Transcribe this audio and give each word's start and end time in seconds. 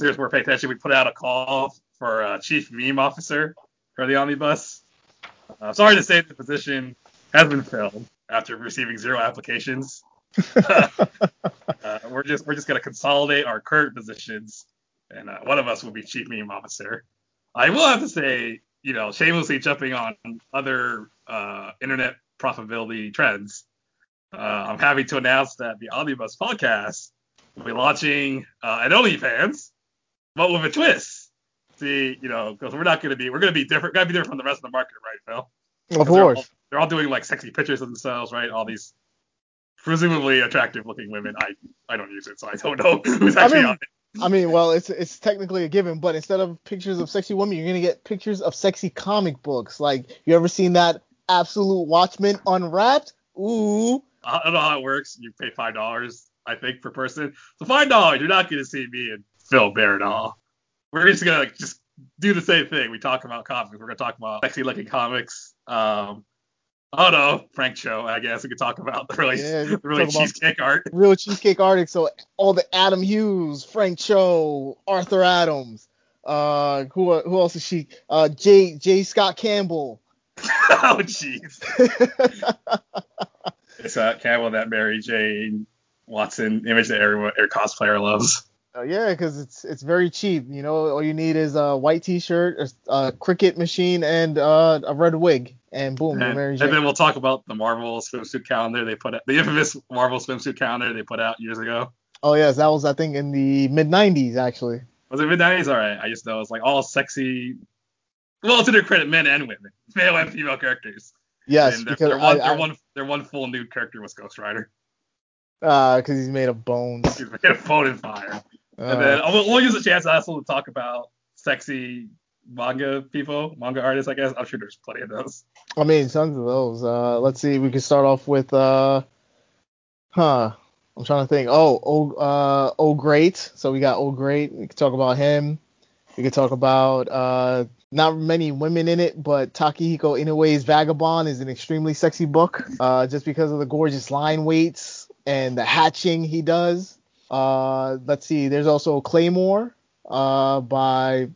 listeners 0.00 0.16
were 0.16 0.28
paying 0.28 0.42
attention, 0.42 0.68
we 0.68 0.76
put 0.76 0.92
out 0.92 1.08
a 1.08 1.12
call 1.12 1.74
for 1.98 2.22
uh, 2.22 2.38
chief 2.38 2.70
meme 2.70 3.00
officer 3.00 3.56
for 3.96 4.06
the 4.06 4.14
omnibus. 4.14 4.84
Uh, 5.60 5.72
sorry 5.72 5.96
to 5.96 6.02
say 6.04 6.20
the 6.20 6.34
position 6.34 6.94
has 7.34 7.48
been 7.48 7.62
filled 7.62 8.06
after 8.30 8.56
receiving 8.56 8.96
zero 8.96 9.18
applications. 9.18 10.02
uh, 10.56 10.88
we're 12.10 12.22
just 12.22 12.46
we're 12.46 12.54
just 12.54 12.68
gonna 12.68 12.78
consolidate 12.78 13.44
our 13.44 13.60
current 13.60 13.96
positions, 13.96 14.66
and 15.10 15.28
uh, 15.28 15.38
one 15.42 15.58
of 15.58 15.66
us 15.66 15.82
will 15.82 15.90
be 15.90 16.02
chief 16.02 16.28
meme 16.28 16.50
officer. 16.50 17.02
I 17.56 17.70
will 17.70 17.86
have 17.86 18.00
to 18.00 18.08
say, 18.08 18.60
you 18.82 18.92
know, 18.92 19.10
shamelessly 19.10 19.58
jumping 19.58 19.94
on 19.94 20.14
other 20.52 21.08
uh, 21.26 21.72
internet 21.80 22.14
profitability 22.38 23.12
trends. 23.12 23.64
Uh, 24.32 24.36
I'm 24.36 24.78
happy 24.78 25.04
to 25.04 25.16
announce 25.16 25.56
that 25.56 25.80
the 25.80 25.88
Omnibus 25.90 26.36
podcast 26.36 27.10
will 27.56 27.64
be 27.64 27.72
launching 27.72 28.46
uh, 28.62 28.82
at 28.84 28.92
OnlyFans, 28.92 29.70
but 30.38 30.50
with 30.52 30.64
a 30.64 30.70
twist. 30.70 31.30
See, 31.76 32.16
you 32.22 32.28
know, 32.28 32.54
because 32.58 32.74
we're 32.74 32.82
not 32.82 33.02
going 33.02 33.10
to 33.10 33.16
be, 33.16 33.28
we're 33.30 33.38
going 33.40 33.52
to 33.52 33.60
be 33.60 33.64
different, 33.66 33.94
got 33.94 34.00
to 34.00 34.06
be 34.06 34.12
different 34.12 34.30
from 34.30 34.38
the 34.38 34.44
rest 34.44 34.58
of 34.58 34.62
the 34.62 34.70
market, 34.70 34.94
right, 35.04 35.18
Phil? 35.90 36.00
Of 36.00 36.06
They're 36.08 36.22
all, 36.24 36.34
course. 36.34 36.50
they're 36.70 36.80
all 36.80 36.86
doing 36.88 37.08
like 37.08 37.24
sexy 37.24 37.50
pictures 37.50 37.80
of 37.82 37.88
themselves, 37.88 38.32
right? 38.32 38.48
All 38.50 38.64
these 38.64 38.94
presumably 39.76 40.40
attractive 40.40 40.86
looking 40.86 41.10
women. 41.10 41.34
I 41.38 41.50
I 41.88 41.96
don't 41.96 42.10
use 42.10 42.26
it, 42.26 42.40
so 42.40 42.48
I 42.48 42.54
don't 42.56 42.78
know 42.78 43.00
who's 43.18 43.36
I 43.36 43.44
actually 43.44 43.58
mean- 43.60 43.66
on 43.68 43.74
it. 43.74 43.88
I 44.22 44.28
mean, 44.28 44.50
well, 44.50 44.72
it's 44.72 44.88
it's 44.90 45.18
technically 45.18 45.64
a 45.64 45.68
given, 45.68 46.00
but 46.00 46.14
instead 46.14 46.40
of 46.40 46.62
pictures 46.64 46.98
of 46.98 47.10
sexy 47.10 47.34
women, 47.34 47.56
you're 47.58 47.66
gonna 47.66 47.80
get 47.80 48.04
pictures 48.04 48.40
of 48.40 48.54
sexy 48.54 48.88
comic 48.90 49.42
books. 49.42 49.80
Like, 49.80 50.06
you 50.24 50.34
ever 50.34 50.48
seen 50.48 50.72
that 50.72 51.02
Absolute 51.28 51.86
Watchmen 51.86 52.40
Unwrapped? 52.46 53.12
Ooh. 53.38 54.02
I 54.24 54.40
don't 54.44 54.54
know 54.54 54.60
how 54.60 54.78
it 54.78 54.82
works. 54.82 55.18
You 55.20 55.30
pay 55.38 55.50
five 55.50 55.74
dollars, 55.74 56.28
I 56.46 56.54
think, 56.54 56.80
per 56.82 56.90
person. 56.90 57.34
So 57.58 57.66
five 57.66 57.88
dollars, 57.90 58.18
you're 58.20 58.28
not 58.30 58.50
going 58.50 58.62
to 58.62 58.68
see 58.68 58.86
me 58.90 59.10
and 59.10 59.22
Phil 59.48 59.72
Baradol. 59.72 60.32
We're 60.92 61.06
just 61.06 61.24
gonna 61.24 61.40
like, 61.40 61.56
just 61.56 61.80
do 62.18 62.32
the 62.34 62.40
same 62.40 62.66
thing. 62.66 62.90
We 62.90 62.98
talk 62.98 63.24
about 63.24 63.44
comics. 63.44 63.72
We're 63.72 63.86
gonna 63.86 63.96
talk 63.96 64.16
about 64.18 64.42
sexy 64.42 64.62
looking 64.62 64.86
comics. 64.86 65.54
Um, 65.66 66.24
I 66.92 67.10
don't 67.10 67.12
know, 67.12 67.44
Frank 67.52 67.76
Cho. 67.76 68.06
I 68.06 68.20
guess 68.20 68.42
we 68.42 68.48
could 68.48 68.58
talk 68.58 68.78
about 68.78 69.08
the 69.08 69.16
really, 69.16 69.36
Yeah, 69.36 69.64
the 69.64 69.80
really 69.82 70.06
cheesecake 70.06 70.60
art. 70.60 70.84
Real 70.92 71.14
cheesecake 71.14 71.60
artists. 71.60 71.92
So 71.92 72.08
all 72.36 72.54
the 72.54 72.64
Adam 72.74 73.02
Hughes, 73.02 73.64
Frank 73.64 73.98
Cho, 73.98 74.78
Arthur 74.86 75.22
Adams. 75.22 75.88
Uh, 76.24 76.84
who 76.92 77.20
who 77.20 77.38
else 77.38 77.56
is 77.56 77.64
she? 77.64 77.88
Uh, 78.08 78.28
J 78.28 78.76
J 78.76 79.02
Scott 79.02 79.36
Campbell. 79.36 80.00
oh 80.38 81.00
jeez. 81.02 81.62
It's 83.78 83.96
uh, 83.96 84.14
Campbell 84.14 84.50
that 84.50 84.68
Mary 84.68 84.98
Jane 85.00 85.66
Watson 86.06 86.66
image 86.66 86.88
that 86.88 87.00
everyone, 87.00 87.32
every 87.38 87.48
cosplayer 87.48 88.00
loves. 88.00 88.47
Uh, 88.76 88.82
yeah, 88.82 89.10
because 89.10 89.40
it's 89.40 89.64
it's 89.64 89.82
very 89.82 90.10
cheap. 90.10 90.44
You 90.48 90.62
know, 90.62 90.88
all 90.88 91.02
you 91.02 91.14
need 91.14 91.36
is 91.36 91.54
a 91.56 91.76
white 91.76 92.02
T-shirt, 92.02 92.58
a, 92.58 92.92
a 92.92 93.12
Cricut 93.12 93.56
machine, 93.56 94.04
and 94.04 94.38
uh, 94.38 94.80
a 94.86 94.94
red 94.94 95.14
wig, 95.14 95.56
and 95.72 95.96
boom, 95.96 96.20
you're 96.20 96.28
And, 96.28 96.60
and 96.62 96.72
then 96.72 96.84
we'll 96.84 96.92
talk 96.92 97.16
about 97.16 97.44
the 97.46 97.54
Marvel 97.54 98.00
swimsuit 98.00 98.46
calendar 98.46 98.84
they 98.84 98.94
put 98.94 99.14
out, 99.14 99.22
the 99.26 99.38
infamous 99.38 99.76
Marvel 99.90 100.18
swimsuit 100.18 100.56
calendar 100.58 100.92
they 100.92 101.02
put 101.02 101.18
out 101.18 101.36
years 101.40 101.58
ago. 101.58 101.92
Oh 102.22 102.34
yes, 102.34 102.56
that 102.56 102.66
was 102.66 102.84
I 102.84 102.92
think 102.92 103.16
in 103.16 103.32
the 103.32 103.68
mid 103.68 103.88
'90s 103.88 104.36
actually. 104.36 104.82
Was 105.10 105.20
it 105.20 105.26
mid 105.26 105.38
90s? 105.40 105.68
All 105.68 105.76
right. 105.78 105.98
I 105.98 106.08
just 106.10 106.26
know 106.26 106.38
it's 106.40 106.50
like 106.50 106.62
all 106.62 106.82
sexy. 106.82 107.56
Well, 108.42 108.62
to 108.62 108.70
their 108.70 108.82
credit, 108.82 109.08
men 109.08 109.26
and 109.26 109.48
women, 109.48 109.72
male 109.96 110.16
and 110.18 110.30
female 110.30 110.58
characters. 110.58 111.14
Yes, 111.46 111.76
their, 111.76 111.84
because 111.94 112.08
their 112.10 112.18
one, 112.18 112.40
I- 112.40 112.44
their 112.44 112.52
I- 112.54 112.56
one, 112.56 112.76
their 112.94 113.04
one 113.06 113.24
full 113.24 113.46
nude 113.46 113.72
character 113.72 114.02
was 114.02 114.12
Ghost 114.12 114.36
Rider. 114.38 114.70
uh, 115.62 116.00
'cause 116.02 116.16
he's 116.18 116.28
made 116.28 116.48
of 116.50 116.62
bones. 116.64 117.16
He's 117.18 117.30
made 117.30 117.44
of 117.50 117.64
bone 117.64 117.86
and 117.86 117.98
fire. 117.98 118.42
Uh, 118.78 118.82
and 118.82 119.00
then 119.00 119.20
we'll, 119.32 119.46
we'll 119.46 119.60
use 119.60 119.74
a 119.74 119.82
chance 119.82 120.06
also 120.06 120.38
to 120.38 120.44
talk 120.44 120.68
about 120.68 121.10
sexy 121.34 122.08
manga 122.50 123.02
people, 123.02 123.54
manga 123.58 123.82
artists. 123.82 124.08
I 124.08 124.14
guess 124.14 124.32
I'm 124.36 124.44
sure 124.44 124.58
there's 124.58 124.78
plenty 124.84 125.02
of 125.02 125.08
those. 125.08 125.44
I 125.76 125.84
mean, 125.84 126.08
tons 126.08 126.36
of 126.36 126.44
those. 126.44 126.84
Uh, 126.84 127.18
let's 127.20 127.40
see, 127.40 127.58
we 127.58 127.70
can 127.70 127.80
start 127.80 128.04
off 128.04 128.28
with 128.28 128.52
uh, 128.52 129.02
huh. 130.10 130.52
I'm 130.98 131.04
trying 131.04 131.24
to 131.24 131.28
think. 131.28 131.48
Oh, 131.48 131.80
oh, 131.84 132.12
uh, 132.14 132.74
oh, 132.76 132.94
great. 132.94 133.36
So 133.54 133.70
we 133.70 133.78
got 133.78 133.98
oh, 133.98 134.10
great. 134.10 134.52
We 134.52 134.66
could 134.66 134.76
talk 134.76 134.92
about 134.92 135.16
him. 135.16 135.60
We 136.16 136.24
could 136.24 136.32
talk 136.32 136.50
about 136.50 137.08
uh, 137.08 137.66
not 137.92 138.16
many 138.16 138.50
women 138.50 138.88
in 138.88 138.98
it, 138.98 139.22
but 139.22 139.54
Takehiko 139.54 140.20
Inoue's 140.20 140.64
Vagabond 140.64 141.28
is 141.28 141.40
an 141.40 141.48
extremely 141.48 141.94
sexy 141.94 142.24
book. 142.24 142.68
Uh, 142.80 143.06
just 143.06 143.24
because 143.24 143.52
of 143.52 143.60
the 143.60 143.66
gorgeous 143.66 144.10
line 144.10 144.44
weights 144.44 145.08
and 145.24 145.56
the 145.56 145.64
hatching 145.64 146.24
he 146.24 146.42
does. 146.42 146.97
Uh, 147.30 147.98
let's 148.06 148.26
see. 148.26 148.48
There's 148.48 148.66
also 148.66 149.00
Claymore. 149.00 149.74
Uh, 150.08 150.60
by 150.60 151.28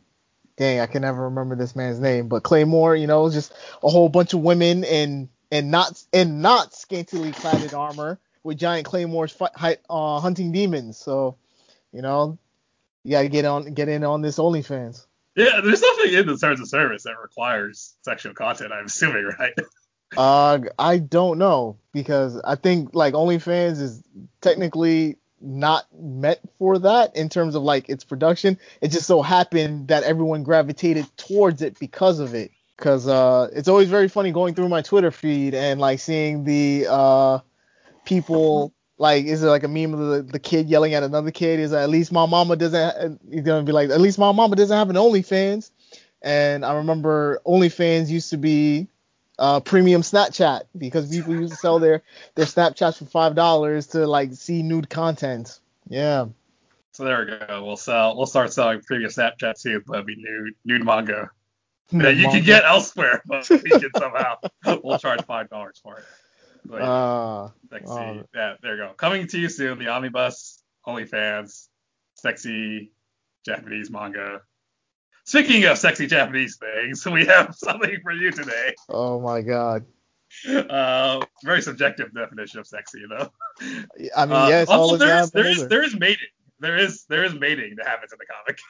dang, 0.57 0.79
I 0.79 0.87
can 0.87 1.01
never 1.01 1.23
remember 1.25 1.55
this 1.55 1.75
man's 1.75 1.99
name, 1.99 2.27
but 2.27 2.43
Claymore, 2.43 2.95
you 2.95 3.07
know, 3.07 3.29
just 3.29 3.53
a 3.83 3.89
whole 3.89 4.09
bunch 4.09 4.33
of 4.33 4.39
women 4.39 4.83
in 4.83 5.29
and 5.51 5.69
not 5.69 6.01
in 6.11 6.41
not 6.41 6.73
scantily 6.73 7.31
clad 7.31 7.73
armor 7.73 8.19
with 8.43 8.57
giant 8.57 8.85
claymores 8.85 9.31
fight, 9.31 9.77
uh, 9.89 10.19
hunting 10.19 10.51
demons. 10.51 10.97
So, 10.97 11.37
you 11.91 12.01
know, 12.01 12.37
you 13.03 13.11
gotta 13.11 13.29
get 13.29 13.45
on 13.45 13.73
get 13.73 13.89
in 13.89 14.03
on 14.03 14.21
this 14.21 14.37
OnlyFans. 14.37 15.05
Yeah, 15.35 15.61
there's 15.63 15.81
nothing 15.81 16.13
in 16.13 16.27
the 16.27 16.37
terms 16.37 16.59
of 16.59 16.67
service 16.67 17.03
that 17.03 17.19
requires 17.21 17.95
sexual 18.01 18.33
content. 18.33 18.71
I'm 18.71 18.85
assuming, 18.85 19.31
right? 19.39 19.53
Uh, 20.15 20.59
I 20.77 20.99
don't 20.99 21.39
know 21.39 21.77
because 21.91 22.39
I 22.43 22.55
think 22.55 22.93
like 22.93 23.13
OnlyFans 23.13 23.81
is 23.81 24.03
technically 24.41 25.17
not 25.43 25.85
meant 25.99 26.39
for 26.57 26.79
that 26.79 27.15
in 27.15 27.29
terms 27.29 27.55
of 27.55 27.63
like 27.63 27.89
its 27.89 28.03
production. 28.03 28.57
It 28.81 28.89
just 28.89 29.07
so 29.07 29.21
happened 29.21 29.89
that 29.89 30.03
everyone 30.03 30.43
gravitated 30.43 31.05
towards 31.17 31.61
it 31.61 31.77
because 31.79 32.19
of 32.19 32.33
it. 32.33 32.51
Cause 32.77 33.07
uh, 33.07 33.49
it's 33.53 33.67
always 33.67 33.89
very 33.89 34.07
funny 34.07 34.31
going 34.31 34.55
through 34.55 34.67
my 34.69 34.81
Twitter 34.81 35.11
feed 35.11 35.53
and 35.53 35.79
like 35.79 35.99
seeing 35.99 36.43
the 36.43 36.87
uh 36.89 37.39
people 38.03 38.73
like 38.97 39.25
is 39.25 39.43
it 39.43 39.47
like 39.47 39.63
a 39.63 39.67
meme 39.67 39.93
of 39.93 39.99
the, 39.99 40.21
the 40.23 40.39
kid 40.39 40.69
yelling 40.69 40.93
at 40.93 41.03
another 41.03 41.31
kid 41.31 41.59
is 41.59 41.71
at 41.73 41.89
least 41.89 42.11
my 42.11 42.25
mama 42.25 42.55
doesn't 42.55 43.19
he's 43.29 43.43
gonna 43.43 43.63
be 43.63 43.71
like 43.71 43.89
at 43.89 44.01
least 44.01 44.17
my 44.17 44.31
mama 44.31 44.55
doesn't 44.55 44.75
have 44.75 44.89
an 44.89 44.95
OnlyFans 44.95 45.71
and 46.21 46.65
I 46.65 46.75
remember 46.75 47.41
OnlyFans 47.45 48.09
used 48.09 48.29
to 48.31 48.37
be 48.37 48.87
uh, 49.39 49.59
premium 49.59 50.01
Snapchat 50.01 50.63
because 50.77 51.09
people 51.09 51.33
used 51.35 51.53
to 51.53 51.57
sell 51.57 51.79
their 51.79 52.03
their 52.35 52.45
Snapchats 52.45 52.97
for 52.99 53.05
five 53.05 53.35
dollars 53.35 53.87
to 53.87 54.05
like 54.07 54.33
see 54.33 54.63
nude 54.63 54.89
content. 54.89 55.59
Yeah. 55.87 56.25
So 56.91 57.03
there 57.05 57.19
we 57.25 57.45
go. 57.47 57.63
We'll 57.65 57.75
sell. 57.77 58.15
We'll 58.15 58.27
start 58.27 58.53
selling 58.53 58.81
previous 58.81 59.15
Snapchat 59.17 59.59
too, 59.61 59.81
but 59.87 60.05
be 60.05 60.15
nude, 60.15 60.53
nude 60.63 60.85
manga 60.85 61.31
that 61.91 62.15
you 62.15 62.23
Manga. 62.23 62.37
can 62.37 62.43
get 62.45 62.63
elsewhere, 62.65 63.21
but 63.25 63.49
we 63.49 63.57
can 63.69 63.89
somehow. 63.97 64.35
we'll 64.83 64.99
charge 64.99 65.23
five 65.25 65.49
dollars 65.49 65.79
for 65.81 65.97
it. 65.97 66.03
But, 66.65 66.81
yeah, 66.81 66.89
Uh, 66.91 67.49
sexy. 67.71 67.91
oh. 67.91 68.23
Yeah, 68.33 68.53
there 68.61 68.77
you 68.77 68.83
go. 68.83 68.93
Coming 68.95 69.27
to 69.27 69.39
you 69.39 69.49
soon. 69.49 69.79
The 69.79 69.87
Omnibus, 69.89 70.63
OnlyFans, 70.87 71.67
sexy 72.15 72.91
Japanese 73.45 73.89
manga. 73.91 74.41
Speaking 75.33 75.63
of 75.65 75.79
sexy 75.79 76.05
Japanese 76.05 76.57
things, 76.57 77.03
we 77.07 77.25
have 77.25 77.55
something 77.57 77.97
for 78.03 78.11
you 78.11 78.29
today. 78.29 78.75
oh 78.87 79.19
my 79.19 79.41
god. 79.41 79.83
Uh, 80.47 81.25
very 81.43 81.59
subjective 81.59 82.13
definition 82.13 82.59
of 82.59 82.67
sexy, 82.67 82.99
you 82.99 83.07
know. 83.07 83.31
I 84.15 84.27
mean, 84.27 84.35
Uh, 84.35 84.47
yes, 84.49 84.67
all 84.67 84.91
the 84.91 84.97
there 84.97 85.17
is 85.21 85.31
there 85.31 85.47
is 85.47 85.67
there 85.69 85.81
is 85.83 85.95
mating. 85.97 86.27
There 86.59 86.77
is 86.77 87.05
there 87.05 87.23
is 87.23 87.33
mating 87.33 87.77
that 87.77 87.87
happens 87.87 88.13
in 88.13 88.19
the 88.19 88.25
comic. 88.27 88.59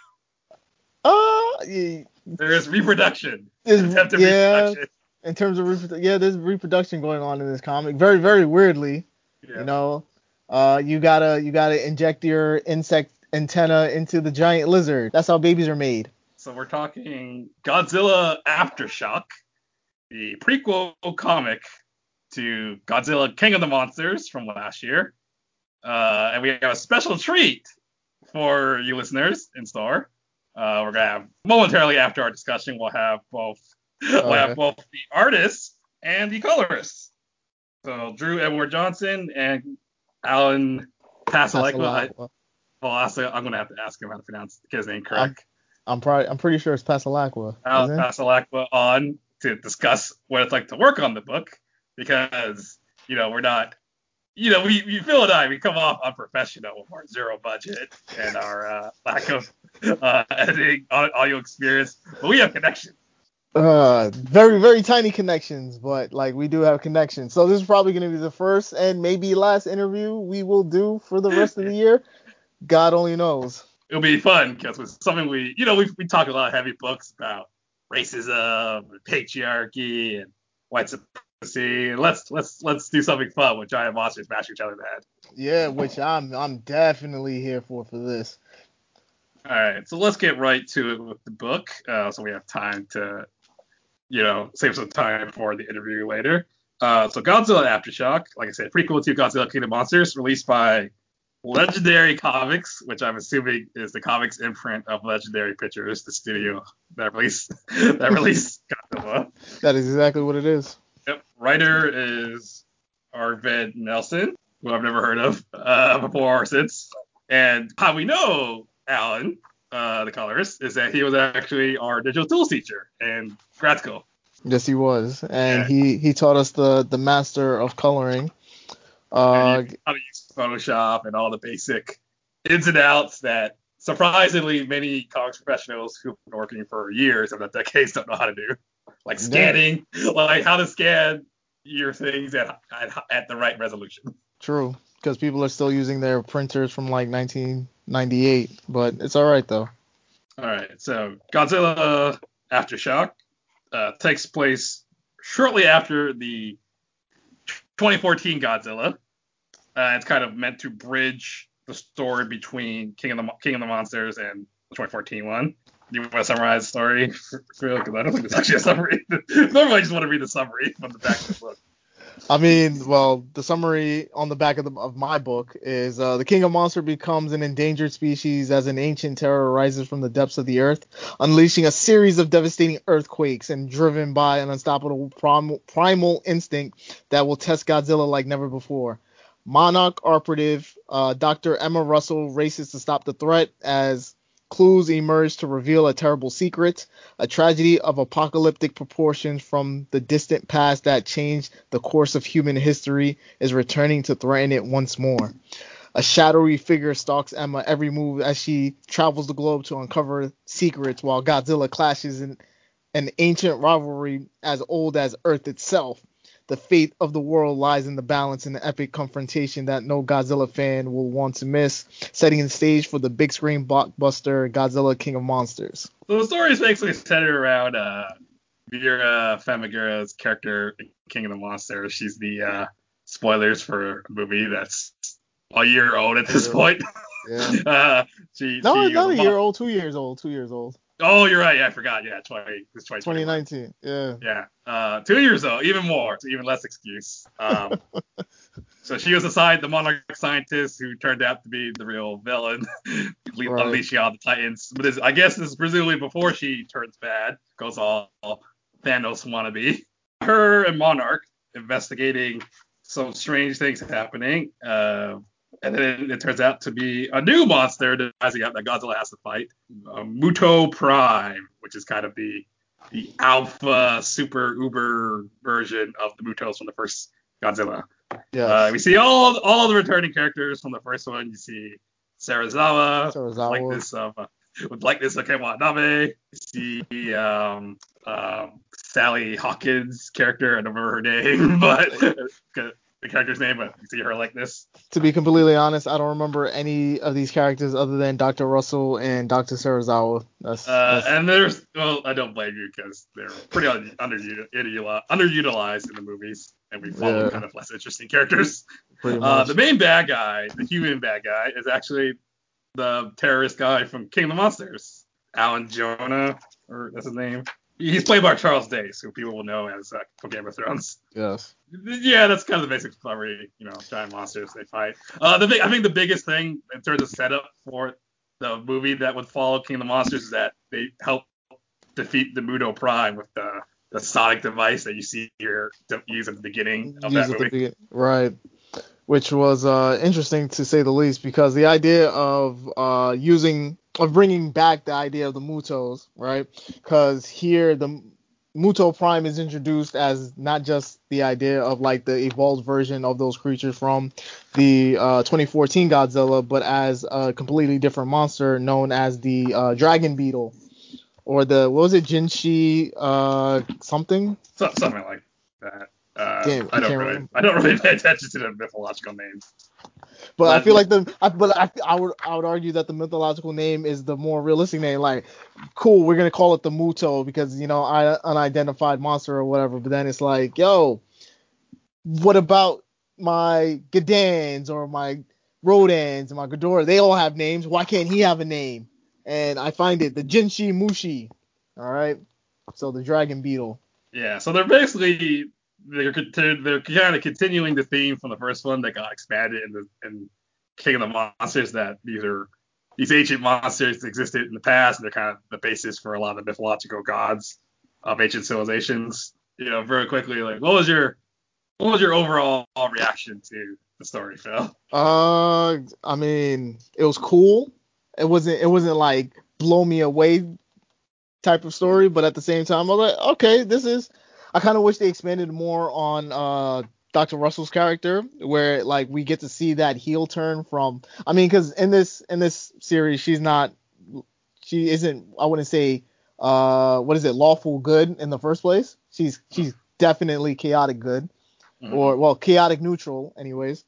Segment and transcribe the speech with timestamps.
[1.06, 3.50] Uh, yeah, There is reproduction.
[3.66, 4.88] Attempted yeah, reproduction.
[5.26, 7.98] in terms of reprodu- yeah, there's reproduction going on in this comic.
[7.98, 9.06] Very, very weirdly.
[9.46, 9.60] Yeah.
[9.60, 10.06] You know,
[10.48, 15.12] uh, you gotta you gotta inject your insect antenna into the giant lizard.
[15.12, 16.10] That's how babies are made.
[16.44, 19.24] So we're talking Godzilla Aftershock,
[20.12, 21.62] the prequel comic
[22.34, 25.14] to Godzilla King of the Monsters from last year.
[25.86, 27.66] Uh, and we have a special treat
[28.34, 30.10] for you listeners in store.
[30.54, 33.62] Uh, we're gonna have momentarily after our discussion, we'll have both
[34.02, 37.14] we'll have both the artists and the colorists.
[37.86, 39.78] So Drew Edward Johnson and
[40.26, 40.88] Allen
[41.26, 42.10] Passalaqua.
[42.18, 42.30] Well,
[42.82, 45.46] also, I'm gonna have to ask him how to pronounce his name correct.
[45.86, 47.58] I'm probably I'm pretty sure it's Passalaqua.
[47.66, 47.98] Al it?
[47.98, 51.60] Passalaqua on to discuss what it's like to work on the book
[51.96, 52.78] because
[53.08, 53.76] you know we're not
[54.36, 57.94] you know, we, we Phil and I, we come off unprofessional with our zero budget
[58.18, 59.52] and our uh, lack of
[60.02, 62.96] uh, editing audio experience, but we have connections.
[63.56, 67.34] Uh, very very tiny connections, but like we do have connections.
[67.34, 70.64] So this is probably going to be the first and maybe last interview we will
[70.64, 72.02] do for the rest of the year.
[72.66, 73.64] God only knows.
[73.94, 76.54] It'll be fun because it's something we, you know, we we talk a lot of
[76.56, 77.52] heavy books about
[77.94, 80.32] racism, and patriarchy, and
[80.70, 81.92] white supremacy.
[81.92, 84.84] And let's let's let's do something fun with giant monsters bashing each other in the
[84.86, 85.04] head.
[85.36, 88.40] Yeah, which I'm I'm definitely here for for this.
[89.48, 92.48] All right, so let's get right to it with the book, uh, so we have
[92.48, 93.28] time to,
[94.10, 96.48] you know, save some time for the interview later.
[96.82, 100.90] Uh, so Godzilla Aftershock, like I said, prequel to Godzilla King of Monsters, released by
[101.44, 106.64] Legendary Comics, which I'm assuming is the comics imprint of Legendary Pictures, the studio
[106.96, 108.62] that released that released
[108.94, 109.32] Godzilla.
[109.62, 110.78] That is exactly what it is.
[111.08, 111.24] Yep.
[111.38, 112.64] Writer is
[113.14, 116.90] Arvid Nelson, who I've never heard of uh, before or since.
[117.28, 119.38] And how we know Allen,
[119.72, 124.06] uh, the colorist, is that he was actually our digital tools teacher in grad school.
[124.46, 125.68] Yes, he was, and yeah.
[125.68, 128.30] he he taught us the the master of coloring.
[129.12, 130.00] Uh, how to
[130.34, 132.00] Photoshop and all the basic
[132.50, 137.92] ins and outs that surprisingly many comics professionals who've been working for years and decades
[137.92, 138.56] don't know how to do.
[139.06, 140.12] Like scanning, yeah.
[140.12, 141.26] like how to scan
[141.64, 144.16] your things at, at, at the right resolution.
[144.40, 149.48] True, because people are still using their printers from like 1998, but it's all right
[149.48, 149.70] though.
[150.38, 152.18] All right, so Godzilla
[152.52, 153.12] Aftershock
[153.72, 154.84] uh, takes place
[155.22, 156.58] shortly after the
[157.78, 158.98] 2014 Godzilla.
[159.76, 163.62] Uh, it's kind of meant to bridge the story between King of the King of
[163.62, 165.56] the Monsters and the 2014 one.
[165.92, 167.08] Do you want to summarize the story?
[167.08, 169.06] Because I don't think there's actually a summary.
[169.30, 171.58] Normally, I just want to read the summary from the back of the book.
[172.30, 176.18] I mean, well, the summary on the back of, the, of my book is uh,
[176.18, 180.10] the king of monster becomes an endangered species as an ancient terror rises from the
[180.10, 180.86] depths of the earth,
[181.20, 187.28] unleashing a series of devastating earthquakes and driven by an unstoppable primal, primal instinct that
[187.28, 189.00] will test Godzilla like never before.
[189.46, 191.58] Monarch operative uh, Dr.
[191.58, 194.16] Emma Russell races to stop the threat as
[194.50, 196.86] clues emerge to reveal a terrible secret,
[197.18, 202.56] a tragedy of apocalyptic proportions from the distant past that changed the course of human
[202.56, 205.34] history is returning to threaten it once more.
[205.96, 211.04] A shadowy figure stalks Emma every move as she travels the globe to uncover secrets
[211.04, 212.38] while Godzilla clashes in
[212.94, 216.00] an ancient rivalry as old as Earth itself
[216.48, 220.04] the fate of the world lies in the balance in the epic confrontation that no
[220.04, 224.98] Godzilla fan will want to miss, setting the stage for the big screen blockbuster Godzilla
[224.98, 225.90] King of Monsters.
[226.08, 228.10] So the story is basically centered around uh,
[228.70, 230.76] Vera Farmiga's character
[231.10, 231.94] King of the Monsters.
[231.94, 232.66] She's the uh,
[233.06, 234.94] spoilers for a movie that's
[235.54, 236.84] a year old at this point.
[237.30, 237.52] Yeah.
[237.66, 238.04] uh,
[238.34, 240.78] she, no, she not a year old, two years old, two years old.
[241.06, 241.58] Oh, you're right.
[241.58, 242.06] Yeah, I forgot.
[242.06, 243.74] Yeah, 20, it's 2019.
[243.82, 244.16] Yeah.
[244.22, 244.46] Yeah.
[244.66, 247.26] Uh, two years though, even more, so even less excuse.
[247.40, 247.80] Um,
[248.84, 252.66] so she was assigned the monarch scientist who turned out to be the real villain,
[252.88, 253.12] right.
[253.38, 254.72] unleashing all the titans.
[254.74, 258.10] But this, I guess this is presumably before she turns bad, goes all
[258.84, 259.82] Thanos wannabe.
[260.22, 262.42] Her and Monarch investigating
[262.84, 264.52] some strange things happening.
[264.66, 265.18] Uh,
[265.64, 269.18] and then it, it, turns out to be a new monster that Godzilla has to
[269.24, 269.48] fight,
[269.88, 272.46] uh, Muto Prime, which is kind of the
[272.92, 277.84] the alpha super uber version of the Mutos from the first Godzilla.
[278.34, 278.44] Yeah.
[278.44, 281.30] Uh, we see all all the returning characters from the first one.
[281.30, 281.76] You see
[282.20, 283.50] Serizawa, Serizawa.
[283.50, 284.14] like this um,
[284.70, 286.14] with like this okay Watanabe.
[286.34, 290.58] You see um, um, Sally Hawkins character.
[290.58, 291.60] I don't remember her name,
[292.56, 294.68] but the character's name, but you see her like this.
[294.92, 298.48] To be completely honest, I don't remember any of these characters other than Dr.
[298.48, 299.56] Russell and Dr.
[299.56, 300.26] Serizawa.
[300.42, 301.08] That's, uh, that's...
[301.08, 306.54] And there's, well, I don't blame you because they're pretty underutilized, underutilized in the movies,
[306.72, 307.30] and we follow yeah.
[307.30, 308.66] kind of less interesting characters.
[309.04, 312.14] Uh, the main bad guy, the human bad guy, is actually
[312.76, 315.06] the terrorist guy from King of the Monsters,
[315.36, 317.44] Alan Jonah, or that's his name.
[317.92, 321.00] He's played by Charles Dance, who people will know as uh, from Game of Thrones.
[321.14, 321.54] Yes.
[321.84, 323.52] Yeah, that's kind of the basic summary.
[323.60, 324.96] You know, giant monsters they fight.
[325.20, 327.98] Uh, the big, I think the biggest thing in terms of setup for
[328.40, 331.24] the movie that would follow King of the Monsters is that they help
[331.96, 333.62] defeat the Muto Prime with the
[333.92, 335.72] the sonic device that you see here
[336.08, 337.72] use at the beginning of that movie.
[337.92, 338.36] right.
[339.06, 344.14] Which was uh, interesting to say the least because the idea of uh, using of
[344.14, 346.48] bringing back the idea of the Mutos, right?
[346.76, 348.02] Because here the
[348.56, 353.18] Muto Prime is introduced as not just the idea of like the evolved version of
[353.18, 354.12] those creatures from
[354.54, 360.16] the uh, 2014 Godzilla, but as a completely different monster known as the uh, Dragon
[360.16, 360.54] Beetle,
[361.26, 364.38] or the what was it, Jinshi uh, something?
[364.56, 365.24] So, something like
[365.62, 365.90] that.
[366.16, 367.30] Uh, Damn, I don't really, remember.
[367.34, 369.52] I don't really pay attention to the mythological names.
[370.38, 372.88] But I Let- feel like the, I, but I, I would, I would argue that
[372.88, 375.00] the mythological name is the more realistic name.
[375.00, 375.26] Like,
[375.76, 379.80] cool, we're gonna call it the Muto because you know, I unidentified monster or whatever.
[379.80, 381.02] But then it's like, yo,
[382.04, 382.84] what about
[383.18, 385.24] my Gadans or my
[385.64, 386.86] Rodans and my Ghidorah?
[386.86, 387.68] They all have names.
[387.68, 388.88] Why can't he have a name?
[389.26, 391.30] And I find it the Jinshin Mushi.
[391.78, 392.18] All right.
[392.76, 393.80] So the Dragon Beetle.
[394.12, 395.52] Yeah, so they're basically
[395.88, 399.72] they're they're kind of continuing the theme from the first one that got expanded in
[399.72, 400.30] the in
[400.78, 402.50] King of the Monsters that these are
[402.98, 406.20] these ancient monsters existed in the past and they're kind of the basis for a
[406.20, 407.60] lot of the mythological gods
[408.04, 409.34] of ancient civilizations.
[409.58, 411.18] You know, very quickly, like what was your
[411.78, 414.76] what was your overall reaction to the story, Phil?
[414.92, 417.72] Uh, I mean, it was cool.
[418.18, 418.62] It wasn't.
[418.62, 420.46] It wasn't like blow me away
[421.42, 424.10] type of story, but at the same time, I was like, okay, this is.
[424.54, 426.84] I kind of wish they expanded more on uh
[427.14, 427.38] Dr.
[427.38, 431.02] Russell's character, where like we get to see that heel turn from.
[431.28, 433.72] I mean, because in this in this series, she's not.
[434.66, 435.28] She isn't.
[435.40, 436.04] I wouldn't say.
[436.40, 437.34] Uh, what is it?
[437.36, 438.98] Lawful good in the first place.
[439.12, 441.30] She's she's definitely chaotic good
[441.82, 441.94] Mhm.
[441.94, 443.84] or well chaotic neutral anyways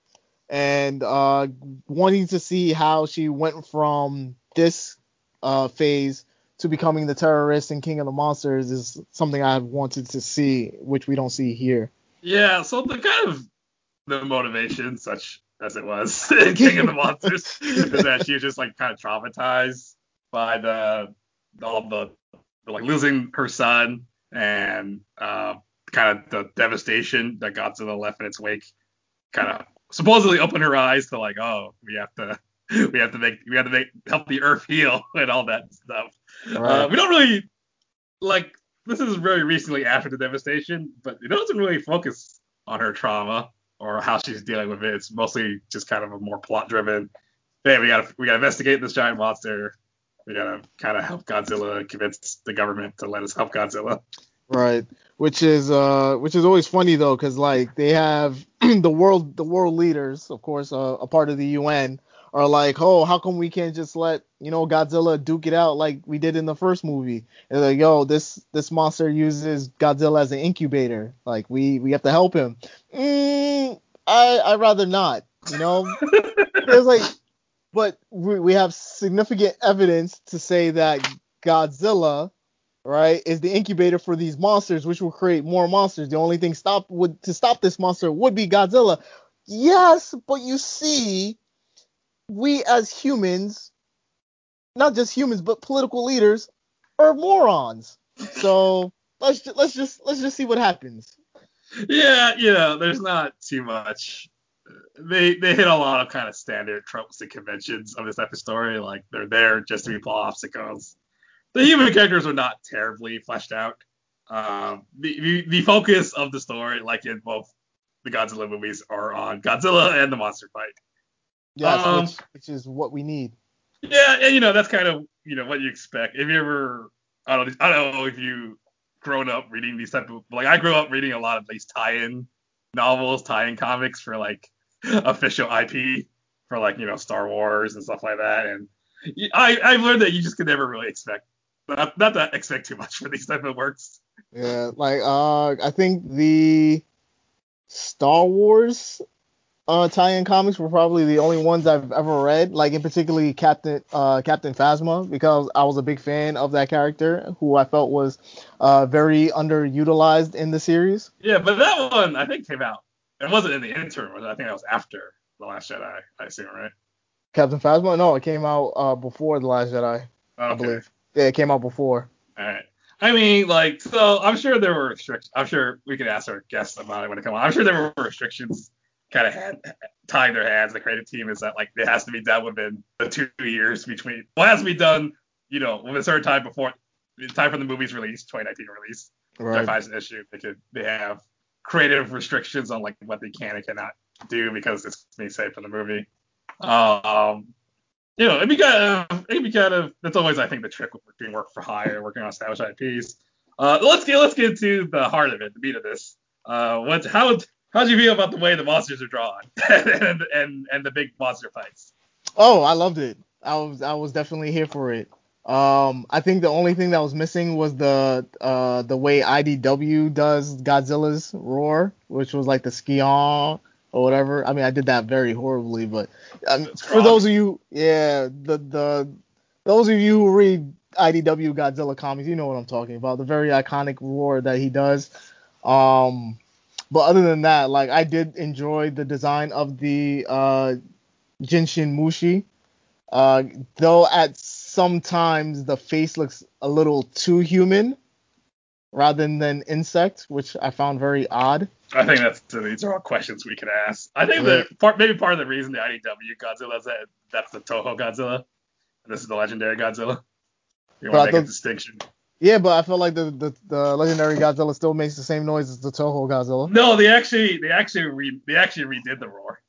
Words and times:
and 0.50 1.02
uh 1.02 1.48
wanting 1.88 2.28
to 2.28 2.40
see 2.40 2.72
how 2.74 3.06
she 3.08 3.28
went 3.30 3.66
from 3.68 4.36
this 4.56 4.98
uh 5.42 5.68
phase 5.70 6.24
to 6.60 6.70
becoming 6.70 7.08
the 7.08 7.16
terrorist 7.16 7.72
and 7.72 7.84
king 7.84 8.00
of 8.00 8.06
the 8.06 8.12
monsters 8.12 8.72
is 8.72 9.00
something 9.12 9.44
i 9.44 9.58
wanted 9.58 10.10
to 10.10 10.22
see 10.22 10.72
which 10.80 11.08
we 11.08 11.16
don't 11.16 11.32
see 11.32 11.54
here 11.54 11.92
Yeah, 12.22 12.64
so 12.64 12.82
the 12.82 12.98
kind 12.98 13.28
of 13.28 13.46
the 14.08 14.24
motivation, 14.24 14.98
such 14.98 15.42
as 15.62 15.76
it 15.76 15.86
was 15.86 16.32
in 16.32 16.54
King 16.56 16.80
of 16.80 16.88
the 16.88 16.94
Monsters, 16.94 17.58
is 17.62 17.92
that 17.92 18.26
she 18.26 18.34
was 18.34 18.42
just 18.42 18.58
like 18.58 18.76
kind 18.78 18.94
of 18.94 19.00
traumatized 19.00 19.96
by 20.32 20.58
the 20.58 21.14
all 21.64 21.88
the 21.90 22.12
like 22.68 22.84
losing 22.84 23.32
her 23.36 23.48
son 23.48 24.06
and 24.32 25.02
uh, 25.18 25.56
kind 25.92 26.18
of 26.18 26.30
the 26.30 26.50
devastation 26.56 27.38
that 27.40 27.54
Godzilla 27.54 27.98
left 27.98 28.20
in 28.20 28.26
its 28.26 28.40
wake. 28.40 28.66
Kind 29.32 29.50
of 29.50 29.66
supposedly 29.92 30.40
opened 30.40 30.64
her 30.64 30.76
eyes 30.76 31.08
to 31.08 31.20
like, 31.20 31.38
oh, 31.40 31.74
we 31.86 31.96
have 31.96 32.14
to. 32.16 32.40
We 32.92 33.00
have 33.00 33.12
to 33.12 33.18
make 33.18 33.40
we 33.50 33.56
have 33.58 33.66
to 33.66 33.72
make 33.72 33.88
help 34.08 34.28
the 34.28 34.42
Earth 34.42 34.66
heal 34.68 35.02
and 35.16 35.30
all 35.30 35.46
that 35.46 35.74
stuff. 35.74 36.14
Uh, 36.48 36.88
we 36.90 36.96
don't 36.96 37.10
really 37.10 37.44
like 38.22 38.56
this 38.86 39.00
is 39.00 39.16
very 39.16 39.44
recently 39.44 39.86
after 39.86 40.10
the 40.10 40.18
devastation, 40.18 40.92
but 41.04 41.18
it 41.24 41.30
doesn't 41.30 41.58
really 41.58 41.80
focus 41.80 42.40
on 42.68 42.80
her 42.80 42.92
trauma 42.94 43.50
or 43.80 44.02
how 44.02 44.18
she's 44.18 44.44
dealing 44.44 44.70
with 44.70 44.84
it. 44.84 44.94
It's 44.94 45.12
mostly 45.12 45.60
just 45.72 45.88
kind 45.88 46.04
of 46.04 46.12
a 46.12 46.20
more 46.20 46.40
plot 46.40 46.70
driven. 46.70 47.10
Hey, 47.64 47.80
we 47.80 47.88
gotta 47.88 48.14
we 48.18 48.26
gotta 48.26 48.38
investigate 48.38 48.82
this 48.82 48.94
giant 48.94 49.18
monster. 49.18 49.76
We 50.26 50.34
gotta 50.34 50.62
kind 50.80 50.98
of 50.98 51.04
help 51.04 51.26
Godzilla 51.26 51.88
convince 51.88 52.42
the 52.46 52.54
government 52.54 52.98
to 53.00 53.08
let 53.08 53.24
us 53.24 53.36
help 53.36 53.54
Godzilla. 53.54 54.02
right 54.50 54.86
which 55.18 55.42
is 55.42 55.72
uh 55.72 56.16
which 56.18 56.36
is 56.36 56.46
always 56.46 56.68
funny 56.68 56.96
though 56.96 57.16
because 57.16 57.38
like 57.38 57.76
they 57.76 57.90
have 57.90 58.46
the 58.62 58.90
world 58.90 59.36
the 59.38 59.44
world 59.44 59.76
leaders 59.76 60.30
of 60.30 60.42
course 60.42 60.72
uh, 60.72 60.98
a 61.00 61.08
part 61.08 61.30
of 61.30 61.38
the 61.38 61.58
un 61.58 62.00
are 62.36 62.48
like 62.48 62.82
oh 62.82 63.06
how 63.06 63.18
come 63.18 63.38
we 63.38 63.50
can't 63.50 63.74
just 63.74 63.96
let 63.96 64.22
you 64.42 64.52
know 64.52 64.68
godzilla 64.68 65.24
duke 65.24 65.48
it 65.48 65.54
out 65.54 65.78
like 65.78 66.02
we 66.06 66.20
did 66.20 66.36
in 66.36 66.46
the 66.46 66.56
first 66.56 66.84
movie 66.84 67.26
and 67.50 67.64
they're 67.64 67.72
like 67.72 67.80
yo 67.80 68.04
this 68.04 68.46
this 68.52 68.72
monster 68.72 69.10
uses 69.10 69.70
godzilla 69.70 70.22
as 70.22 70.34
an 70.34 70.40
incubator 70.40 71.14
like 71.26 71.50
we 71.50 71.80
we 71.80 71.94
have 71.94 72.02
to 72.02 72.12
help 72.12 72.34
him 72.34 72.58
mm, 72.94 73.80
i 74.06 74.40
i'd 74.46 74.60
rather 74.60 74.86
not 74.86 75.26
you 75.50 75.58
know 75.58 75.88
it's 76.02 76.86
like 76.86 77.02
but 77.72 77.98
we, 78.12 78.40
we 78.40 78.54
have 78.54 78.74
significant 78.74 79.56
evidence 79.64 80.20
to 80.26 80.38
say 80.38 80.72
that 80.72 81.00
godzilla 81.42 82.32
right, 82.84 83.24
is 83.26 83.42
the 83.42 83.52
incubator 83.52 83.98
for 83.98 84.16
these 84.16 84.38
monsters, 84.38 84.86
which 84.86 85.02
will 85.02 85.12
create 85.12 85.44
more 85.44 85.68
monsters. 85.68 86.10
The 86.10 86.18
only 86.18 86.38
thing 86.38 86.54
stop 86.54 86.86
would 86.90 87.20
to 87.24 87.34
stop 87.34 87.60
this 87.60 87.80
monster 87.80 88.12
would 88.12 88.36
be 88.36 88.48
Godzilla. 88.48 89.02
Yes, 89.48 90.14
but 90.28 90.42
you 90.42 90.60
see, 90.60 91.38
we 92.28 92.64
as 92.64 92.92
humans, 92.92 93.72
not 94.76 94.96
just 94.96 95.14
humans, 95.14 95.42
but 95.42 95.62
political 95.62 96.06
leaders, 96.06 96.50
are 97.00 97.14
morons. 97.14 97.98
So 98.18 98.92
let's 99.20 99.42
ju- 99.42 99.54
let's 99.56 99.74
just 99.74 100.02
let's 100.06 100.22
just 100.22 100.38
see 100.38 100.46
what 100.46 100.58
happens. 100.58 101.18
Yeah, 101.90 102.36
you 102.36 102.54
know, 102.54 102.78
there's 102.78 103.02
not 103.02 103.34
too 103.42 103.64
much. 103.64 104.30
They 104.98 105.36
they 105.36 105.56
hit 105.56 105.68
a 105.68 105.76
lot 105.76 106.02
of 106.02 106.12
kind 106.12 106.28
of 106.28 106.36
standard 106.36 106.86
tropes 106.86 107.22
and 107.22 107.30
conventions 107.30 107.96
of 107.96 108.06
this 108.06 108.16
type 108.16 108.32
of 108.32 108.40
story. 108.40 108.80
Like 108.80 109.04
they're 109.12 109.28
there 109.28 109.62
just 109.62 109.86
to 109.86 109.92
be 109.92 110.00
plot 110.00 110.28
obstacles. 110.28 110.96
The 111.54 111.64
human 111.64 111.94
characters 111.94 112.26
are 112.26 112.34
not 112.34 112.64
terribly 112.64 113.20
fleshed 113.20 113.52
out. 113.52 113.78
Um, 114.30 114.84
the, 115.00 115.20
the 115.20 115.50
the 115.50 115.62
focus 115.62 116.14
of 116.14 116.32
the 116.32 116.40
story, 116.40 116.80
like 116.80 117.06
in 117.06 117.20
both 117.20 117.52
the 118.04 118.12
Godzilla 118.12 118.50
movies, 118.50 118.84
are 118.90 119.14
on 119.14 119.42
Godzilla 119.42 120.02
and 120.04 120.12
the 120.12 120.18
monster 120.18 120.50
fight. 120.52 120.74
Yes, 121.56 121.86
Um, 121.86 122.02
which, 122.02 122.18
which 122.34 122.50
is 122.50 122.68
what 122.68 122.92
we 122.92 123.04
need. 123.04 123.34
Yeah, 123.82 124.18
and 124.22 124.34
you 124.34 124.40
know 124.40 124.54
that's 124.54 124.68
kind 124.68 124.88
of 124.88 125.06
you 125.24 125.36
know 125.36 125.46
what 125.46 125.62
you 125.62 125.70
expect. 125.70 126.16
If 126.16 126.28
you 126.28 126.40
ever, 126.40 126.92
I 127.26 127.38
don't, 127.38 127.56
I 127.60 127.70
don't 127.70 127.94
know 127.94 128.06
if 128.06 128.18
you 128.18 128.60
grown 129.02 129.30
up 129.30 129.48
reading 129.52 129.78
these 129.78 129.92
type 129.92 130.10
of 130.10 130.24
like 130.32 130.48
I 130.48 130.58
grew 130.58 130.74
up 130.74 130.92
reading 130.92 131.12
a 131.14 131.20
lot 131.20 131.38
of 131.38 131.46
these 131.48 131.66
tie-in 131.66 132.28
novels, 132.74 133.24
tie-in 133.24 133.56
comics 133.56 134.02
for 134.02 134.18
like 134.18 134.50
official 134.84 135.50
IP 135.52 136.08
for 136.50 136.60
like 136.60 136.78
you 136.78 136.86
know 136.86 136.96
Star 136.96 137.28
Wars 137.28 137.76
and 137.76 137.84
stuff 137.84 138.04
like 138.04 138.18
that. 138.18 138.48
And 138.48 138.68
I 139.34 139.60
I've 139.64 139.82
learned 139.82 140.02
that 140.02 140.14
you 140.14 140.22
just 140.22 140.38
can 140.38 140.48
never 140.48 140.68
really 140.68 140.88
expect 140.88 141.26
not, 141.68 141.98
not 141.98 142.14
to 142.14 142.30
expect 142.34 142.68
too 142.68 142.76
much 142.76 142.96
for 142.98 143.10
these 143.10 143.26
type 143.26 143.44
of 143.44 143.56
works. 143.56 144.00
Yeah, 144.32 144.72
like 144.76 145.02
uh, 145.02 145.52
I 145.52 145.72
think 145.72 146.10
the 146.10 146.84
Star 147.68 148.26
Wars 148.26 149.02
uh 149.68 149.88
tie-in 149.88 150.26
comics 150.26 150.60
were 150.60 150.70
probably 150.70 151.06
the 151.06 151.20
only 151.20 151.42
ones 151.42 151.66
I've 151.66 151.92
ever 151.92 152.22
read. 152.22 152.52
Like 152.52 152.74
in 152.74 152.82
particularly 152.82 153.34
Captain 153.34 153.84
uh 153.94 154.22
Captain 154.24 154.54
Phasma 154.54 155.10
because 155.10 155.50
I 155.56 155.64
was 155.64 155.78
a 155.78 155.82
big 155.82 156.00
fan 156.00 156.38
of 156.38 156.52
that 156.52 156.70
character 156.70 157.34
who 157.40 157.56
I 157.56 157.66
felt 157.66 157.92
was 157.92 158.18
uh 158.60 158.86
very 158.86 159.30
underutilized 159.30 160.36
in 160.36 160.52
the 160.52 160.60
series. 160.60 161.12
Yeah, 161.20 161.40
but 161.40 161.56
that 161.58 161.92
one 161.92 162.16
I 162.16 162.26
think 162.26 162.48
came 162.48 162.62
out. 162.62 162.84
It 163.22 163.32
wasn't 163.32 163.54
in 163.56 163.62
the 163.62 163.74
interim. 163.74 164.24
I 164.24 164.36
think 164.36 164.48
that 164.48 164.54
was 164.54 164.66
after 164.70 165.14
the 165.40 165.46
Last 165.46 165.72
Jedi. 165.72 166.00
I 166.20 166.24
assume, 166.26 166.48
right? 166.54 166.72
Captain 167.34 167.60
Phasma? 167.60 167.98
No, 167.98 168.16
it 168.16 168.24
came 168.24 168.46
out 168.46 168.74
uh 168.76 168.96
before 168.96 169.40
the 169.40 169.48
Last 169.48 169.72
Jedi, 169.72 169.96
Okay. 169.96 170.08
I 170.38 170.54
believe. 170.54 170.92
Yeah, 171.16 171.24
it 171.24 171.36
came 171.36 171.50
out 171.50 171.62
before. 171.62 172.10
All 172.38 172.46
right. 172.46 172.64
I 173.02 173.12
mean, 173.12 173.48
like, 173.48 173.82
so 173.82 174.20
I'm 174.22 174.38
sure 174.38 174.58
there 174.58 174.74
were 174.74 174.88
restrictions. 174.88 175.32
I'm 175.36 175.46
sure 175.46 175.80
we 175.86 175.98
could 175.98 176.08
ask 176.08 176.30
our 176.30 176.46
guests 176.50 176.80
about 176.80 177.04
it 177.04 177.10
when 177.10 177.18
it 177.18 177.24
come 177.24 177.34
on. 177.34 177.42
I'm 177.42 177.52
sure 177.52 177.64
there 177.64 177.94
were 177.98 178.04
restrictions 178.04 178.72
kind 179.16 179.28
of 179.28 179.34
had 179.34 179.58
tying 180.08 180.34
their 180.34 180.48
hands. 180.48 180.74
The 180.74 180.80
creative 180.82 181.06
team 181.06 181.30
is 181.30 181.40
that 181.40 181.56
like 181.56 181.70
it 181.78 181.88
has 181.88 182.04
to 182.04 182.12
be 182.12 182.22
done 182.22 182.44
within 182.44 182.84
the 183.00 183.10
two 183.10 183.30
years 183.40 183.86
between. 183.86 184.26
Well, 184.36 184.46
it 184.46 184.50
has 184.50 184.60
to 184.60 184.66
be 184.66 184.74
done, 184.74 185.14
you 185.50 185.60
know, 185.60 185.82
with 185.84 185.96
a 185.96 186.04
certain 186.04 186.24
time 186.24 186.44
before 186.44 186.74
the 187.18 187.28
time 187.28 187.52
for 187.52 187.58
the 187.58 187.66
movie's 187.66 187.94
release, 187.94 188.24
2019 188.26 188.68
release. 188.82 189.12
Which 189.38 189.48
I 189.48 189.58
Right. 189.60 189.66
find 189.66 189.80
is 189.80 189.88
an 189.88 189.98
issue. 189.98 190.24
They 190.32 190.38
could 190.40 190.62
they 190.74 190.84
have 190.84 191.22
creative 191.64 192.14
restrictions 192.14 192.72
on 192.72 192.82
like 192.82 192.96
what 193.06 193.22
they 193.22 193.30
can 193.30 193.56
and 193.56 193.66
cannot 193.66 193.92
do 194.30 194.52
because 194.52 194.86
it's 194.86 195.08
being 195.18 195.30
saved 195.30 195.56
for 195.56 195.62
the 195.62 195.68
movie. 195.68 196.06
Um, 196.62 197.48
you 198.18 198.28
know, 198.28 198.38
it'd 198.38 198.50
be 198.50 198.58
kind 198.58 199.06
of 199.12 199.26
it'd 199.30 199.44
be 199.44 199.52
kind 199.52 199.74
of 199.74 199.94
that's 200.04 200.16
always 200.16 200.40
I 200.40 200.48
think 200.48 200.62
the 200.62 200.70
trick 200.70 200.94
with 200.94 201.04
doing 201.18 201.32
work 201.34 201.48
for 201.54 201.62
hire, 201.62 202.02
working 202.04 202.24
on 202.24 202.30
established 202.30 202.62
IPs. 202.62 203.16
Uh, 203.58 203.80
let's 203.82 204.06
get 204.06 204.18
let's 204.20 204.34
get 204.34 204.60
to 204.60 204.88
the 204.92 205.04
heart 205.06 205.32
of 205.32 205.42
it, 205.42 205.54
the 205.54 205.60
meat 205.60 205.76
of 205.76 205.84
this. 205.84 206.18
Uh, 206.46 206.80
what 206.80 207.06
how 207.06 207.38
how'd 207.76 207.90
you 207.90 207.98
feel 207.98 208.14
about 208.14 208.32
the 208.32 208.38
way 208.38 208.56
the 208.56 208.64
monsters 208.64 209.02
are 209.04 209.08
drawn 209.08 209.42
and, 209.70 210.24
and 210.34 210.68
and 210.72 210.86
the 210.86 210.92
big 210.92 211.12
monster 211.20 211.52
fights? 211.54 211.94
Oh, 212.36 212.64
I 212.64 212.74
loved 212.74 212.98
it. 212.98 213.18
I 213.44 213.58
was 213.58 213.82
I 213.82 213.94
was 213.94 214.12
definitely 214.12 214.52
here 214.52 214.66
for 214.66 214.92
it. 214.92 215.12
Um, 215.46 216.08
I 216.10 216.22
think 216.22 216.42
the 216.42 216.50
only 216.50 216.74
thing 216.74 216.90
that 216.90 217.02
was 217.02 217.14
missing 217.14 217.56
was 217.56 217.76
the 217.76 218.26
uh 218.42 218.82
the 218.82 218.98
way 218.98 219.22
IDW 219.22 220.12
does 220.14 220.60
Godzilla's 220.60 221.32
roar, 221.36 221.94
which 222.08 222.34
was 222.34 222.48
like 222.48 222.64
the 222.64 222.72
skion 222.72 223.60
or 223.92 224.04
whatever. 224.04 224.48
I 224.48 224.54
mean, 224.54 224.66
I 224.66 224.72
did 224.72 224.88
that 224.88 225.06
very 225.06 225.34
horribly, 225.34 225.86
but 225.86 226.10
um, 226.48 226.66
for 226.76 227.04
those 227.04 227.26
of 227.26 227.32
you, 227.32 227.60
yeah, 227.70 228.24
the 228.24 228.58
the 228.58 229.08
those 229.66 229.88
of 229.88 230.00
you 230.00 230.20
who 230.20 230.36
read 230.36 230.74
IDW 231.00 231.54
Godzilla 231.54 231.96
comics, 231.96 232.28
you 232.28 232.36
know 232.36 232.48
what 232.48 232.56
I'm 232.56 232.66
talking 232.66 232.96
about. 232.96 233.20
The 233.20 233.24
very 233.24 233.50
iconic 233.50 233.98
roar 234.02 234.42
that 234.42 234.58
he 234.58 234.70
does. 234.70 235.12
Um, 235.64 236.40
but 236.92 237.02
other 237.02 237.22
than 237.22 237.42
that, 237.44 237.70
like 237.70 237.90
I 237.90 238.04
did 238.04 238.36
enjoy 238.36 238.90
the 238.90 239.06
design 239.06 239.52
of 239.52 239.78
the 239.78 240.26
uh 240.28 240.76
Jinshin 241.42 241.96
Mushi. 241.96 242.44
Uh, 243.12 243.44
though 243.78 244.08
at 244.08 244.36
sometimes 244.36 245.64
the 245.64 245.78
face 245.78 246.18
looks 246.18 246.44
a 246.62 246.68
little 246.68 247.04
too 247.04 247.40
human 247.40 247.96
rather 248.92 249.28
than 249.28 249.62
insect, 249.68 250.26
which 250.28 250.58
I 250.62 250.72
found 250.72 251.00
very 251.00 251.28
odd. 251.30 251.68
I 251.94 252.06
think 252.06 252.20
that's 252.20 252.42
these 252.42 252.84
are 252.84 252.94
all 252.94 253.00
questions 253.00 253.46
we 253.46 253.56
could 253.56 253.70
ask. 253.88 254.10
I 254.16 254.26
think 254.26 254.44
yeah. 254.44 254.56
that 254.56 254.80
part 254.80 254.98
maybe 254.98 255.14
part 255.14 255.34
of 255.34 255.40
the 255.40 255.46
reason 255.46 255.74
the 255.74 255.80
IDW 255.80 256.38
Godzilla 256.42 256.80
is 256.80 256.86
that 256.86 257.06
that's 257.32 257.52
the 257.52 257.60
Toho 257.60 257.98
Godzilla, 257.98 258.44
and 259.04 259.14
this 259.14 259.22
is 259.22 259.28
the 259.28 259.36
legendary 259.36 259.78
Godzilla. 259.78 260.22
You 261.02 261.12
want 261.12 261.20
to 261.20 261.26
make 261.26 261.32
thought, 261.34 261.44
a 261.44 261.46
distinction. 261.46 262.00
Yeah, 262.40 262.58
but 262.58 262.78
I 262.78 262.82
feel 262.82 262.98
like 262.98 263.14
the, 263.14 263.32
the, 263.32 263.56
the 263.68 263.96
legendary 263.96 264.36
Godzilla 264.36 264.76
still 264.76 264.94
makes 264.94 265.16
the 265.16 265.24
same 265.24 265.46
noise 265.46 265.70
as 265.70 265.80
the 265.80 265.92
Toho 265.92 266.30
Godzilla. 266.30 266.70
No, 266.70 266.96
they 266.96 267.08
actually 267.08 267.58
they 267.58 267.70
actually 267.70 268.06
re, 268.06 268.40
they 268.46 268.56
actually 268.56 268.98
redid 268.98 269.20
the 269.20 269.30
roar. 269.30 269.62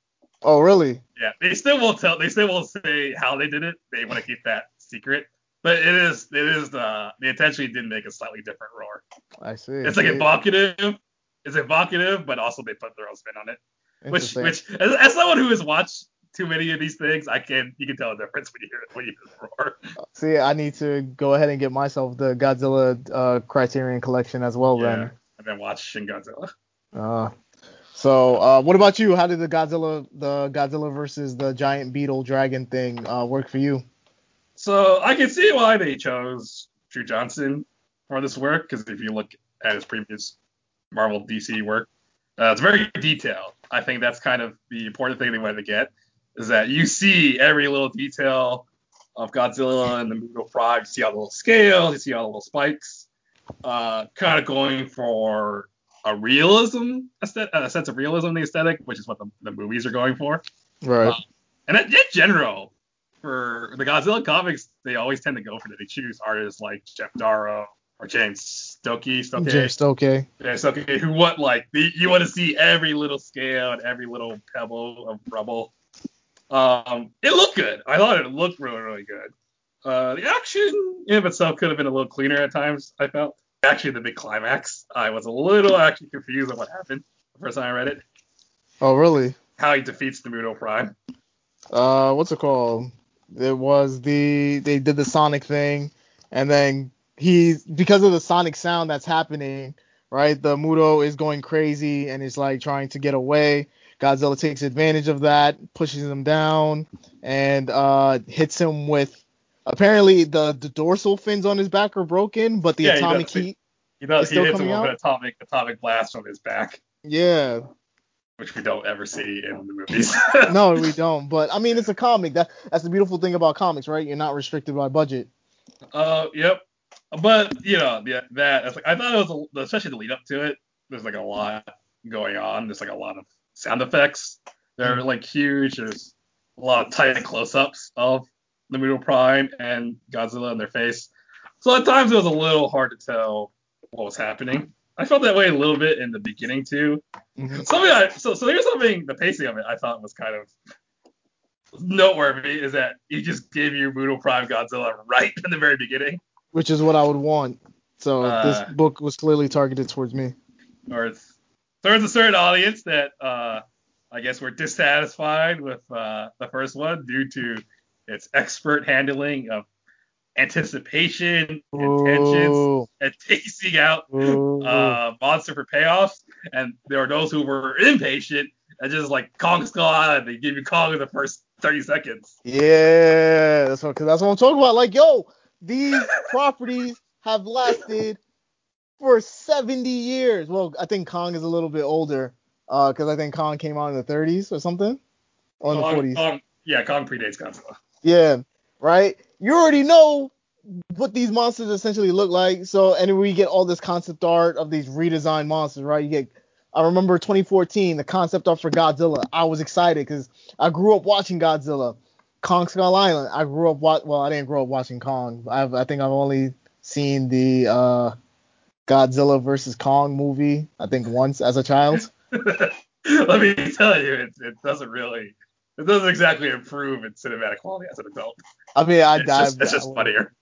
Oh 0.43 0.61
really? 0.61 1.01
Yeah, 1.21 1.33
they 1.41 1.55
still 1.55 1.81
won't 1.81 1.99
tell. 1.99 2.19
They 2.19 2.29
still 2.29 2.49
won't 2.49 2.69
say 2.69 3.15
how 3.15 3.37
they 3.37 3.49
did 3.49 3.63
it. 3.63 3.77
They 3.93 4.05
want 4.05 4.21
to 4.21 4.27
keep 4.27 4.43
that 4.45 4.65
secret. 4.79 5.27
But 5.63 5.79
it 5.79 5.95
is 5.95 6.29
it 6.33 6.47
is 6.47 6.71
the 6.71 7.13
they 7.21 7.29
intentionally 7.29 7.73
did 7.73 7.87
make 7.87 8.05
a 8.05 8.11
slightly 8.11 8.41
different 8.41 8.73
roar. 8.79 9.03
I 9.41 9.55
see. 9.55 9.73
It's 9.73 9.97
like 9.97 10.07
evocative. 10.07 10.97
It's 11.45 11.57
evocative, 11.57 12.27
but 12.27 12.39
also 12.39 12.63
they 12.63 12.75
put 12.75 12.97
their 12.97 13.09
own 13.09 13.17
spin 13.17 13.35
on 13.41 13.49
it. 13.49 13.59
Which 14.11 14.35
which 14.35 14.69
as, 14.79 14.95
as 14.95 15.15
someone 15.15 15.39
who 15.39 15.49
has 15.49 15.63
watched 15.65 16.07
too 16.37 16.47
many 16.47 16.71
of 16.71 16.79
these 16.79 16.97
things, 16.97 17.27
I 17.27 17.39
can 17.39 17.75
you 17.79 17.87
can 17.87 17.97
tell 17.97 18.11
the 18.11 18.25
difference 18.25 18.53
when 18.53 18.63
you 18.63 18.69
hear 18.71 18.81
when 18.93 19.07
you 19.07 19.13
hear 19.13 19.39
the 19.41 19.65
roar. 19.65 20.07
See, 20.13 20.39
I 20.39 20.53
need 20.53 20.75
to 20.75 21.03
go 21.03 21.35
ahead 21.35 21.49
and 21.49 21.59
get 21.59 21.73
myself 21.73 22.17
the 22.17 22.35
Godzilla 22.35 22.99
uh, 23.13 23.41
Criterion 23.41 24.01
collection 24.01 24.43
as 24.43 24.57
well 24.57 24.79
yeah, 24.81 24.97
then. 24.97 25.11
And 25.39 25.47
then 25.47 25.59
watch 25.59 25.83
Shin 25.83 26.07
Godzilla. 26.07 26.51
Uh, 26.95 27.31
so, 27.95 28.37
uh, 28.37 28.63
what 28.63 28.77
about 28.77 28.99
you? 28.99 29.17
How 29.17 29.27
did 29.27 29.39
the 29.39 29.49
Godzilla, 29.49 30.07
the 30.13 30.51
Godzilla 30.51 30.95
versus 30.95 31.37
the 31.37 31.55
giant 31.55 31.93
beetle 31.95 32.23
dragon 32.23 32.67
thing 32.67 33.07
uh, 33.07 33.25
work 33.25 33.49
for 33.49 33.59
you? 33.59 33.83
So 34.55 35.01
I 35.03 35.15
can 35.15 35.31
see 35.31 35.53
why 35.53 35.77
they 35.79 35.97
chose 35.97 36.69
Drew 36.91 37.05
Johnson 37.05 37.65
for 38.09 38.21
this 38.21 38.37
work 38.37 38.69
because 38.69 38.87
if 38.89 39.01
you 39.01 39.11
look 39.11 39.31
at 39.65 39.75
his 39.75 39.85
previous 39.85 40.37
Marvel 40.93 41.27
DC 41.27 41.63
work, 41.63 41.89
uh, 42.39 42.53
it's 42.53 42.61
very 42.61 42.91
detailed. 43.01 43.53
I 43.71 43.81
think 43.81 44.01
that's 44.01 44.21
kind 44.21 44.43
of 44.43 44.57
the 44.71 44.87
important 44.87 45.19
thing 45.19 45.33
they 45.33 45.39
wanted 45.39 45.57
to 45.57 45.63
get 45.63 45.91
is 46.37 46.49
that 46.49 46.69
you 46.69 46.87
see 46.87 47.39
every 47.39 47.69
little 47.69 47.89
detail 47.89 48.67
of 49.17 49.33
Godzilla 49.33 50.01
and 50.01 50.11
the 50.11 50.15
Muto 50.15 50.51
Prime. 50.51 50.81
You 50.81 50.85
see 50.85 51.03
all 51.03 51.13
the 51.13 51.17
little 51.17 51.31
scales, 51.31 51.93
you 51.95 51.99
see 51.99 52.13
all 52.13 52.25
the 52.25 52.29
little 52.29 52.41
spikes, 52.41 53.09
uh, 53.65 54.07
kind 54.15 54.39
of 54.39 54.45
going 54.45 54.89
for 54.89 55.69
a 56.05 56.15
realism, 56.15 57.01
a 57.23 57.27
sense 57.27 57.89
of 57.89 57.97
realism 57.97 58.29
in 58.29 58.35
the 58.35 58.43
aesthetic, 58.43 58.81
which 58.85 58.99
is 58.99 59.09
what 59.09 59.19
the, 59.19 59.27
the 59.43 59.51
movies 59.51 59.87
are 59.87 59.91
going 59.91 60.17
for. 60.17 60.43
Right. 60.83 61.09
Uh, 61.09 61.15
and 61.69 61.77
in 61.79 61.95
general, 62.13 62.73
for 63.23 63.75
the 63.77 63.85
Godzilla 63.85 64.25
comics, 64.25 64.69
they 64.85 64.97
always 64.97 65.21
tend 65.21 65.37
to 65.37 65.43
go 65.43 65.59
for 65.59 65.69
that. 65.69 65.79
They 65.79 65.87
choose 65.87 66.21
artists 66.25 66.61
like 66.61 66.85
Geof 66.85 67.09
Darrow 67.17 67.67
or 67.99 68.07
James 68.07 68.79
Stokoe. 68.85 69.21
Stokoe. 69.21 69.51
James 69.51 69.77
Stokoe. 69.77 70.27
Yeah, 70.39 70.53
Stokoe. 70.53 70.99
Who 70.99 71.13
want 71.13 71.39
like 71.39 71.67
the, 71.73 71.91
you 71.97 72.09
want 72.09 72.23
to 72.23 72.29
see 72.29 72.57
every 72.57 72.95
little 72.95 73.19
scale 73.19 73.73
and 73.73 73.83
every 73.83 74.07
little 74.07 74.39
pebble 74.55 75.09
of 75.09 75.19
rubble. 75.29 75.73
Um, 76.51 77.11
it 77.23 77.33
looked 77.33 77.57
good. 77.57 77.83
I 77.87 77.97
thought 77.97 78.21
it 78.21 78.27
looked 78.31 78.59
really 78.59 78.81
really 78.81 79.05
good. 79.05 79.33
Uh, 79.85 80.15
the 80.15 80.29
action 80.29 81.05
in 81.07 81.17
of 81.17 81.27
itself 81.27 81.57
could 81.57 81.69
have 81.69 81.77
been 81.77 81.87
a 81.87 81.91
little 81.91 82.09
cleaner 82.09 82.37
at 82.37 82.53
times. 82.53 82.93
I 82.99 83.09
felt 83.09 83.37
actually 83.63 83.93
the 83.93 84.01
big 84.01 84.15
climax. 84.15 84.85
I 84.95 85.11
was 85.11 85.27
a 85.27 85.31
little 85.31 85.77
actually 85.77 86.09
confused 86.09 86.51
on 86.51 86.59
what 86.59 86.69
happened 86.69 87.05
the 87.35 87.41
first 87.41 87.57
time 87.57 87.67
I 87.67 87.71
read 87.73 87.89
it. 87.89 87.99
Oh 88.81 88.95
really? 88.95 89.35
How 89.59 89.75
he 89.75 89.83
defeats 89.83 90.21
the 90.21 90.29
Muto 90.29 90.57
Prime. 90.59 90.97
Uh, 91.71 92.13
what's 92.15 92.33
it 92.33 92.39
called? 92.39 92.91
It 93.39 93.57
was 93.57 94.01
the 94.01 94.61
they 94.61 94.79
did 94.79 94.97
the 94.97 95.05
Sonic 95.05 95.45
thing, 95.45 95.91
and 96.31 96.51
then 96.51 96.91
he's 97.17 97.65
because 97.65 98.03
of 98.03 98.13
the 98.13 98.21
Sonic 98.21 98.57
sound 98.57 98.91
that's 98.91 99.05
happening, 99.05 99.75
right? 100.11 100.41
The 100.41 100.57
Muto 100.57 101.05
is 101.05 101.17
going 101.17 101.43
crazy 101.43 102.09
and 102.09 102.23
is 102.23 102.37
like 102.37 102.61
trying 102.61 102.89
to 102.91 102.99
get 102.99 103.15
away. 103.15 103.69
Godzilla 104.01 104.39
takes 104.39 104.63
advantage 104.63 105.09
of 105.09 105.21
that, 105.21 105.57
pushes 105.75 106.05
him 106.05 106.23
down, 106.23 106.87
and 107.23 107.71
uh, 107.71 108.19
hits 108.27 108.61
him 108.61 108.89
with. 108.89 109.23
Apparently, 109.65 110.25
the, 110.25 110.53
the 110.53 110.69
dorsal 110.69 111.17
fins 111.17 111.45
on 111.45 111.59
his 111.59 111.69
back 111.69 111.97
are 111.97 112.05
broken, 112.05 112.61
but 112.61 112.77
the 112.77 112.85
yeah, 112.85 112.97
atomic 112.97 113.29
he 113.29 113.41
heat. 113.41 113.59
He 113.99 114.07
does. 114.07 114.31
He 114.31 114.39
hits 114.39 114.61
him 114.61 114.69
with 114.69 114.79
an 114.79 114.87
atomic 114.87 115.37
atomic 115.41 115.81
blast 115.81 116.15
on 116.15 116.25
his 116.25 116.39
back. 116.39 116.81
Yeah, 117.03 117.61
which 118.37 118.55
we 118.55 118.63
don't 118.63 118.87
ever 118.87 119.07
see 119.07 119.43
in 119.45 119.67
the 119.67 119.73
movies. 119.73 120.15
no, 120.53 120.75
we 120.75 120.93
don't. 120.97 121.29
But 121.29 121.53
I 121.53 121.59
mean, 121.59 121.79
it's 121.79 121.89
a 121.89 121.95
comic. 121.95 122.35
That 122.35 122.51
that's 122.71 122.85
the 122.85 122.91
beautiful 122.91 123.19
thing 123.19 123.35
about 123.35 123.57
comics, 123.57 123.89
right? 123.89 124.07
You're 124.07 124.17
not 124.17 124.35
restricted 124.35 124.77
by 124.77 124.89
budget. 124.89 125.29
Uh, 125.93 126.27
yep. 126.35 126.63
But 127.23 127.65
you 127.65 127.79
know, 127.79 128.03
yeah, 128.07 128.23
that 128.33 128.75
like, 128.75 128.87
I 128.87 128.95
thought 128.95 129.15
it 129.15 129.29
was 129.29 129.49
a, 129.57 129.61
especially 129.61 129.91
the 129.91 129.97
lead 129.97 130.13
up 130.13 130.25
to 130.27 130.45
it. 130.45 130.59
There's 130.91 131.05
like 131.05 131.15
a 131.15 131.21
lot 131.21 131.67
going 132.09 132.37
on. 132.37 132.67
There's 132.67 132.81
like 132.81 132.91
a 132.91 132.95
lot 132.95 133.17
of 133.17 133.25
sound 133.57 133.83
effects. 133.83 134.39
They're 134.77 135.03
like 135.03 135.25
huge. 135.25 135.77
There's 135.77 136.15
a 136.59 136.65
lot 136.65 136.87
of 136.87 136.93
tight 136.93 137.25
close-ups 137.25 137.93
of 137.97 138.27
the 138.71 138.79
Muto 138.79 139.03
Prime 139.03 139.49
and 139.59 139.97
Godzilla 140.13 140.53
in 140.53 140.59
their 140.59 140.69
face. 140.69 141.09
So 141.61 141.75
at 141.75 141.85
times 141.85 142.13
it 142.13 142.17
was 142.17 142.27
a 142.27 142.31
little 142.31 142.69
hard 142.69 142.93
to 142.93 143.05
tell 143.05 143.53
what 143.91 144.05
was 144.05 144.17
happening. 144.17 144.73
I 144.99 145.05
felt 145.05 145.23
that 145.23 145.35
way 145.35 145.49
a 145.49 145.55
little 145.55 145.77
bit 145.77 145.99
in 145.99 146.11
the 146.11 146.19
beginning 146.19 146.65
too. 146.65 147.03
Mm-hmm. 147.39 147.63
Something 147.63 147.91
I, 147.91 148.09
so 148.09 148.35
so 148.35 148.47
here's 148.47 148.65
something 148.65 149.07
the 149.07 149.15
pacing 149.15 149.47
of 149.47 149.59
it 149.59 149.65
I 149.69 149.77
thought 149.77 150.03
was 150.03 150.13
kind 150.13 150.35
of 150.35 150.49
noteworthy 151.81 152.61
is 152.61 152.73
that 152.73 152.95
he 153.09 153.23
just 153.23 153.53
gave 153.53 153.75
you 153.75 153.93
Muto 153.93 154.21
Prime 154.21 154.47
Godzilla 154.47 154.93
right 155.07 155.33
in 155.45 155.51
the 155.51 155.59
very 155.59 155.77
beginning. 155.77 156.19
Which 156.53 156.71
is 156.71 156.83
what 156.83 156.97
I 156.97 157.03
would 157.03 157.17
want. 157.17 157.61
So 157.99 158.25
uh, 158.25 158.45
this 158.45 158.75
book 158.75 159.01
was 159.01 159.17
clearly 159.17 159.49
targeted 159.49 159.89
towards 159.89 160.15
me. 160.15 160.35
Or 160.91 161.07
it's 161.07 161.36
there's 161.87 162.03
a 162.03 162.09
certain 162.09 162.35
audience 162.35 162.83
that 162.83 163.13
uh, 163.21 163.61
I 164.11 164.21
guess 164.21 164.41
were 164.41 164.51
dissatisfied 164.51 165.61
with 165.61 165.81
uh, 165.91 166.29
the 166.41 166.49
first 166.49 166.75
one 166.75 167.07
due 167.07 167.29
to 167.31 167.63
its 168.09 168.29
expert 168.35 168.87
handling 168.87 169.51
of 169.51 169.65
anticipation 170.37 171.63
and 171.73 172.05
tensions 172.05 172.89
and 173.01 173.15
tasting 173.27 173.79
out 173.79 174.05
uh, 174.13 175.13
monster 175.21 175.55
for 175.55 175.65
payoffs. 175.65 176.23
And 176.53 176.75
there 176.89 176.99
are 176.99 177.09
those 177.09 177.31
who 177.31 177.43
were 177.43 177.77
impatient 177.79 178.51
and 178.81 178.91
just 178.91 179.11
like 179.11 179.37
Kong 179.39 179.65
Skull 179.65 179.89
Island, 179.89 180.29
they 180.29 180.37
give 180.37 180.57
you 180.57 180.65
Kong 180.65 180.93
in 180.93 180.99
the 180.99 181.07
first 181.07 181.45
30 181.61 181.83
seconds. 181.83 182.37
Yeah, 182.45 183.65
that's 183.65 183.83
what, 183.83 183.97
cause 183.97 184.07
that's 184.07 184.21
what 184.21 184.29
I'm 184.29 184.37
talking 184.37 184.59
about. 184.59 184.75
Like, 184.75 184.95
yo, 184.95 185.27
these 185.63 186.03
properties 186.31 187.01
have 187.23 187.47
lasted 187.47 188.19
for 188.99 189.21
70 189.21 189.89
years. 189.89 190.49
Well, 190.49 190.75
I 190.79 190.87
think 190.87 191.09
Kong 191.09 191.35
is 191.35 191.43
a 191.43 191.49
little 191.49 191.69
bit 191.69 191.83
older, 191.83 192.33
uh, 192.69 192.93
because 192.93 193.09
I 193.09 193.17
think 193.17 193.35
Kong 193.35 193.59
came 193.59 193.77
out 193.79 193.89
in 193.89 193.97
the 193.97 194.05
30s 194.05 194.53
or 194.53 194.61
something, 194.61 194.99
or 195.59 195.75
in 195.75 195.81
Kong, 195.81 195.97
the 195.97 196.03
40s. 196.03 196.15
Kong, 196.17 196.41
yeah, 196.65 196.83
Kong 196.83 197.07
predates 197.07 197.41
Godzilla. 197.41 197.77
Yeah, 198.03 198.39
right? 198.81 199.17
You 199.41 199.55
already 199.55 199.83
know 199.83 200.31
what 200.97 201.15
these 201.15 201.31
monsters 201.31 201.69
essentially 201.69 202.13
look 202.13 202.31
like. 202.31 202.67
So, 202.67 202.95
and 202.95 203.19
we 203.19 203.33
get 203.33 203.49
all 203.49 203.65
this 203.65 203.81
concept 203.81 204.25
art 204.25 204.57
of 204.57 204.71
these 204.71 204.87
redesigned 204.89 205.47
monsters, 205.47 205.85
right? 205.85 206.03
You 206.03 206.11
get, 206.11 206.33
I 206.75 206.83
remember 206.83 207.19
2014, 207.19 207.97
the 207.97 208.05
concept 208.05 208.49
art 208.49 208.61
for 208.61 208.71
Godzilla. 208.71 209.25
I 209.33 209.45
was 209.45 209.61
excited 209.61 210.07
because 210.07 210.29
I 210.59 210.71
grew 210.71 210.95
up 210.97 211.05
watching 211.05 211.39
Godzilla. 211.39 211.97
Kong 212.43 212.69
Skull 212.69 212.95
Island. 212.95 213.31
I 213.33 213.45
grew 213.45 213.71
up 213.71 213.79
wa- 213.79 214.01
well, 214.05 214.21
I 214.21 214.31
didn't 214.31 214.47
grow 214.47 214.63
up 214.63 214.69
watching 214.69 215.01
Kong. 215.01 215.45
I've, 215.51 215.75
I 215.75 215.85
think 215.85 216.01
I've 216.01 216.11
only 216.11 216.55
seen 216.81 217.29
the 217.29 217.67
uh, 217.67 218.11
Godzilla 218.87 219.43
versus 219.43 219.75
Kong 219.75 220.17
movie. 220.17 220.69
I 220.79 220.87
think 220.87 221.09
once 221.09 221.41
as 221.41 221.57
a 221.57 221.63
child. 221.63 222.11
Let 222.33 223.41
me 223.41 223.55
tell 223.73 224.03
you, 224.03 224.15
it, 224.15 224.35
it 224.41 224.55
doesn't 224.65 224.89
really 224.89 225.35
it 225.79 225.87
doesn't 225.87 226.09
exactly 226.09 226.49
improve 226.49 227.05
in 227.05 227.13
cinematic 227.13 227.59
quality 227.59 227.87
as 227.91 227.99
an 227.99 228.07
adult. 228.11 228.37
I 228.75 228.85
mean, 228.85 229.03
I, 229.03 229.17
it's, 229.17 229.27
just, 229.27 229.61
it's 229.61 229.73
just 229.73 229.95
funnier. 229.95 230.33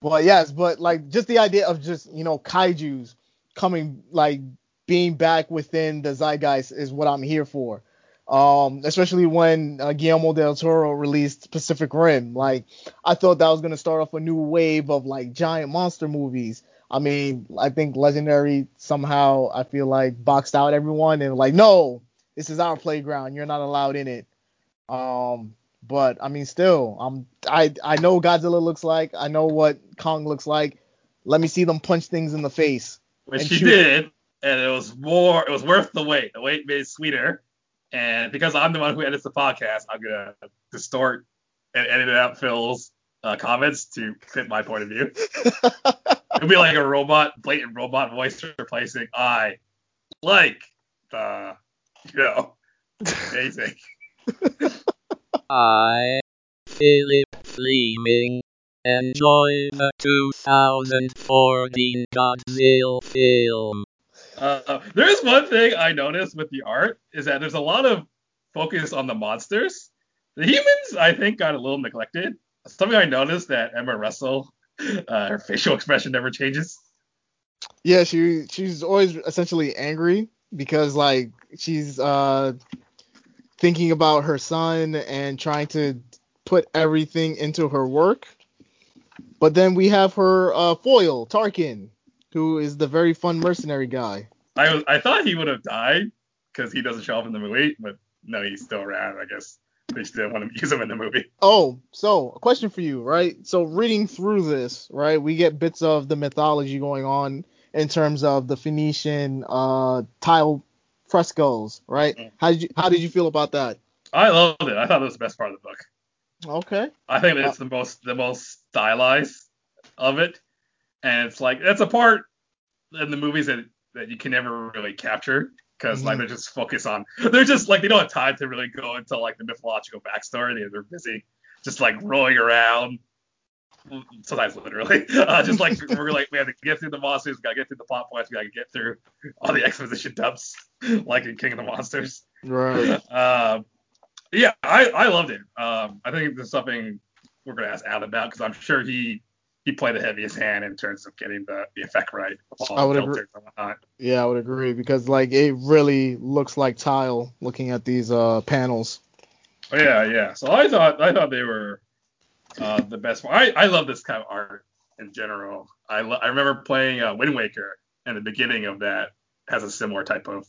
But 0.00 0.24
yes, 0.24 0.50
but 0.50 0.80
like 0.80 1.08
just 1.08 1.28
the 1.28 1.38
idea 1.38 1.68
of 1.68 1.80
just 1.80 2.12
you 2.12 2.24
know 2.24 2.38
kaiju's 2.38 3.14
coming 3.54 4.02
like 4.10 4.40
being 4.86 5.14
back 5.14 5.50
within 5.50 6.02
the 6.02 6.14
zeitgeist 6.14 6.72
is 6.72 6.92
what 6.92 7.06
I'm 7.06 7.22
here 7.22 7.44
for. 7.44 7.82
Um, 8.26 8.82
especially 8.84 9.26
when 9.26 9.80
uh, 9.80 9.92
Guillermo 9.92 10.32
del 10.32 10.56
Toro 10.56 10.92
released 10.92 11.50
Pacific 11.50 11.92
Rim, 11.92 12.34
like 12.34 12.64
I 13.04 13.14
thought 13.14 13.38
that 13.38 13.48
was 13.48 13.60
gonna 13.60 13.76
start 13.76 14.00
off 14.00 14.14
a 14.14 14.20
new 14.20 14.36
wave 14.36 14.90
of 14.90 15.06
like 15.06 15.32
giant 15.32 15.70
monster 15.70 16.08
movies. 16.08 16.64
I 16.92 16.98
mean, 16.98 17.46
I 17.58 17.70
think 17.70 17.96
Legendary 17.96 18.66
somehow 18.76 19.48
I 19.54 19.64
feel 19.64 19.86
like 19.86 20.22
boxed 20.22 20.54
out 20.54 20.74
everyone 20.74 21.22
and 21.22 21.34
like 21.36 21.54
no, 21.54 22.02
this 22.36 22.50
is 22.50 22.60
our 22.60 22.76
playground. 22.76 23.34
You're 23.34 23.46
not 23.46 23.62
allowed 23.62 23.96
in 23.96 24.06
it. 24.06 24.26
Um, 24.88 25.54
but 25.82 26.18
I 26.22 26.28
mean, 26.28 26.44
still, 26.44 26.98
I'm 27.00 27.26
I 27.48 27.74
I 27.82 27.96
know 27.96 28.20
Godzilla 28.20 28.60
looks 28.60 28.84
like. 28.84 29.12
I 29.18 29.28
know 29.28 29.46
what 29.46 29.78
Kong 29.96 30.26
looks 30.26 30.46
like. 30.46 30.78
Let 31.24 31.40
me 31.40 31.48
see 31.48 31.64
them 31.64 31.80
punch 31.80 32.06
things 32.06 32.34
in 32.34 32.42
the 32.42 32.50
face. 32.50 33.00
Which 33.24 33.42
she 33.42 33.56
shoot- 33.56 33.66
did, 33.66 34.10
and 34.42 34.60
it 34.60 34.68
was 34.68 34.94
more. 34.94 35.44
It 35.46 35.50
was 35.50 35.64
worth 35.64 35.92
the 35.92 36.04
wait. 36.04 36.34
The 36.34 36.42
wait 36.42 36.66
made 36.66 36.82
it 36.82 36.88
sweeter. 36.88 37.42
And 37.90 38.32
because 38.32 38.54
I'm 38.54 38.72
the 38.72 38.78
one 38.78 38.94
who 38.94 39.04
edits 39.04 39.22
the 39.22 39.30
podcast, 39.30 39.84
I'm 39.88 40.00
gonna 40.00 40.34
distort 40.70 41.26
and 41.74 41.86
edit 41.86 42.08
out 42.10 42.38
Phil's 42.38 42.90
uh, 43.22 43.36
comments 43.36 43.86
to 43.86 44.14
fit 44.26 44.48
my 44.48 44.62
point 44.62 44.82
of 44.82 44.88
view. 44.88 45.10
It'll 46.42 46.50
be 46.50 46.56
like 46.56 46.74
a 46.74 46.84
robot, 46.84 47.40
blatant 47.40 47.76
robot 47.76 48.10
voice 48.10 48.44
replacing 48.58 49.06
I 49.14 49.58
like 50.24 50.60
the, 51.12 51.52
you 52.12 52.18
know, 52.18 52.56
amazing. 53.30 53.76
I, 55.48 56.18
Philip 56.66 57.28
Fleming, 57.44 58.40
enjoy 58.84 59.68
the 59.70 59.92
2014 60.00 62.04
Godzilla 62.12 63.00
film. 63.14 63.84
Uh, 64.36 64.80
there 64.96 65.08
is 65.08 65.22
one 65.22 65.46
thing 65.46 65.74
I 65.78 65.92
noticed 65.92 66.36
with 66.36 66.50
the 66.50 66.62
art 66.62 66.98
is 67.12 67.26
that 67.26 67.40
there's 67.40 67.54
a 67.54 67.60
lot 67.60 67.86
of 67.86 68.02
focus 68.52 68.92
on 68.92 69.06
the 69.06 69.14
monsters. 69.14 69.92
The 70.34 70.46
humans, 70.46 70.96
I 70.98 71.12
think, 71.12 71.38
got 71.38 71.54
a 71.54 71.60
little 71.60 71.78
neglected. 71.78 72.34
Something 72.66 72.98
I 72.98 73.04
noticed 73.04 73.46
that 73.46 73.74
Emma 73.76 73.96
Russell, 73.96 74.52
uh, 75.08 75.28
her 75.28 75.38
facial 75.38 75.74
expression 75.74 76.12
never 76.12 76.30
changes. 76.30 76.78
Yeah, 77.84 78.04
she 78.04 78.46
she's 78.50 78.82
always 78.82 79.16
essentially 79.16 79.74
angry 79.76 80.28
because 80.54 80.94
like 80.94 81.30
she's 81.56 81.98
uh 81.98 82.54
thinking 83.58 83.92
about 83.92 84.24
her 84.24 84.38
son 84.38 84.96
and 84.96 85.38
trying 85.38 85.68
to 85.68 86.00
put 86.44 86.68
everything 86.74 87.36
into 87.36 87.68
her 87.68 87.86
work. 87.86 88.26
But 89.38 89.54
then 89.54 89.74
we 89.74 89.88
have 89.88 90.14
her 90.14 90.52
uh 90.54 90.74
foil, 90.74 91.26
Tarkin, 91.26 91.88
who 92.32 92.58
is 92.58 92.76
the 92.76 92.86
very 92.86 93.14
fun 93.14 93.38
mercenary 93.38 93.86
guy. 93.86 94.28
I 94.56 94.74
was, 94.74 94.84
I 94.86 94.98
thought 94.98 95.24
he 95.24 95.34
would 95.34 95.48
have 95.48 95.62
died 95.62 96.10
because 96.52 96.72
he 96.72 96.82
doesn't 96.82 97.02
show 97.02 97.18
up 97.18 97.26
in 97.26 97.32
the 97.32 97.38
movie, 97.38 97.76
but 97.78 97.96
no, 98.24 98.42
he's 98.42 98.62
still 98.62 98.80
around. 98.80 99.18
I 99.18 99.24
guess 99.24 99.58
they 99.94 100.04
still 100.04 100.30
want 100.30 100.52
to 100.52 100.60
use 100.60 100.72
him 100.72 100.82
in 100.82 100.88
the 100.88 100.96
movie. 100.96 101.24
Oh, 101.40 101.80
so 101.92 102.30
a 102.30 102.38
question 102.38 102.70
for 102.70 102.80
you, 102.80 103.02
right? 103.02 103.36
So 103.46 103.62
reading 103.62 104.06
through 104.06 104.48
this, 104.48 104.88
right, 104.90 105.20
we 105.20 105.36
get 105.36 105.58
bits 105.58 105.82
of 105.82 106.08
the 106.08 106.16
mythology 106.16 106.78
going 106.78 107.04
on 107.04 107.44
in 107.74 107.88
terms 107.88 108.22
of 108.22 108.48
the 108.48 108.56
Phoenician 108.56 109.44
uh 109.48 110.02
tile 110.20 110.64
frescoes, 111.08 111.82
right? 111.86 112.16
Mm. 112.16 112.30
How 112.38 112.50
did 112.50 112.62
you 112.62 112.68
how 112.76 112.88
did 112.88 113.00
you 113.00 113.08
feel 113.08 113.26
about 113.26 113.52
that? 113.52 113.78
I 114.12 114.28
loved 114.28 114.62
it. 114.62 114.76
I 114.76 114.86
thought 114.86 115.02
it 115.02 115.04
was 115.04 115.14
the 115.14 115.18
best 115.18 115.38
part 115.38 115.52
of 115.52 115.58
the 115.60 115.68
book. 115.68 115.78
Okay. 116.46 116.88
I 117.08 117.20
think 117.20 117.36
that 117.36 117.46
it's 117.46 117.58
the 117.58 117.66
most 117.66 118.02
the 118.02 118.14
most 118.14 118.68
stylized 118.70 119.44
of 119.96 120.18
it, 120.18 120.40
and 121.02 121.28
it's 121.28 121.40
like 121.40 121.62
that's 121.62 121.80
a 121.80 121.86
part 121.86 122.22
in 123.00 123.10
the 123.10 123.16
movies 123.16 123.46
that 123.46 123.64
that 123.94 124.08
you 124.08 124.16
can 124.16 124.32
never 124.32 124.70
really 124.70 124.94
capture 124.94 125.52
because 125.82 126.04
like 126.04 126.14
Mhm. 126.14 126.18
they're 126.18 126.26
just 126.28 126.50
focused 126.50 126.86
on 126.86 127.04
they're 127.32 127.44
just 127.44 127.68
like 127.68 127.82
they 127.82 127.88
don't 127.88 127.98
have 128.00 128.10
time 128.10 128.36
to 128.36 128.46
really 128.48 128.68
go 128.68 128.96
into 128.96 129.18
like 129.18 129.36
the 129.38 129.44
mythological 129.44 130.00
backstory. 130.00 130.54
They- 130.54 130.68
They're 130.70 130.82
busy 130.84 131.24
just 131.64 131.80
like 131.80 131.96
rolling 132.02 132.38
around. 132.38 132.98
Sometimes 134.22 134.54
literally, 134.54 135.04
uh, 135.16 135.42
just 135.42 135.58
like 135.58 135.76
we're 135.90 136.12
like 136.12 136.28
we 136.30 136.38
have 136.38 136.46
to 136.46 136.52
get 136.62 136.78
through 136.78 136.90
the 136.90 136.98
monsters, 136.98 137.36
we 137.36 137.42
gotta 137.42 137.56
get 137.56 137.66
through 137.66 137.78
the 137.78 137.84
plot 137.84 138.08
points, 138.12 138.30
we 138.30 138.34
gotta 138.36 138.48
get 138.48 138.70
through 138.72 138.96
all 139.40 139.52
the 139.52 139.64
exposition 139.64 140.14
dumps, 140.14 140.54
like 141.04 141.24
in 141.24 141.36
King 141.36 141.52
of 141.52 141.56
the 141.58 141.64
Monsters. 141.64 142.22
Right. 142.44 143.00
Um, 143.10 143.64
yeah, 144.30 144.52
I, 144.62 144.88
I 144.90 145.08
loved 145.08 145.30
it. 145.30 145.40
Um, 145.58 146.00
I 146.04 146.10
think 146.12 146.36
there's 146.36 146.50
something 146.50 147.00
we're 147.44 147.54
gonna 147.54 147.68
ask 147.68 147.84
Adam 147.84 148.04
about 148.04 148.30
because 148.30 148.40
I'm 148.40 148.52
sure 148.52 148.82
he 148.82 149.20
he 149.64 149.72
played 149.72 149.94
the 149.94 150.00
heaviest 150.00 150.36
hand 150.36 150.64
in 150.64 150.76
terms 150.76 151.06
of 151.06 151.16
getting 151.16 151.44
the, 151.46 151.64
the 151.76 151.82
effect 151.82 152.12
right. 152.12 152.36
I 152.70 152.84
would 152.84 152.96
agree. 152.96 153.14
filters 153.14 153.28
and 153.34 153.44
whatnot. 153.44 153.76
Yeah, 153.98 154.22
I 154.22 154.26
would 154.26 154.38
agree 154.38 154.72
because 154.72 155.08
like 155.08 155.32
it 155.32 155.52
really 155.52 156.16
looks 156.16 156.56
like 156.56 156.76
tile 156.76 157.32
looking 157.40 157.70
at 157.70 157.84
these 157.84 158.10
uh 158.10 158.40
panels. 158.42 159.00
Oh, 159.72 159.76
yeah, 159.76 160.04
yeah. 160.04 160.34
So 160.34 160.50
I 160.50 160.68
thought 160.68 161.00
I 161.00 161.12
thought 161.12 161.30
they 161.30 161.42
were 161.42 161.80
uh, 162.60 162.80
the 162.82 162.98
best 162.98 163.24
one. 163.24 163.34
I, 163.34 163.52
I 163.52 163.66
love 163.66 163.86
this 163.86 164.02
kind 164.02 164.20
of 164.20 164.26
art 164.28 164.64
in 164.98 165.12
general. 165.12 165.68
I 165.88 166.00
lo- 166.02 166.18
I 166.20 166.28
remember 166.28 166.56
playing 166.56 167.00
uh, 167.00 167.14
Wind 167.14 167.34
Waker, 167.34 167.78
and 168.04 168.16
the 168.16 168.20
beginning 168.20 168.66
of 168.66 168.80
that 168.80 169.10
has 169.48 169.62
a 169.62 169.70
similar 169.70 170.04
type 170.04 170.28
of 170.28 170.46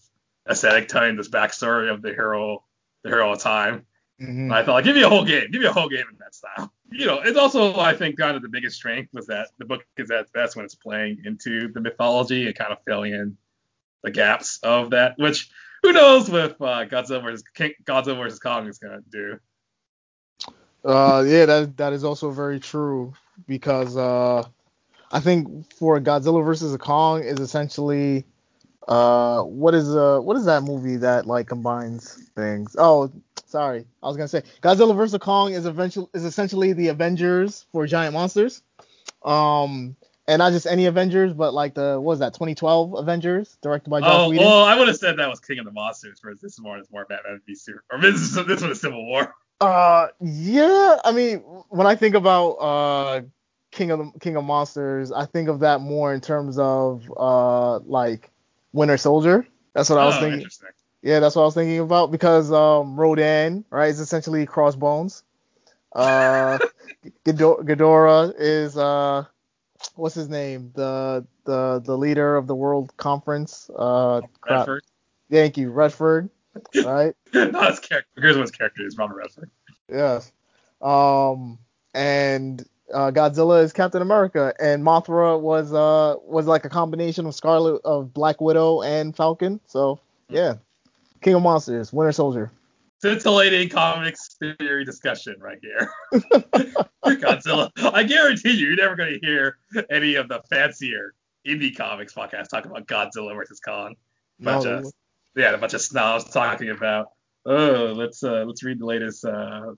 aesthetic, 0.49 0.87
telling 0.87 1.15
this 1.15 1.29
backstory 1.29 1.91
of 1.91 2.01
the 2.01 2.09
hero, 2.09 2.63
the 3.03 3.09
hero 3.09 3.31
of 3.31 3.39
time. 3.39 3.85
Mhm. 4.21 4.27
And 4.45 4.53
I 4.53 4.63
thought, 4.63 4.83
give 4.83 4.95
me 4.95 5.03
a 5.03 5.09
whole 5.09 5.25
game, 5.25 5.49
give 5.51 5.61
me 5.61 5.67
a 5.67 5.73
whole 5.73 5.89
game 5.89 6.05
in 6.11 6.17
that 6.19 6.35
style. 6.35 6.73
You 6.93 7.07
know, 7.07 7.21
it's 7.21 7.37
also 7.37 7.75
I 7.79 7.95
think 7.95 8.19
kind 8.19 8.35
of 8.35 8.43
the 8.43 8.49
biggest 8.49 8.75
strength 8.75 9.13
was 9.13 9.25
that 9.27 9.47
the 9.57 9.65
book 9.65 9.83
is 9.97 10.11
at 10.11 10.21
its 10.21 10.31
best 10.31 10.55
when 10.55 10.63
it's 10.63 10.75
playing 10.75 11.23
into 11.25 11.67
the 11.73 11.81
mythology 11.81 12.45
and 12.45 12.55
kind 12.55 12.71
of 12.71 12.77
filling 12.85 13.13
in 13.13 13.35
the 14.03 14.11
gaps 14.11 14.59
of 14.61 14.91
that, 14.91 15.17
which 15.17 15.49
who 15.81 15.91
knows 15.91 16.29
with 16.29 16.51
uh, 16.61 16.85
Godzilla 16.85 17.23
versus 17.23 17.43
King, 17.55 17.73
Godzilla 17.83 18.17
versus 18.17 18.39
Kong 18.39 18.67
is 18.67 18.77
gonna 18.77 19.01
do. 19.11 19.39
Uh, 20.85 21.23
yeah, 21.25 21.45
that 21.45 21.77
that 21.77 21.93
is 21.93 22.03
also 22.03 22.29
very 22.29 22.59
true 22.59 23.13
because 23.47 23.97
uh, 23.97 24.43
I 25.11 25.19
think 25.19 25.73
for 25.73 25.99
Godzilla 25.99 26.45
versus 26.45 26.77
Kong 26.77 27.23
is 27.23 27.39
essentially 27.39 28.23
uh, 28.87 29.41
what 29.41 29.73
is 29.73 29.95
uh 29.95 30.19
what 30.19 30.37
is 30.37 30.45
that 30.45 30.61
movie 30.61 30.97
that 30.97 31.25
like 31.25 31.47
combines 31.47 32.29
things? 32.35 32.75
Oh, 32.77 33.11
sorry, 33.53 33.85
I 34.01 34.07
was 34.07 34.17
gonna 34.17 34.27
say 34.27 34.41
Godzilla 34.61 34.95
versus 34.95 35.19
Kong 35.21 35.53
is 35.53 35.67
eventually 35.67 36.07
is 36.15 36.25
essentially 36.25 36.73
the 36.73 36.87
Avengers 36.87 37.67
for 37.71 37.85
giant 37.85 38.13
monsters. 38.13 38.63
Um, 39.23 39.95
and 40.27 40.39
not 40.39 40.53
just 40.53 40.65
any 40.65 40.87
Avengers, 40.87 41.33
but 41.33 41.53
like 41.53 41.75
the 41.75 41.95
what 42.01 42.13
was 42.13 42.19
that 42.19 42.33
2012 42.33 42.95
Avengers 42.95 43.57
directed 43.61 43.91
by 43.91 43.99
Joss 43.99 44.09
Oh, 44.11 44.29
Whedon. 44.31 44.45
well, 44.45 44.63
I 44.63 44.75
would 44.75 44.87
have 44.87 44.97
said 44.97 45.17
that 45.17 45.29
was 45.29 45.39
King 45.39 45.59
of 45.59 45.65
the 45.65 45.71
Monsters, 45.71 46.17
whereas 46.21 46.41
this 46.41 46.53
is 46.53 46.59
more 46.61 47.05
Batman 47.07 47.41
v 47.45 47.53
Super, 47.53 47.83
or 47.91 48.01
this 48.01 48.15
is 48.15 48.33
this 48.33 48.61
one 48.61 48.71
is 48.71 48.81
Civil 48.81 49.05
War. 49.05 49.35
Uh, 49.61 50.07
yeah. 50.19 50.97
I 51.05 51.11
mean, 51.11 51.37
when 51.69 51.85
I 51.85 51.95
think 51.95 52.15
about 52.15 52.51
uh 52.53 53.21
King 53.69 53.91
of 53.91 53.99
the 53.99 54.19
King 54.19 54.35
of 54.35 54.45
Monsters, 54.45 55.11
I 55.11 55.27
think 55.27 55.47
of 55.47 55.59
that 55.59 55.79
more 55.79 56.11
in 56.11 56.21
terms 56.21 56.57
of 56.57 57.03
uh 57.15 57.79
like 57.79 58.31
Winter 58.71 58.97
Soldier. 58.97 59.45
That's 59.75 59.91
what 59.91 59.99
I 59.99 60.05
was 60.05 60.15
oh, 60.15 60.21
thinking. 60.21 60.49
Yeah, 61.03 61.19
that's 61.19 61.35
what 61.35 61.41
I 61.41 61.45
was 61.45 61.53
thinking 61.53 61.79
about 61.79 62.11
because 62.11 62.51
um 62.51 62.99
Rodan, 62.99 63.65
right, 63.69 63.89
is 63.89 63.99
essentially 63.99 64.45
crossbones. 64.45 65.23
Uh, 65.91 66.57
Ghidor- 67.25 67.63
Ghidorah 67.65 68.33
is 68.37 68.77
uh 68.77 69.25
what's 69.95 70.15
his 70.15 70.29
name? 70.29 70.71
The 70.75 71.27
the 71.43 71.81
the 71.83 71.97
leader 71.97 72.37
of 72.37 72.47
the 72.47 72.55
World 72.55 72.95
Conference. 72.97 73.69
Uh. 73.75 74.21
Redford. 74.49 74.83
Thank 75.29 75.57
you, 75.57 75.71
Redford. 75.71 76.29
Right. 76.83 77.15
Not 77.33 77.71
his 77.71 77.79
character. 77.79 78.21
Here's 78.21 78.37
what 78.37 78.43
his 78.43 78.51
character 78.51 78.85
is, 78.85 78.97
Robert 78.97 79.15
Redford. 79.15 79.49
Yes. 79.89 80.31
Um, 80.81 81.57
and 81.93 82.63
uh, 82.93 83.11
Godzilla 83.11 83.63
is 83.63 83.73
Captain 83.73 84.01
America, 84.01 84.53
and 84.59 84.83
Mothra 84.83 85.39
was 85.39 85.73
uh 85.73 86.15
was 86.23 86.45
like 86.45 86.63
a 86.65 86.69
combination 86.69 87.25
of 87.25 87.35
Scarlet 87.35 87.81
of 87.83 88.13
Black 88.13 88.39
Widow 88.39 88.81
and 88.83 89.15
Falcon. 89.15 89.59
So 89.65 89.99
yeah, 90.29 90.55
King 91.23 91.35
of 91.35 91.41
Monsters, 91.41 91.91
Winter 91.93 92.11
Soldier. 92.11 92.51
Scintillating 93.01 93.69
comics 93.69 94.35
theory 94.39 94.85
discussion 94.85 95.35
right 95.39 95.57
here. 95.61 95.89
Godzilla. 97.05 97.69
I 97.93 98.03
guarantee 98.03 98.51
you, 98.51 98.67
you're 98.67 98.75
never 98.75 98.95
going 98.95 99.19
to 99.19 99.25
hear 99.25 99.57
any 99.89 100.15
of 100.15 100.29
the 100.29 100.41
fancier 100.49 101.13
indie 101.47 101.75
comics 101.75 102.13
podcasts 102.13 102.47
talking 102.49 102.71
about 102.71 102.87
Godzilla 102.87 103.35
versus 103.35 103.59
Kong. 103.59 103.95
Bunch 104.39 104.65
No, 104.65 104.77
of, 104.77 104.93
yeah, 105.35 105.51
a 105.51 105.57
bunch 105.57 105.73
of 105.73 105.81
snobs 105.81 106.25
talking 106.31 106.69
about, 106.69 107.07
oh, 107.45 107.93
let's 107.95 108.23
uh, 108.23 108.45
let's 108.47 108.63
read 108.63 108.79
the 108.79 108.85
latest. 108.85 109.25
Uh, 109.25 109.73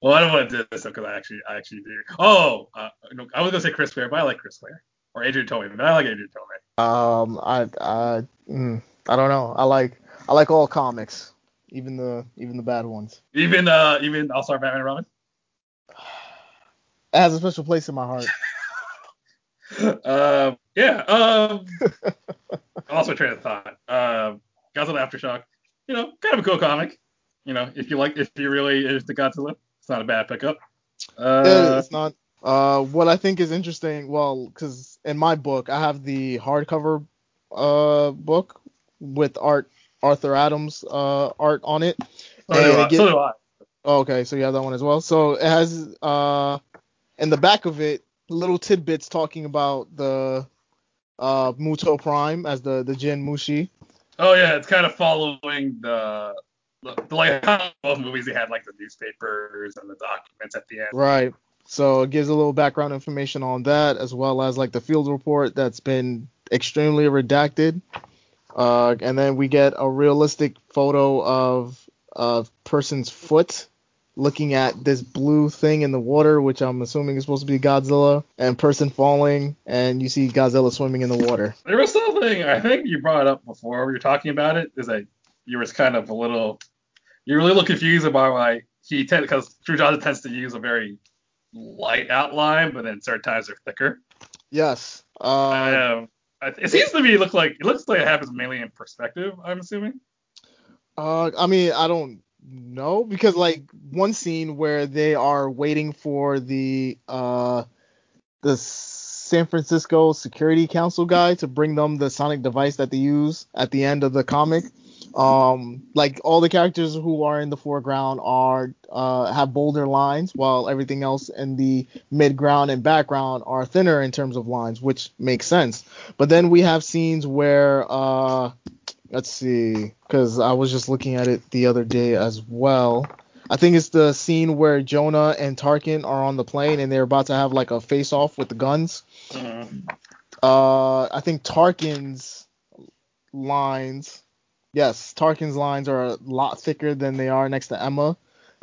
well, 0.00 0.14
I 0.14 0.20
don't 0.20 0.32
want 0.32 0.48
to 0.50 0.56
do 0.58 0.64
this 0.70 0.84
because 0.84 1.04
I 1.04 1.16
actually 1.16 1.40
I 1.48 1.56
actually 1.56 1.80
do. 1.80 1.90
Oh, 2.20 2.68
uh, 2.76 2.88
no, 3.12 3.26
I 3.34 3.42
was 3.42 3.50
gonna 3.50 3.62
say 3.62 3.70
Chris 3.72 3.94
Ware, 3.96 4.08
but 4.08 4.20
I 4.20 4.22
like 4.22 4.38
Chris 4.38 4.60
Ware 4.62 4.82
or 5.14 5.24
Adrian 5.24 5.48
Tomine, 5.48 5.76
but 5.76 5.84
I 5.84 5.92
like 5.92 6.06
Adrian 6.06 6.28
Tomine. 6.28 6.84
um, 6.84 7.40
I 7.42 7.62
I 7.80 8.22
mm, 8.48 8.80
I 9.08 9.16
don't 9.16 9.28
know. 9.28 9.54
I 9.56 9.64
like 9.64 10.00
I 10.28 10.34
like 10.34 10.50
all 10.50 10.66
comics, 10.66 11.32
even 11.70 11.96
the 11.96 12.24
even 12.36 12.56
the 12.58 12.62
bad 12.62 12.84
ones. 12.84 13.22
Even 13.32 13.66
uh 13.66 13.98
even 14.02 14.30
All 14.30 14.42
Star 14.42 14.58
Batman 14.58 14.76
and 14.76 14.84
Robin. 14.84 15.06
It 17.14 17.18
has 17.18 17.32
a 17.32 17.38
special 17.38 17.64
place 17.64 17.88
in 17.88 17.94
my 17.94 18.04
heart. 18.06 18.26
um, 20.04 20.58
yeah. 20.76 21.00
Um, 21.04 21.64
also, 22.90 23.14
train 23.14 23.32
of 23.32 23.40
thought. 23.40 23.78
Um, 23.88 24.42
Godzilla 24.76 25.08
Aftershock. 25.08 25.44
You 25.86 25.94
know, 25.94 26.12
kind 26.20 26.34
of 26.34 26.40
a 26.40 26.42
cool 26.42 26.58
comic. 26.58 27.00
You 27.46 27.54
know, 27.54 27.70
if 27.74 27.90
you 27.90 27.96
like, 27.96 28.18
if 28.18 28.30
you 28.36 28.50
really 28.50 28.86
into 28.86 29.14
Godzilla, 29.14 29.54
it's 29.80 29.88
not 29.88 30.02
a 30.02 30.04
bad 30.04 30.28
pickup. 30.28 30.58
Uh, 31.16 31.42
Yeah, 31.46 31.78
it's 31.78 31.90
not. 31.90 32.14
Uh, 32.42 32.82
what 32.82 33.08
I 33.08 33.16
think 33.16 33.40
is 33.40 33.50
interesting, 33.50 34.08
well, 34.08 34.48
because 34.48 34.98
in 35.06 35.16
my 35.16 35.34
book 35.34 35.70
I 35.70 35.80
have 35.80 36.04
the 36.04 36.38
hardcover 36.38 37.06
uh 37.50 38.10
book 38.10 38.60
with 39.00 39.38
art 39.40 39.70
Arthur 40.02 40.34
Adams 40.34 40.84
uh 40.88 41.30
art 41.38 41.60
on 41.64 41.82
it. 41.82 41.96
so, 42.50 42.54
do 42.54 42.72
I, 42.72 42.86
it 42.86 42.92
so. 42.92 43.32
Oh, 43.84 43.98
okay, 44.00 44.24
so 44.24 44.36
you 44.36 44.42
have 44.42 44.54
that 44.54 44.62
one 44.62 44.74
as 44.74 44.82
well. 44.82 45.00
So 45.00 45.32
it 45.32 45.42
has 45.42 45.96
uh 46.02 46.58
in 47.18 47.30
the 47.30 47.36
back 47.36 47.64
of 47.64 47.80
it 47.80 48.04
little 48.28 48.58
tidbits 48.58 49.08
talking 49.08 49.44
about 49.44 49.94
the 49.96 50.46
uh 51.18 51.52
Muto 51.52 52.00
Prime 52.00 52.46
as 52.46 52.62
the 52.62 52.82
the 52.82 52.94
Jin 52.94 53.24
Mushi. 53.24 53.70
Oh 54.18 54.34
yeah, 54.34 54.56
it's 54.56 54.66
kind 54.66 54.84
of 54.84 54.94
following 54.96 55.76
the, 55.80 56.34
the, 56.82 56.94
the 57.08 57.14
like 57.14 57.44
how 57.44 57.70
both 57.82 58.00
movies 58.00 58.26
they 58.26 58.34
had 58.34 58.50
like 58.50 58.64
the 58.64 58.72
newspapers 58.78 59.76
and 59.76 59.88
the 59.88 59.94
documents 59.94 60.56
at 60.56 60.66
the 60.68 60.80
end. 60.80 60.88
Right. 60.92 61.34
So 61.64 62.02
it 62.02 62.10
gives 62.10 62.28
a 62.28 62.34
little 62.34 62.52
background 62.52 62.94
information 62.94 63.42
on 63.42 63.64
that 63.64 63.96
as 63.96 64.14
well 64.14 64.42
as 64.42 64.56
like 64.56 64.72
the 64.72 64.80
field 64.80 65.08
report 65.08 65.54
that's 65.54 65.80
been 65.80 66.28
extremely 66.50 67.04
redacted. 67.04 67.80
Uh, 68.58 68.96
and 69.00 69.16
then 69.16 69.36
we 69.36 69.46
get 69.46 69.72
a 69.76 69.88
realistic 69.88 70.56
photo 70.70 71.24
of 71.24 71.78
a 72.16 72.44
person's 72.64 73.08
foot 73.08 73.68
looking 74.16 74.52
at 74.52 74.82
this 74.82 75.00
blue 75.00 75.48
thing 75.48 75.82
in 75.82 75.92
the 75.92 76.00
water, 76.00 76.42
which 76.42 76.60
I'm 76.60 76.82
assuming 76.82 77.16
is 77.16 77.22
supposed 77.22 77.46
to 77.46 77.52
be 77.52 77.60
Godzilla, 77.60 78.24
and 78.36 78.58
person 78.58 78.90
falling, 78.90 79.54
and 79.64 80.02
you 80.02 80.08
see 80.08 80.26
Godzilla 80.28 80.72
swimming 80.72 81.02
in 81.02 81.08
the 81.08 81.16
water. 81.16 81.54
There 81.64 81.78
was 81.78 81.92
something 81.92 82.42
I 82.42 82.58
think 82.58 82.88
you 82.88 83.00
brought 83.00 83.28
up 83.28 83.44
before 83.44 83.86
we 83.86 83.92
were 83.92 84.00
talking 84.00 84.32
about 84.32 84.56
it. 84.56 84.72
Is 84.76 84.88
that 84.88 85.06
you 85.46 85.58
was 85.58 85.72
kind 85.72 85.94
of 85.94 86.10
a 86.10 86.14
little, 86.14 86.58
you're 87.26 87.38
a 87.38 87.44
little 87.44 87.64
confused 87.64 88.08
about 88.08 88.32
why 88.32 88.62
he 88.84 89.06
tends 89.06 89.22
because 89.22 89.54
Drew 89.64 89.76
Johnson 89.76 90.02
tends 90.02 90.22
to 90.22 90.30
use 90.30 90.54
a 90.54 90.58
very 90.58 90.98
light 91.54 92.10
outline, 92.10 92.72
but 92.72 92.82
then 92.82 93.00
certain 93.02 93.22
times 93.22 93.46
they're 93.46 93.56
thicker. 93.64 94.00
Yes. 94.50 95.04
Uh, 95.20 95.98
um, 96.00 96.08
it 96.42 96.70
seems 96.70 96.90
to 96.92 97.00
me 97.00 97.16
look 97.18 97.34
like 97.34 97.52
it 97.52 97.64
looks 97.64 97.86
like 97.88 98.00
it 98.00 98.06
happens 98.06 98.32
mainly 98.32 98.60
in 98.60 98.70
perspective. 98.70 99.34
I'm 99.44 99.60
assuming. 99.60 100.00
Uh, 100.96 101.30
I 101.36 101.46
mean, 101.46 101.72
I 101.72 101.88
don't 101.88 102.22
know 102.50 103.04
because 103.04 103.36
like 103.36 103.62
one 103.90 104.12
scene 104.12 104.56
where 104.56 104.86
they 104.86 105.14
are 105.14 105.50
waiting 105.50 105.92
for 105.92 106.40
the 106.40 106.98
uh 107.08 107.64
the 108.42 108.56
San 108.56 109.46
Francisco 109.46 110.12
Security 110.12 110.66
Council 110.66 111.04
guy 111.04 111.34
to 111.34 111.46
bring 111.46 111.74
them 111.74 111.96
the 111.96 112.08
sonic 112.08 112.42
device 112.42 112.76
that 112.76 112.90
they 112.90 112.96
use 112.96 113.46
at 113.54 113.70
the 113.70 113.84
end 113.84 114.04
of 114.04 114.12
the 114.12 114.24
comic. 114.24 114.64
Um, 115.18 115.82
like 115.94 116.20
all 116.22 116.40
the 116.40 116.48
characters 116.48 116.94
who 116.94 117.24
are 117.24 117.40
in 117.40 117.50
the 117.50 117.56
foreground 117.56 118.20
are 118.22 118.72
uh 118.88 119.32
have 119.32 119.52
bolder 119.52 119.86
lines, 119.86 120.32
while 120.34 120.68
everything 120.68 121.02
else 121.02 121.28
in 121.28 121.56
the 121.56 121.86
midground 122.12 122.70
and 122.70 122.82
background 122.82 123.42
are 123.44 123.66
thinner 123.66 124.00
in 124.00 124.12
terms 124.12 124.36
of 124.36 124.46
lines, 124.46 124.80
which 124.80 125.10
makes 125.18 125.46
sense. 125.46 125.84
But 126.16 126.28
then 126.28 126.50
we 126.50 126.60
have 126.62 126.84
scenes 126.84 127.26
where 127.26 127.84
uh 127.90 128.52
let's 129.10 129.30
see, 129.30 129.92
because 130.06 130.38
I 130.38 130.52
was 130.52 130.70
just 130.70 130.88
looking 130.88 131.16
at 131.16 131.26
it 131.26 131.50
the 131.50 131.66
other 131.66 131.84
day 131.84 132.14
as 132.14 132.40
well. 132.40 133.06
I 133.50 133.56
think 133.56 133.76
it's 133.76 133.88
the 133.88 134.12
scene 134.12 134.56
where 134.56 134.82
Jonah 134.82 135.34
and 135.38 135.56
Tarkin 135.56 136.04
are 136.04 136.24
on 136.24 136.36
the 136.36 136.44
plane 136.44 136.80
and 136.80 136.92
they're 136.92 137.02
about 137.02 137.26
to 137.26 137.34
have 137.34 137.52
like 137.52 137.70
a 137.70 137.80
face 137.80 138.12
off 138.12 138.36
with 138.38 138.48
the 138.50 138.54
guns. 138.54 139.02
Uh, 140.42 141.04
I 141.04 141.20
think 141.24 141.42
Tarkin's 141.42 142.46
lines, 143.32 144.22
yes, 144.72 145.14
Tarkin's 145.14 145.56
lines 145.56 145.88
are 145.88 146.04
a 146.04 146.18
lot 146.22 146.60
thicker 146.60 146.94
than 146.94 147.16
they 147.16 147.28
are 147.28 147.48
next 147.48 147.68
to 147.68 147.82
Emma, 147.82 148.16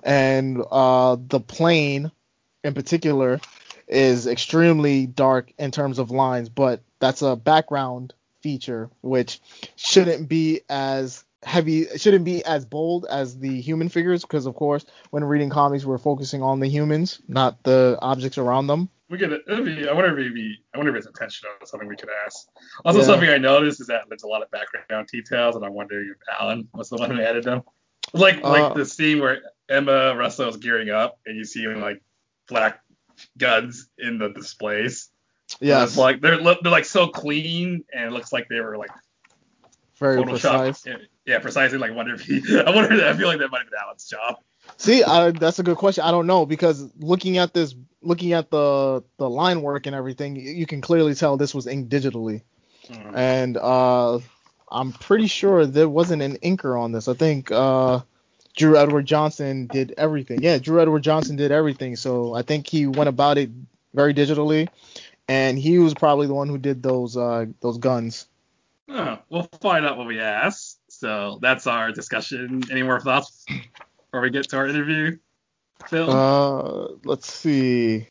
and 0.04 0.64
uh, 0.72 1.18
the 1.20 1.40
plane 1.40 2.12
in 2.64 2.74
particular 2.74 3.40
is 3.88 4.28
extremely 4.28 5.06
dark 5.06 5.52
in 5.58 5.72
terms 5.72 6.00
of 6.00 6.12
lines, 6.12 6.50
but 6.50 6.82
that's 7.00 7.22
a 7.22 7.36
background 7.36 8.14
feature 8.42 8.90
which 9.02 9.40
shouldn't 9.76 10.30
be 10.30 10.62
as 10.70 11.24
heavy 11.44 11.86
shouldn't 11.98 12.26
be 12.26 12.44
as 12.46 12.66
bold 12.66 13.06
as 13.10 13.38
the 13.38 13.62
human 13.62 13.90
figures 13.90 14.24
because 14.24 14.48
of 14.48 14.56
course 14.56 14.86
when 15.12 15.24
reading 15.24 15.50
comics 15.50 15.86
we're 15.86 15.98
focusing 15.98 16.42
on 16.42 16.60
the 16.60 16.68
humans 16.68 17.22
not 17.28 17.62
the 17.64 17.98
objects 18.02 18.38
around 18.38 18.68
them 18.68 18.90
We 19.10 19.18
could. 19.20 19.32
It'd 19.48 19.66
be, 19.66 19.88
I 19.88 19.94
wonder 19.94 20.18
if 20.18 20.28
maybe. 20.28 20.58
I 20.74 20.78
wonder 20.78 20.92
if 20.92 20.98
it's 20.98 21.08
intentional. 21.08 21.52
Something 21.66 21.88
we 21.88 21.96
could 21.96 22.10
ask. 22.26 22.48
Also, 22.84 23.00
Yeah. 23.00 23.06
something 23.06 23.30
I 23.30 23.38
noticed 23.38 23.80
is 23.82 23.88
that 23.88 24.04
there's 24.10 24.24
a 24.24 24.28
lot 24.28 24.42
of 24.42 24.50
background 24.52 25.08
details, 25.12 25.56
and 25.56 25.64
I'm 25.64 25.74
wondering 25.74 26.10
if 26.12 26.18
Allen 26.40 26.68
was 26.74 26.90
the 26.90 26.98
one 26.98 27.12
who 27.12 27.22
added 27.22 27.44
them. 27.44 27.62
Like 28.14 28.44
Uh, 28.44 28.50
like 28.50 28.74
the 28.74 28.86
scene 28.86 29.20
where 29.20 29.42
Emma 29.70 30.16
Russell 30.16 30.50
is 30.50 30.58
gearing 30.58 30.90
up, 30.90 31.20
and 31.26 31.36
you 31.38 31.44
see 31.46 31.68
like 31.68 32.02
black 32.48 32.82
guns 33.38 33.88
in 33.98 34.18
the 34.18 34.30
displays. 34.30 35.10
Yes 35.60 35.90
It's 35.90 35.98
like 35.98 36.22
they're 36.22 36.38
they're 36.42 36.72
like 36.72 36.86
so 36.86 37.08
clean, 37.08 37.84
and 37.94 38.06
it 38.06 38.12
looks 38.12 38.34
like 38.34 38.48
they 38.50 38.60
were 38.60 38.78
like 38.78 38.90
very 40.00 40.18
Photoshop. 40.18 40.30
precise 40.30 40.86
Yeah, 40.86 40.96
yeah, 41.26 41.40
precisely. 41.40 41.78
Like 41.78 41.94
wonder 41.96 42.16
if 42.16 42.22
he. 42.22 42.38
I 42.60 42.72
wonder. 42.72 42.92
if 42.94 43.04
I 43.04 43.18
feel 43.18 43.28
like 43.28 43.38
that 43.40 43.52
might 43.52 43.60
have 43.62 43.70
been 43.70 43.80
Allen's 43.84 44.08
job. 44.10 44.38
See 44.78 45.04
uh, 45.04 45.32
that's 45.32 45.60
a 45.60 45.64
good 45.64 45.78
question. 45.78 46.04
I 46.04 46.12
don't 46.12 46.28
know 46.28 46.46
because 46.46 46.90
looking 47.00 47.38
at 47.38 47.54
this 47.54 47.76
looking 48.06 48.34
at 48.34 48.50
the 48.52 49.04
the 49.18 49.30
line 49.30 49.62
work 49.62 49.88
and 49.88 49.96
everything 49.96 50.36
you, 50.36 50.52
you 50.52 50.66
can 50.66 50.82
clearly 50.82 51.16
tell 51.16 51.38
this 51.38 51.54
was 51.54 51.68
inked 51.68 51.90
digitally. 51.90 52.42
Mm. 52.88 53.16
and 53.16 53.58
uh 53.58 54.20
i'm 54.70 54.92
pretty 54.92 55.26
sure 55.26 55.66
there 55.66 55.90
wasn't 55.90 56.22
an 56.22 56.38
inker 56.38 56.80
on 56.80 56.92
this. 56.92 57.08
I 57.08 57.16
think 57.16 57.52
uh 57.52 58.02
drew 58.56 58.78
edward 58.78 59.08
johnson 59.08 59.68
did 59.68 59.94
everything. 59.98 60.42
Yeah 60.44 60.60
drew 60.60 60.80
edward 60.82 61.02
johnson 61.02 61.36
did 61.36 61.52
everything. 61.52 61.96
So 61.96 62.36
i 62.36 62.44
think 62.44 62.68
he 62.68 62.86
went 62.86 63.10
about 63.10 63.40
it 63.40 63.50
very 63.94 64.14
digitally 64.14 64.68
and 65.28 65.58
he 65.58 65.80
was 65.80 65.96
probably 65.96 66.28
the 66.28 66.34
one 66.36 66.48
who 66.48 66.60
did 66.60 66.84
those 66.84 67.18
uh 67.18 67.46
those 67.62 67.80
guns. 67.80 68.28
Oh, 68.88 69.18
we'll 69.30 69.50
find 69.62 69.84
out 69.84 69.98
when 69.98 70.06
we 70.06 70.20
ask. 70.20 70.78
So 70.90 71.40
that's 71.42 71.66
our 71.66 71.92
discussion. 71.92 72.62
Any 72.70 72.84
more 72.84 73.00
thoughts 73.00 73.46
before 74.16 74.22
we 74.22 74.30
get 74.30 74.48
to 74.50 74.56
our 74.58 74.68
interview? 74.68 75.18
Phil? 75.90 76.10
uh 76.10 76.88
let's 77.04 77.32
see 77.32 78.08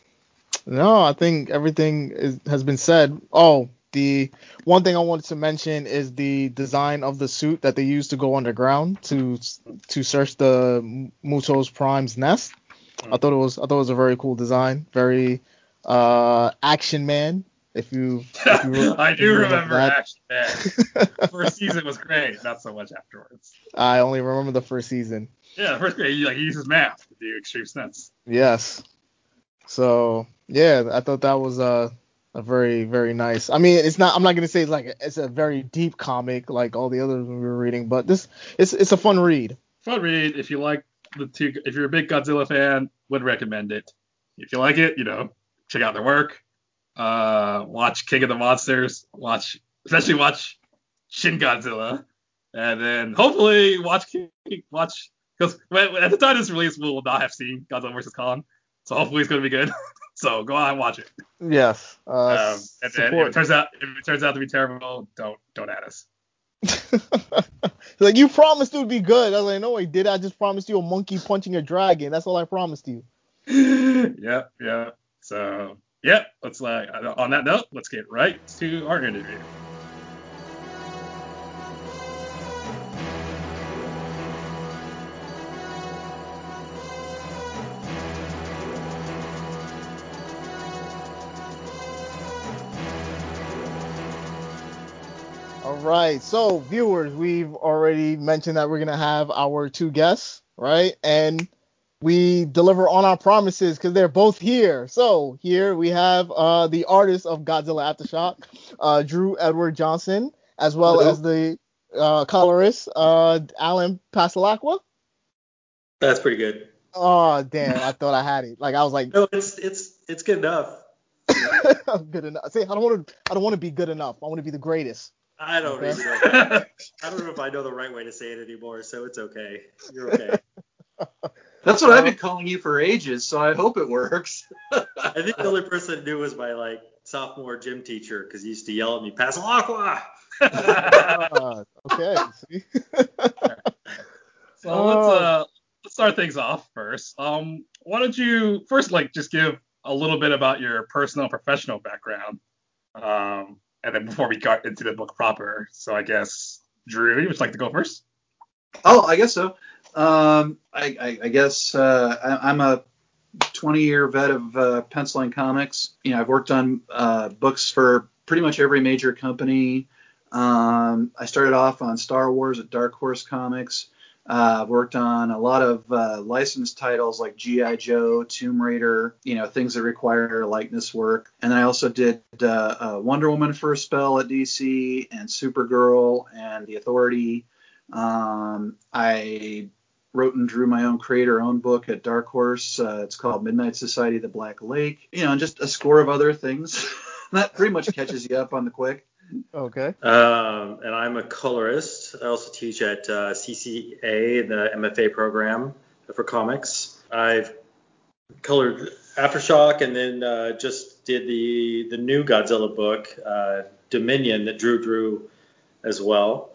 no 0.66 1.02
i 1.02 1.14
think 1.14 1.48
everything 1.48 2.10
is, 2.10 2.38
has 2.46 2.62
been 2.62 2.76
said 2.76 3.18
oh 3.32 3.70
the 3.92 4.30
one 4.64 4.82
thing 4.84 4.96
i 4.96 4.98
wanted 4.98 5.24
to 5.24 5.34
mention 5.34 5.86
is 5.86 6.14
the 6.14 6.50
design 6.50 7.02
of 7.02 7.18
the 7.18 7.26
suit 7.26 7.62
that 7.62 7.74
they 7.74 7.82
used 7.82 8.10
to 8.10 8.16
go 8.16 8.36
underground 8.36 9.00
to 9.02 9.38
to 9.88 10.02
search 10.02 10.36
the 10.36 11.10
muto's 11.22 11.70
prime's 11.70 12.18
nest 12.18 12.52
I 13.10 13.16
thought 13.16 13.32
it 13.32 13.36
was 13.36 13.58
I 13.58 13.62
thought 13.62 13.76
it 13.76 13.86
was 13.86 13.90
a 13.90 13.94
very 13.94 14.16
cool 14.16 14.34
design, 14.34 14.86
very 14.92 15.40
uh 15.84 16.52
action 16.62 17.06
man. 17.06 17.44
If 17.74 17.92
you, 17.92 18.24
if 18.46 18.64
you 18.64 18.94
I 18.98 19.14
do 19.14 19.34
remember 19.34 19.74
that. 19.74 19.92
Action 19.98 20.20
Man. 20.30 21.28
First 21.28 21.56
season 21.56 21.84
was 21.84 21.98
great, 21.98 22.42
not 22.44 22.62
so 22.62 22.72
much 22.72 22.92
afterwards. 22.92 23.52
I 23.74 23.98
only 23.98 24.20
remember 24.20 24.52
the 24.52 24.62
first 24.62 24.88
season. 24.88 25.28
Yeah, 25.56 25.78
first 25.78 25.96
grade, 25.96 26.14
he, 26.14 26.24
like 26.24 26.36
he 26.36 26.42
uses 26.42 26.66
math 26.66 27.06
to 27.08 27.14
do 27.20 27.36
extreme 27.38 27.66
stunts. 27.66 28.12
Yes. 28.26 28.82
So 29.66 30.26
yeah, 30.48 30.84
I 30.92 31.00
thought 31.00 31.22
that 31.22 31.34
was 31.34 31.58
uh, 31.58 31.90
a 32.34 32.42
very 32.42 32.84
very 32.84 33.14
nice. 33.14 33.50
I 33.50 33.58
mean, 33.58 33.78
it's 33.78 33.98
not. 33.98 34.14
I'm 34.14 34.22
not 34.22 34.34
gonna 34.34 34.48
say 34.48 34.62
it's 34.62 34.70
like 34.70 34.96
it's 35.00 35.16
a 35.16 35.28
very 35.28 35.62
deep 35.62 35.96
comic 35.96 36.50
like 36.50 36.76
all 36.76 36.88
the 36.88 37.00
others 37.00 37.26
we 37.26 37.36
were 37.36 37.56
reading, 37.56 37.88
but 37.88 38.06
this 38.06 38.28
it's 38.58 38.72
it's 38.72 38.92
a 38.92 38.96
fun 38.96 39.18
read. 39.18 39.56
Fun 39.82 40.02
read. 40.02 40.36
If 40.36 40.50
you 40.50 40.60
like 40.60 40.84
the 41.16 41.26
two, 41.26 41.52
if 41.64 41.74
you're 41.74 41.86
a 41.86 41.90
big 41.90 42.08
Godzilla 42.08 42.46
fan, 42.46 42.90
would 43.08 43.22
recommend 43.22 43.72
it. 43.72 43.92
If 44.38 44.52
you 44.52 44.58
like 44.58 44.78
it, 44.78 44.98
you 44.98 45.04
know, 45.04 45.30
check 45.68 45.82
out 45.82 45.94
their 45.94 46.02
work. 46.02 46.42
Uh, 46.96 47.64
watch 47.66 48.06
King 48.06 48.22
of 48.22 48.28
the 48.28 48.34
Monsters. 48.34 49.06
Watch, 49.12 49.58
especially 49.86 50.14
watch 50.14 50.58
Shin 51.08 51.38
Godzilla, 51.38 52.04
and 52.52 52.80
then 52.80 53.12
hopefully 53.12 53.78
watch 53.78 54.10
King, 54.10 54.30
watch 54.70 55.10
because 55.38 55.55
at 55.73 56.11
the 56.11 56.16
time 56.16 56.33
of 56.33 56.38
this 56.38 56.51
release 56.51 56.79
we 56.79 56.90
will 56.90 57.03
not 57.03 57.23
have 57.23 57.33
seen 57.33 57.66
Godzilla 57.70 57.92
vs 57.92 58.12
Kong, 58.12 58.44
so 58.85 58.97
hopefully 58.97 59.20
it's 59.20 59.29
gonna 59.29 59.42
be 59.42 59.49
good. 59.49 59.70
so 60.14 60.44
go 60.44 60.57
out 60.57 60.70
and 60.70 60.79
watch 60.79 60.99
it. 60.99 61.11
Yes. 61.40 61.99
Uh, 62.07 62.55
Um, 62.55 62.61
and 62.83 62.92
then 62.92 63.14
if 63.14 63.29
it 63.29 63.33
turns 63.33 63.51
out 63.51 63.68
if 63.81 63.83
it 63.83 64.05
turns 64.05 64.23
out 64.23 64.35
to 64.35 64.40
be 64.40 64.47
terrible, 64.47 65.09
don't 65.16 65.38
don't 65.55 65.70
add 65.70 65.85
us. 65.85 66.07
like 68.01 68.16
you 68.16 68.29
promised 68.29 68.75
it 68.75 68.79
would 68.79 68.88
be 68.88 69.01
good. 69.01 69.35
I 69.35 69.37
was 69.37 69.44
like, 69.44 69.61
no, 69.61 69.77
I 69.77 69.85
did. 69.85 70.07
I 70.07 70.18
just 70.18 70.38
promised 70.38 70.68
you 70.68 70.79
a 70.79 70.83
monkey 70.83 71.18
punching 71.18 71.57
a 71.57 71.62
dragon. 71.62 72.11
That's 72.12 72.27
all 72.27 72.37
I 72.37 72.44
promised 72.44 72.88
you. 72.88 73.05
yep, 73.47 74.51
yep. 74.61 74.97
So, 75.20 75.77
yep. 76.03 76.29
Let's 76.42 76.61
like 76.61 76.88
on 77.16 77.31
that 77.31 77.44
note, 77.44 77.66
let's 77.73 77.88
get 77.88 78.11
right 78.11 78.40
to 78.59 78.87
our 78.88 79.05
interview. 79.05 79.38
Right. 95.85 96.23
So, 96.23 96.61
viewers, 96.61 97.12
we've 97.12 97.55
already 97.55 98.16
mentioned 98.16 98.57
that 98.57 98.70
we're 98.70 98.79
going 98.79 98.88
to 98.88 98.97
have 98.97 99.31
our 99.31 99.68
two 99.68 99.90
guests, 99.90 100.40
right? 100.57 100.97
And 101.05 101.47
we 102.01 102.47
deliver 102.47 102.88
on 102.88 103.05
our 103.05 103.18
promises 103.18 103.77
because 103.77 103.92
they're 103.92 104.09
both 104.09 104.38
here. 104.38 104.88
So, 104.88 105.37
here 105.42 105.75
we 105.75 105.90
have 105.90 106.31
uh, 106.31 106.68
the 106.68 106.87
artist 106.87 107.27
of 107.27 107.40
Godzilla 107.42 107.94
Aftershock, 107.94 108.44
uh, 108.81 109.03
Drew 109.03 109.37
Edward 109.38 109.77
Johnson, 109.77 110.33
as 110.59 110.75
well 110.75 111.01
Hello. 111.01 111.11
as 111.11 111.20
the 111.20 111.59
uh, 111.94 112.25
colorist, 112.25 112.88
uh, 112.97 113.40
Allen 113.61 114.01
Passalaqua. 114.11 114.79
That's 116.01 116.18
pretty 116.18 116.38
good. 116.38 116.66
Oh, 116.94 117.42
damn. 117.42 117.77
I 117.77 117.92
thought 117.92 118.14
I 118.14 118.23
had 118.23 118.47
it. 118.47 118.59
Like, 118.59 118.75
I 118.75 118.85
was 118.85 118.94
like, 118.94 119.12
No, 119.12 119.29
it's 119.31 119.59
it's 119.59 119.92
it's 120.09 120.23
good 120.23 120.38
enough. 120.38 120.83
good 122.11 122.25
enough. 122.25 122.51
See, 122.53 122.62
I 122.62 122.64
don't 122.64 122.81
want 122.83 123.07
to. 123.07 123.14
I 123.31 123.35
don't 123.35 123.42
want 123.42 123.53
to 123.53 123.61
be 123.61 123.70
good 123.70 123.90
enough. 123.90 124.16
I 124.23 124.29
want 124.29 124.38
to 124.38 124.42
be 124.42 124.51
the 124.51 124.57
greatest. 124.57 125.12
I 125.38 125.61
don't 125.61 125.83
Okay. 125.83 125.90
even 125.90 126.05
know. 126.05 126.64
I 127.03 127.11
don't 127.11 127.25
know 127.25 127.31
if 127.31 127.38
I 127.38 127.51
know 127.51 127.62
the 127.62 127.73
right 127.73 127.92
way 127.92 128.05
to 128.05 128.12
say 128.12 128.33
it 128.33 128.42
anymore, 128.42 128.83
so 128.83 129.05
it's 129.05 129.18
okay. 129.18 129.62
You're 129.92 130.12
okay. 130.14 130.38
That's 131.64 131.83
what 131.83 131.90
I've 131.92 132.05
been 132.05 132.16
calling 132.16 132.47
you 132.47 132.59
for 132.59 132.81
ages, 132.81 133.27
so 133.27 133.40
I 133.40 133.55
hope 133.55 133.77
it 133.79 133.88
works. 133.88 134.47
I 134.73 135.23
think 135.23 135.37
the 135.37 135.47
only 135.47 135.62
person 135.62 135.97
that 135.97 136.05
knew 136.05 136.18
was 136.18 136.35
my 136.37 136.53
like 136.53 136.83
sophomore 137.05 137.57
gym 137.59 137.83
teacher 137.83 138.23
because 138.23 138.42
he 138.42 138.51
used 138.51 138.66
to 138.66 138.73
yell 138.73 138.97
at 138.97 139.03
me, 139.03 139.11
"Pass 139.11 139.38
aqua." 139.38 140.03
Uh, 140.53 141.64
okay. 141.87 142.16
See? 142.51 142.62
So 144.57 144.85
let's 144.85 145.09
uh 145.09 145.44
let's 145.85 145.94
start 145.94 146.16
things 146.16 146.37
off 146.37 146.68
first. 146.75 147.18
Um, 147.18 147.64
why 147.83 148.01
don't 148.01 148.16
you 148.16 148.64
first 148.68 148.90
like 148.92 149.12
just 149.12 149.31
give 149.31 149.59
a 149.85 149.94
little 149.94 150.18
bit 150.18 150.33
about 150.33 150.61
your 150.61 150.87
personal 150.90 151.29
professional 151.29 151.79
background, 151.79 152.40
um, 152.94 153.59
and 153.85 153.94
then 153.94 154.07
before 154.07 154.29
we 154.29 154.37
got 154.37 154.64
into 154.64 154.83
the 154.83 154.92
book 154.92 155.14
proper. 155.14 155.68
So 155.70 155.94
I 155.94 156.03
guess 156.03 156.61
Drew, 156.88 157.20
you 157.20 157.29
would 157.29 157.40
like 157.40 157.53
to 157.53 157.59
go 157.59 157.70
first? 157.70 158.03
Oh, 158.85 159.03
I 159.03 159.16
guess 159.16 159.35
so. 159.35 159.57
Um, 159.94 160.59
I, 160.73 160.97
I, 161.01 161.18
I 161.25 161.29
guess 161.29 161.75
uh, 161.75 162.16
I, 162.25 162.51
I'm 162.51 162.61
a 162.61 162.83
20 163.53 163.81
year 163.81 164.09
vet 164.09 164.31
of 164.31 164.57
uh, 164.57 164.83
penciling 164.83 165.31
comics. 165.31 165.90
You 166.03 166.12
know, 166.12 166.20
I've 166.20 166.29
worked 166.29 166.51
on 166.51 166.81
uh, 166.90 167.29
books 167.29 167.70
for 167.70 168.09
pretty 168.27 168.42
much 168.42 168.59
every 168.59 168.81
major 168.81 169.12
company. 169.12 169.88
Um, 170.33 171.12
I 171.16 171.27
started 171.27 171.53
off 171.53 171.83
on 171.83 171.97
Star 171.97 172.33
Wars 172.33 172.59
at 172.59 172.70
Dark 172.70 172.94
Horse 172.94 173.23
Comics. 173.23 173.88
Uh, 174.26 174.60
I've 174.62 174.68
worked 174.68 174.96
on 174.96 175.30
a 175.30 175.38
lot 175.38 175.60
of 175.62 175.90
uh, 175.92 176.20
licensed 176.20 176.78
titles 176.78 177.20
like 177.20 177.37
G.I. 177.37 177.76
Joe, 177.76 178.24
Tomb 178.24 178.60
Raider, 178.60 179.16
you 179.22 179.34
know, 179.34 179.46
things 179.46 179.74
that 179.74 179.82
require 179.82 180.46
likeness 180.46 180.94
work. 180.94 181.30
And 181.42 181.52
then 181.52 181.58
I 181.58 181.62
also 181.64 181.90
did 181.90 182.22
uh, 182.40 182.46
uh, 182.46 183.00
Wonder 183.02 183.30
Woman 183.30 183.52
for 183.52 183.72
a 183.72 183.76
spell 183.76 184.18
at 184.20 184.28
DC, 184.28 185.08
and 185.10 185.28
Supergirl, 185.28 186.24
and 186.34 186.66
The 186.66 186.76
Authority. 186.76 187.44
Um, 187.92 188.76
I 188.92 189.68
wrote 190.14 190.37
and 190.37 190.48
drew 190.48 190.66
my 190.66 190.84
own 190.84 190.98
creator 190.98 191.42
own 191.42 191.58
book 191.58 191.90
at 191.90 192.02
Dark 192.02 192.28
Horse. 192.28 192.80
Uh, 192.80 193.02
it's 193.02 193.16
called 193.16 193.44
Midnight 193.44 193.76
Society 193.76 194.18
the 194.18 194.28
Black 194.28 194.62
Lake. 194.62 195.08
You 195.12 195.24
know, 195.24 195.32
and 195.32 195.40
just 195.40 195.60
a 195.60 195.68
score 195.68 196.00
of 196.00 196.08
other 196.08 196.32
things. 196.32 196.88
that 197.32 197.54
pretty 197.54 197.72
much 197.72 197.92
catches 197.94 198.28
you 198.28 198.37
up 198.37 198.54
on 198.54 198.64
the 198.64 198.70
quick. 198.70 199.06
Okay. 199.52 199.94
Um, 200.02 200.80
and 200.84 200.94
I'm 200.94 201.16
a 201.16 201.22
colorist. 201.22 202.16
I 202.22 202.26
also 202.26 202.50
teach 202.52 202.82
at 202.82 203.08
uh, 203.08 203.32
CCA, 203.32 204.48
the 204.48 204.70
MFA 204.76 205.12
program 205.12 205.74
for 206.14 206.24
comics. 206.24 207.02
I've 207.10 207.54
colored 208.42 208.90
Aftershock 209.16 209.80
and 209.80 209.94
then 209.94 210.22
uh, 210.22 210.52
just 210.58 211.04
did 211.04 211.26
the 211.28 211.88
the 211.90 211.96
new 211.96 212.24
Godzilla 212.24 212.74
book, 212.74 213.08
uh, 213.24 213.62
Dominion, 213.90 214.44
that 214.46 214.58
Drew 214.58 214.82
drew 214.82 215.30
as 215.84 216.00
well. 216.00 216.50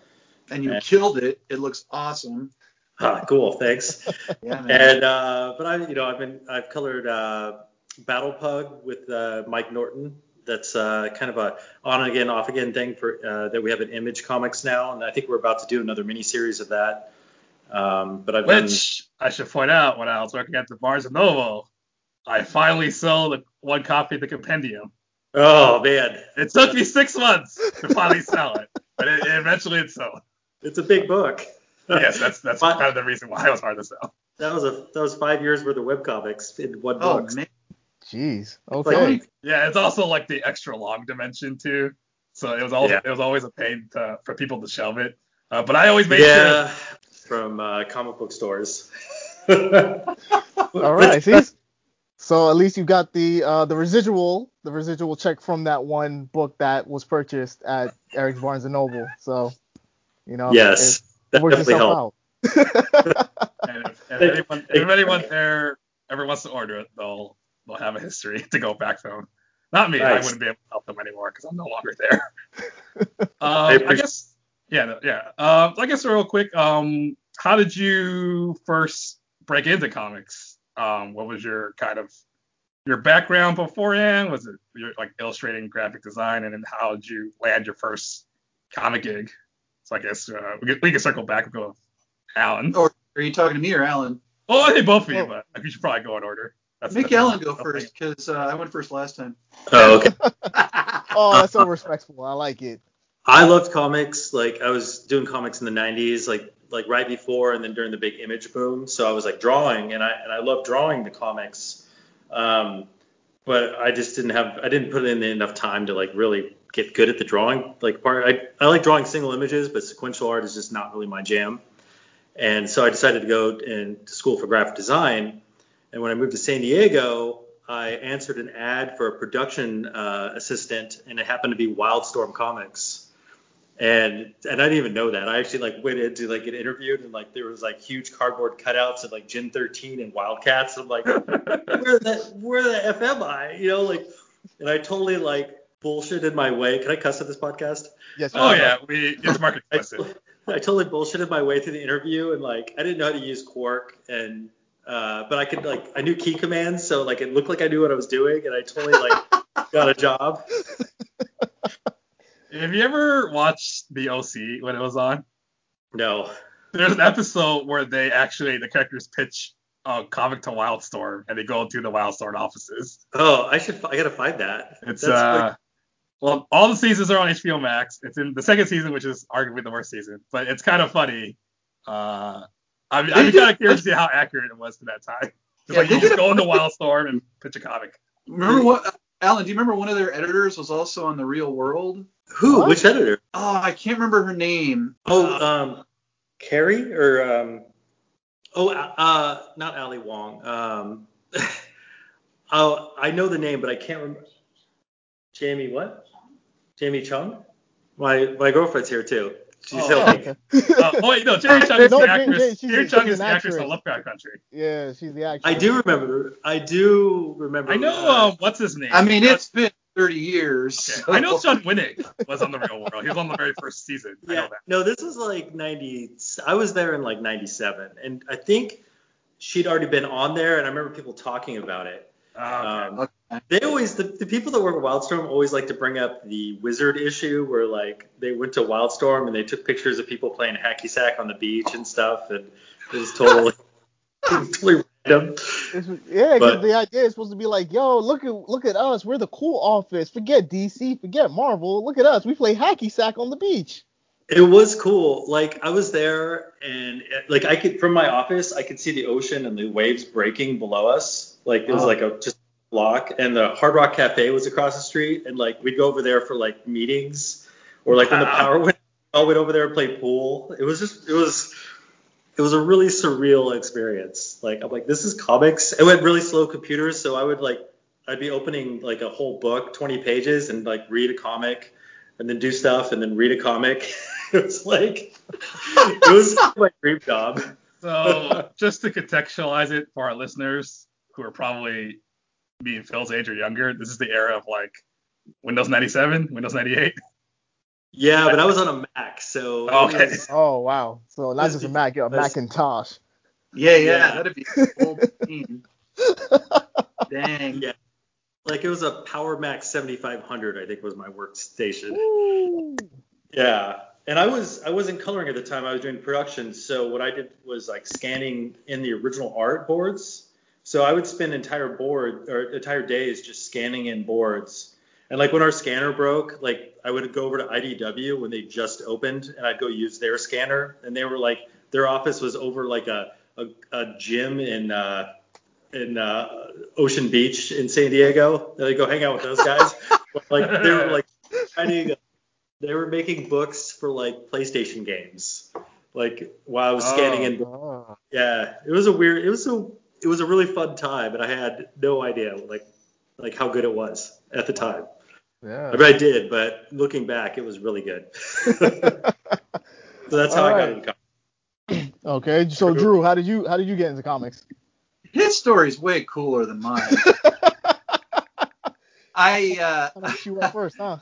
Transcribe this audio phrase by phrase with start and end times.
[0.52, 0.80] And you Yeah.
[0.80, 1.40] killed it.
[1.50, 2.52] It looks awesome.
[3.02, 4.06] Ah, cool, thanks.
[4.44, 4.72] Yeah, man.
[4.72, 7.60] and uh, but I, you know, I've been I've colored uh,
[8.02, 10.18] Battlepug with uh, Mike Norton.
[10.50, 13.82] That's uh, kind of a on again, off again thing for uh, that we have
[13.82, 16.70] at Image Comics now, and I think we're about to do another mini series of
[16.70, 17.12] that.
[17.72, 20.76] Um, but I've done, Which I should point out, when I was working at the
[20.76, 21.70] Barnes and Noble,
[22.26, 24.92] I finally sold the one copy of the compendium.
[25.36, 29.92] oh man, It took me six months to finally sell it, but it, eventually it
[29.92, 30.22] sold.
[30.64, 31.46] it's a big book.
[31.88, 34.14] Yes, that's that's But- kind of the reason why it was hard to sell.
[34.40, 37.36] That was a that was five years worth of web comics in one oh book.
[37.36, 37.48] man.
[38.12, 38.58] Jeez.
[38.70, 39.22] Like, Okay.
[39.44, 41.92] Yeah, it's also like the extra long dimension too.
[42.34, 43.02] So it was also Yeah.
[43.04, 45.18] it was always a pain to, for people to shelve it.
[45.52, 46.68] Uh, but I always made yeah,
[47.28, 48.90] from uh, comic book stores.
[49.50, 51.22] All right.
[51.24, 51.42] See.
[52.22, 56.26] So at least you got the uh, the residual the residual check from that one
[56.26, 59.08] book that was purchased at Eric's Barnes and Noble.
[59.20, 59.54] So
[60.26, 60.54] you know.
[60.54, 62.78] yes, It, that worked definitely itself helped.
[63.06, 63.26] out.
[63.68, 65.78] And if, if anyone if anyone there
[66.10, 67.38] ever wants to order it, they'll
[67.70, 69.28] they'll have a history to go back from.
[69.72, 70.02] Not me.
[70.02, 72.34] I wouldn't be able to help them anymore because I'm no longer there.
[73.20, 74.34] um, I I, appreciate- guess.
[74.70, 74.96] Yeah.
[75.04, 75.22] Yeah.
[75.38, 76.56] Um, I guess real quick.
[76.56, 80.58] Um, how did you first break into comics?
[80.78, 82.12] Um, what was your kind of
[82.86, 84.32] your background beforehand?
[84.32, 88.26] Was it your like illustrating graphic design, and then how did you land your first
[88.74, 89.30] comic gig?
[89.84, 91.76] So I guess uh, we can, we can circle back and go
[92.36, 92.76] Allen.
[92.76, 94.22] Or are you talking to me or Allen?
[94.48, 96.54] Well, I think both of you, Well- but we should probably go in order.
[96.82, 99.36] That's Make that's- Allen go first because uh, I went first last time.
[99.72, 100.12] Oh, okay.
[101.12, 102.24] Oh, that's so respectful.
[102.24, 102.80] I like it.
[103.26, 104.32] I loved comics.
[104.32, 107.92] Like I was doing comics in the 90s, like like right before and then during
[107.92, 108.88] the big image boom.
[108.88, 111.86] So I was like drawing, and I and I loved drawing the comics.
[112.32, 112.86] Um,
[113.44, 116.94] but I just didn't have I didn't put in enough time to like really get
[116.94, 118.26] good at the drawing like part.
[118.26, 121.60] I I like drawing single images, but sequential art is just not really my jam.
[122.36, 125.42] And so I decided to go in to school for graphic design.
[125.92, 130.34] And when I moved to San Diego, I answered an ad for a production uh,
[130.36, 133.06] assistant, and it happened to be Wildstorm Comics.
[133.80, 135.30] And and I didn't even know that.
[135.30, 138.12] I actually like went in to like get interviewed, and like there was like huge
[138.12, 140.78] cardboard cutouts of like Gen 13 and Wildcats.
[140.78, 143.54] I'm like, where the where the f am I?
[143.54, 144.06] You know, like,
[144.60, 146.80] and I totally like bullshitted my way.
[146.80, 147.88] Can I cuss at this podcast?
[148.18, 148.32] Yes.
[148.36, 150.22] Oh you yeah, we it's market I, explicit.
[150.46, 153.26] I totally bullshitted my way through the interview and like I didn't know how to
[153.26, 154.50] use Quark and
[154.90, 157.68] uh, but I could like I knew key commands so like it looked like I
[157.68, 160.42] knew what I was doing and I totally like got a job.
[162.52, 165.24] Have you ever watched the OC when it was on?
[165.94, 166.32] No.
[166.74, 169.54] There's an episode where they actually the characters pitch
[169.86, 173.06] a comic to Wildstorm and they go into the Wildstorm offices.
[173.14, 174.78] Oh, I should I gotta find that.
[174.88, 175.56] It's That's uh like,
[176.20, 178.00] Well, all the seasons are on HBO Max.
[178.02, 180.90] It's in the second season, which is arguably the worst season, but it's kind of
[180.92, 181.38] funny.
[181.86, 182.42] Uh,
[182.92, 185.32] I'm, I'm kind of curious to see how accurate it was to that time.
[185.68, 188.00] Just Yeah, like you they just did go into Wildstorm and pitch a comic.
[188.28, 189.44] Remember what, Allen?
[189.44, 192.06] Do you remember one of their editors was also on the Real World?
[192.38, 192.60] Who?
[192.60, 192.70] What?
[192.70, 193.20] Which editor?
[193.34, 194.96] Oh, I can't remember her name.
[195.06, 195.84] Oh, um,
[196.40, 197.62] Carrie or um,
[198.56, 200.46] oh, uh, not Ali Wong.
[200.46, 201.08] Um,
[202.52, 204.26] oh, I know the name, but I can't remember.
[205.34, 206.06] Jamie what?
[206.78, 207.44] Jamie Chung?
[207.98, 209.36] My my girlfriend's here too.
[209.66, 210.30] She's Oh, helping.
[210.54, 212.38] Uh, oh wait, no, Jerry Chung is No, the Jane- actress.
[212.40, 213.64] Jane- she's- Jerry Chung an is the actress actress.
[213.64, 214.32] on Lovecraft Country.
[214.52, 215.42] Yeah, she's the actress.
[215.56, 216.38] I do remember.
[216.44, 217.72] I do remember.
[217.72, 218.08] I know.
[218.08, 218.90] uh, Um, what's his name?
[218.94, 220.90] I mean, Uh, it's been 30 years.
[220.90, 221.02] okay.
[221.02, 223.04] so- I know John Winick was on the Real World.
[223.04, 224.16] He was on the very first season.
[224.28, 224.58] I Yeah, know that.
[224.68, 226.12] no, this was like 90.
[226.46, 228.84] I was there in like 97, and I think
[229.40, 232.12] she'd already been on there, and I remember people talking about it.
[232.36, 232.42] Uh,
[232.92, 233.02] okay.
[233.02, 233.10] Um,
[233.48, 236.58] they always, the, the people that work at Wildstorm always like to bring up the
[236.62, 240.56] wizard issue where like they went to Wildstorm and they took pictures of people playing
[240.56, 242.46] hacky sack on the beach and stuff, and
[242.92, 243.54] it was totally,
[244.28, 245.36] totally random.
[245.74, 248.76] It's, yeah, because the idea is supposed to be like, yo, look at look at
[248.76, 249.06] us.
[249.06, 250.10] We're the cool office.
[250.10, 251.00] Forget DC.
[251.00, 251.86] Forget Marvel.
[251.86, 252.26] Look at us.
[252.26, 253.84] We play hacky sack on the beach.
[254.28, 255.26] It was cool.
[255.28, 259.06] Like I was there, and like I could from my office, I could see the
[259.06, 261.38] ocean and the waves breaking below us.
[261.46, 261.88] Like it was Oh.
[261.88, 262.38] like a just
[262.70, 266.02] block, and the Hard Rock Cafe was across the street, and like we'd go over
[266.02, 267.48] there for like meetings,
[267.86, 268.78] or like when the power went,
[269.14, 270.56] I went over there and play pool.
[270.58, 271.54] It was just it was
[272.38, 274.40] it was a really surreal experience.
[274.42, 275.74] Like I'm like this is comics.
[275.74, 277.60] It went really slow computers, so I would like
[278.08, 281.74] I'd be opening like a whole book, 20 pages, and like read a comic,
[282.18, 283.94] and then do stuff, and then read a comic.
[284.34, 287.42] it was like it was my dream job.
[287.82, 292.00] So just to contextualize it for our listeners who are probably
[292.62, 294.74] me and Phil's age or younger, this is the era of like
[295.42, 296.94] Windows 97, Windows 98.
[297.92, 300.06] Yeah, but I was on a Mac, so Okay.
[300.08, 301.02] was- Oh wow.
[301.10, 302.94] So not just a Mac, you're a Macintosh.
[303.56, 304.16] Yeah, yeah, Yeah.
[304.16, 304.46] that'd be
[304.82, 305.64] old scene.
[307.10, 307.62] Dang.
[307.62, 307.72] Yeah.
[308.46, 311.92] like it was a Power Mac 7500, I think was my workstation.
[311.92, 312.76] Woo.
[313.34, 313.82] Yeah.
[314.08, 315.66] And I was I wasn't coloring at the time.
[315.66, 316.54] I was doing production.
[316.54, 320.26] So what I did was like scanning in the original art boards.
[320.64, 324.76] So I would spend entire board or entire days just scanning in boards.
[325.10, 328.44] And like when our scanner broke, like I would go over to IDW when they
[328.44, 330.78] just opened and I'd go use their scanner.
[330.84, 331.40] And they were like
[331.72, 335.14] their office was over like a a, a gym in uh
[335.72, 336.48] in uh,
[336.78, 338.54] Ocean Beach in San Diego.
[338.58, 339.74] And I'd go hang out with those guys.
[340.30, 341.06] like they were like
[341.58, 341.96] writing
[342.62, 345.52] they were making books for like PlayStation games.
[345.94, 347.44] Like while I was scanning in.
[347.44, 347.98] Oh.
[348.12, 349.26] Yeah, it was a weird.
[349.26, 349.68] It was a.
[350.02, 352.66] It was a really fun time, and I had no idea like
[353.18, 354.86] like how good it was at the time.
[355.44, 355.70] Yeah.
[355.70, 358.08] I mean, I did, but looking back, it was really good.
[358.14, 358.58] so
[360.10, 360.96] that's how All I got into comics.
[362.06, 362.50] Okay.
[362.50, 364.46] So Drew, how did you how did you get into comics?
[365.12, 366.82] His story's way cooler than mine.
[369.16, 370.98] I How uh, did you went first, huh?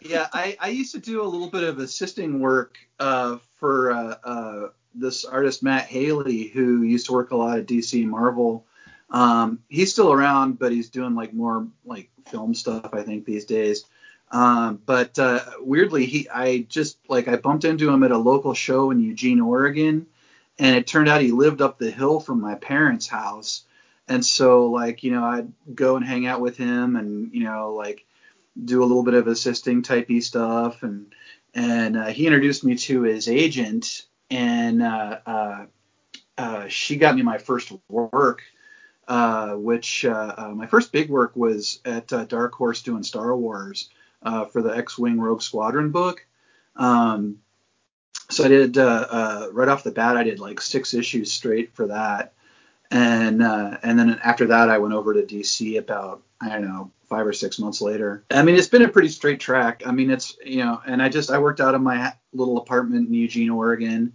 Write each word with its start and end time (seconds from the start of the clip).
yeah, 0.00 0.28
I, 0.32 0.56
I 0.60 0.68
used 0.68 0.92
to 0.92 1.00
do 1.00 1.22
a 1.22 1.24
little 1.24 1.50
bit 1.50 1.64
of 1.64 1.78
assisting 1.78 2.40
work 2.40 2.78
uh, 2.98 3.38
for 3.56 3.90
uh, 3.92 4.16
uh, 4.22 4.68
this 4.96 5.24
artist 5.24 5.62
Matt 5.62 5.84
Haley, 5.84 6.48
who 6.48 6.82
used 6.82 7.06
to 7.06 7.12
work 7.12 7.30
a 7.30 7.36
lot 7.36 7.58
at 7.58 7.66
DC 7.66 8.04
Marvel. 8.06 8.66
Um, 9.10 9.60
he's 9.68 9.92
still 9.92 10.12
around, 10.12 10.58
but 10.58 10.72
he's 10.72 10.90
doing 10.90 11.14
like 11.14 11.32
more 11.32 11.66
like 11.84 12.10
film 12.26 12.54
stuff, 12.54 12.90
I 12.92 13.02
think, 13.02 13.24
these 13.24 13.44
days. 13.44 13.84
Um, 14.32 14.80
but 14.84 15.18
uh, 15.18 15.40
weirdly, 15.60 16.06
he 16.06 16.28
I 16.28 16.66
just 16.68 16.98
like 17.08 17.28
I 17.28 17.36
bumped 17.36 17.64
into 17.64 17.88
him 17.88 18.02
at 18.02 18.10
a 18.10 18.18
local 18.18 18.54
show 18.54 18.90
in 18.90 19.00
Eugene, 19.00 19.40
Oregon, 19.40 20.06
and 20.58 20.76
it 20.76 20.86
turned 20.86 21.08
out 21.08 21.20
he 21.20 21.30
lived 21.30 21.62
up 21.62 21.78
the 21.78 21.90
hill 21.90 22.18
from 22.18 22.40
my 22.40 22.56
parents' 22.56 23.06
house. 23.06 23.62
And 24.08 24.24
so 24.24 24.66
like 24.66 25.04
you 25.04 25.12
know 25.12 25.24
I'd 25.24 25.52
go 25.74 25.96
and 25.96 26.04
hang 26.04 26.26
out 26.26 26.40
with 26.40 26.56
him, 26.56 26.96
and 26.96 27.32
you 27.32 27.44
know 27.44 27.74
like 27.74 28.04
do 28.64 28.82
a 28.82 28.86
little 28.86 29.04
bit 29.04 29.14
of 29.14 29.26
assisting 29.28 29.82
typey 29.82 30.22
stuff 30.22 30.82
and 30.82 31.12
and 31.54 31.96
uh, 31.96 32.06
he 32.06 32.26
introduced 32.26 32.64
me 32.64 32.76
to 32.76 33.02
his 33.02 33.28
agent 33.28 34.06
and 34.30 34.82
uh, 34.82 35.18
uh, 35.26 35.66
uh, 36.38 36.68
she 36.68 36.96
got 36.96 37.14
me 37.14 37.22
my 37.22 37.38
first 37.38 37.72
work 37.88 38.42
uh, 39.08 39.54
which 39.54 40.04
uh, 40.04 40.52
my 40.54 40.66
first 40.66 40.90
big 40.90 41.08
work 41.08 41.36
was 41.36 41.80
at 41.84 42.08
Dark 42.28 42.54
Horse 42.54 42.82
doing 42.82 43.04
Star 43.04 43.36
Wars 43.36 43.88
for 44.50 44.62
the 44.62 44.76
X-wing 44.76 45.20
Rogue 45.20 45.42
Squadron 45.42 45.92
book. 45.92 46.26
Um, 46.74 47.38
so 48.28 48.44
I 48.44 48.48
did 48.48 48.76
right 48.76 49.68
off 49.68 49.84
the 49.84 49.92
bat 49.92 50.16
I 50.16 50.24
did 50.24 50.40
like 50.40 50.60
six 50.60 50.92
issues 50.92 51.32
straight 51.32 51.72
for 51.72 51.86
that. 51.86 52.32
And 52.90 53.42
and 53.42 53.98
then 53.98 54.18
after 54.24 54.46
that 54.46 54.70
I 54.70 54.78
went 54.78 54.94
over 54.94 55.14
to 55.14 55.22
DC 55.22 55.78
about 55.78 56.22
I 56.40 56.48
don't 56.48 56.62
know 56.62 56.90
five 57.08 57.26
or 57.26 57.32
six 57.32 57.58
months 57.58 57.80
later. 57.80 58.24
I 58.30 58.42
mean 58.42 58.56
it's 58.56 58.68
been 58.68 58.82
a 58.82 58.88
pretty 58.88 59.08
straight 59.08 59.40
track. 59.40 59.82
I 59.86 59.92
mean 59.92 60.10
it's 60.10 60.36
you 60.44 60.64
know 60.64 60.80
and 60.86 61.02
I 61.02 61.08
just 61.08 61.30
I 61.30 61.38
worked 61.38 61.60
out 61.60 61.74
of 61.74 61.80
my 61.80 62.14
little 62.32 62.58
apartment 62.58 63.08
in 63.08 63.14
Eugene, 63.14 63.50
Oregon, 63.50 64.14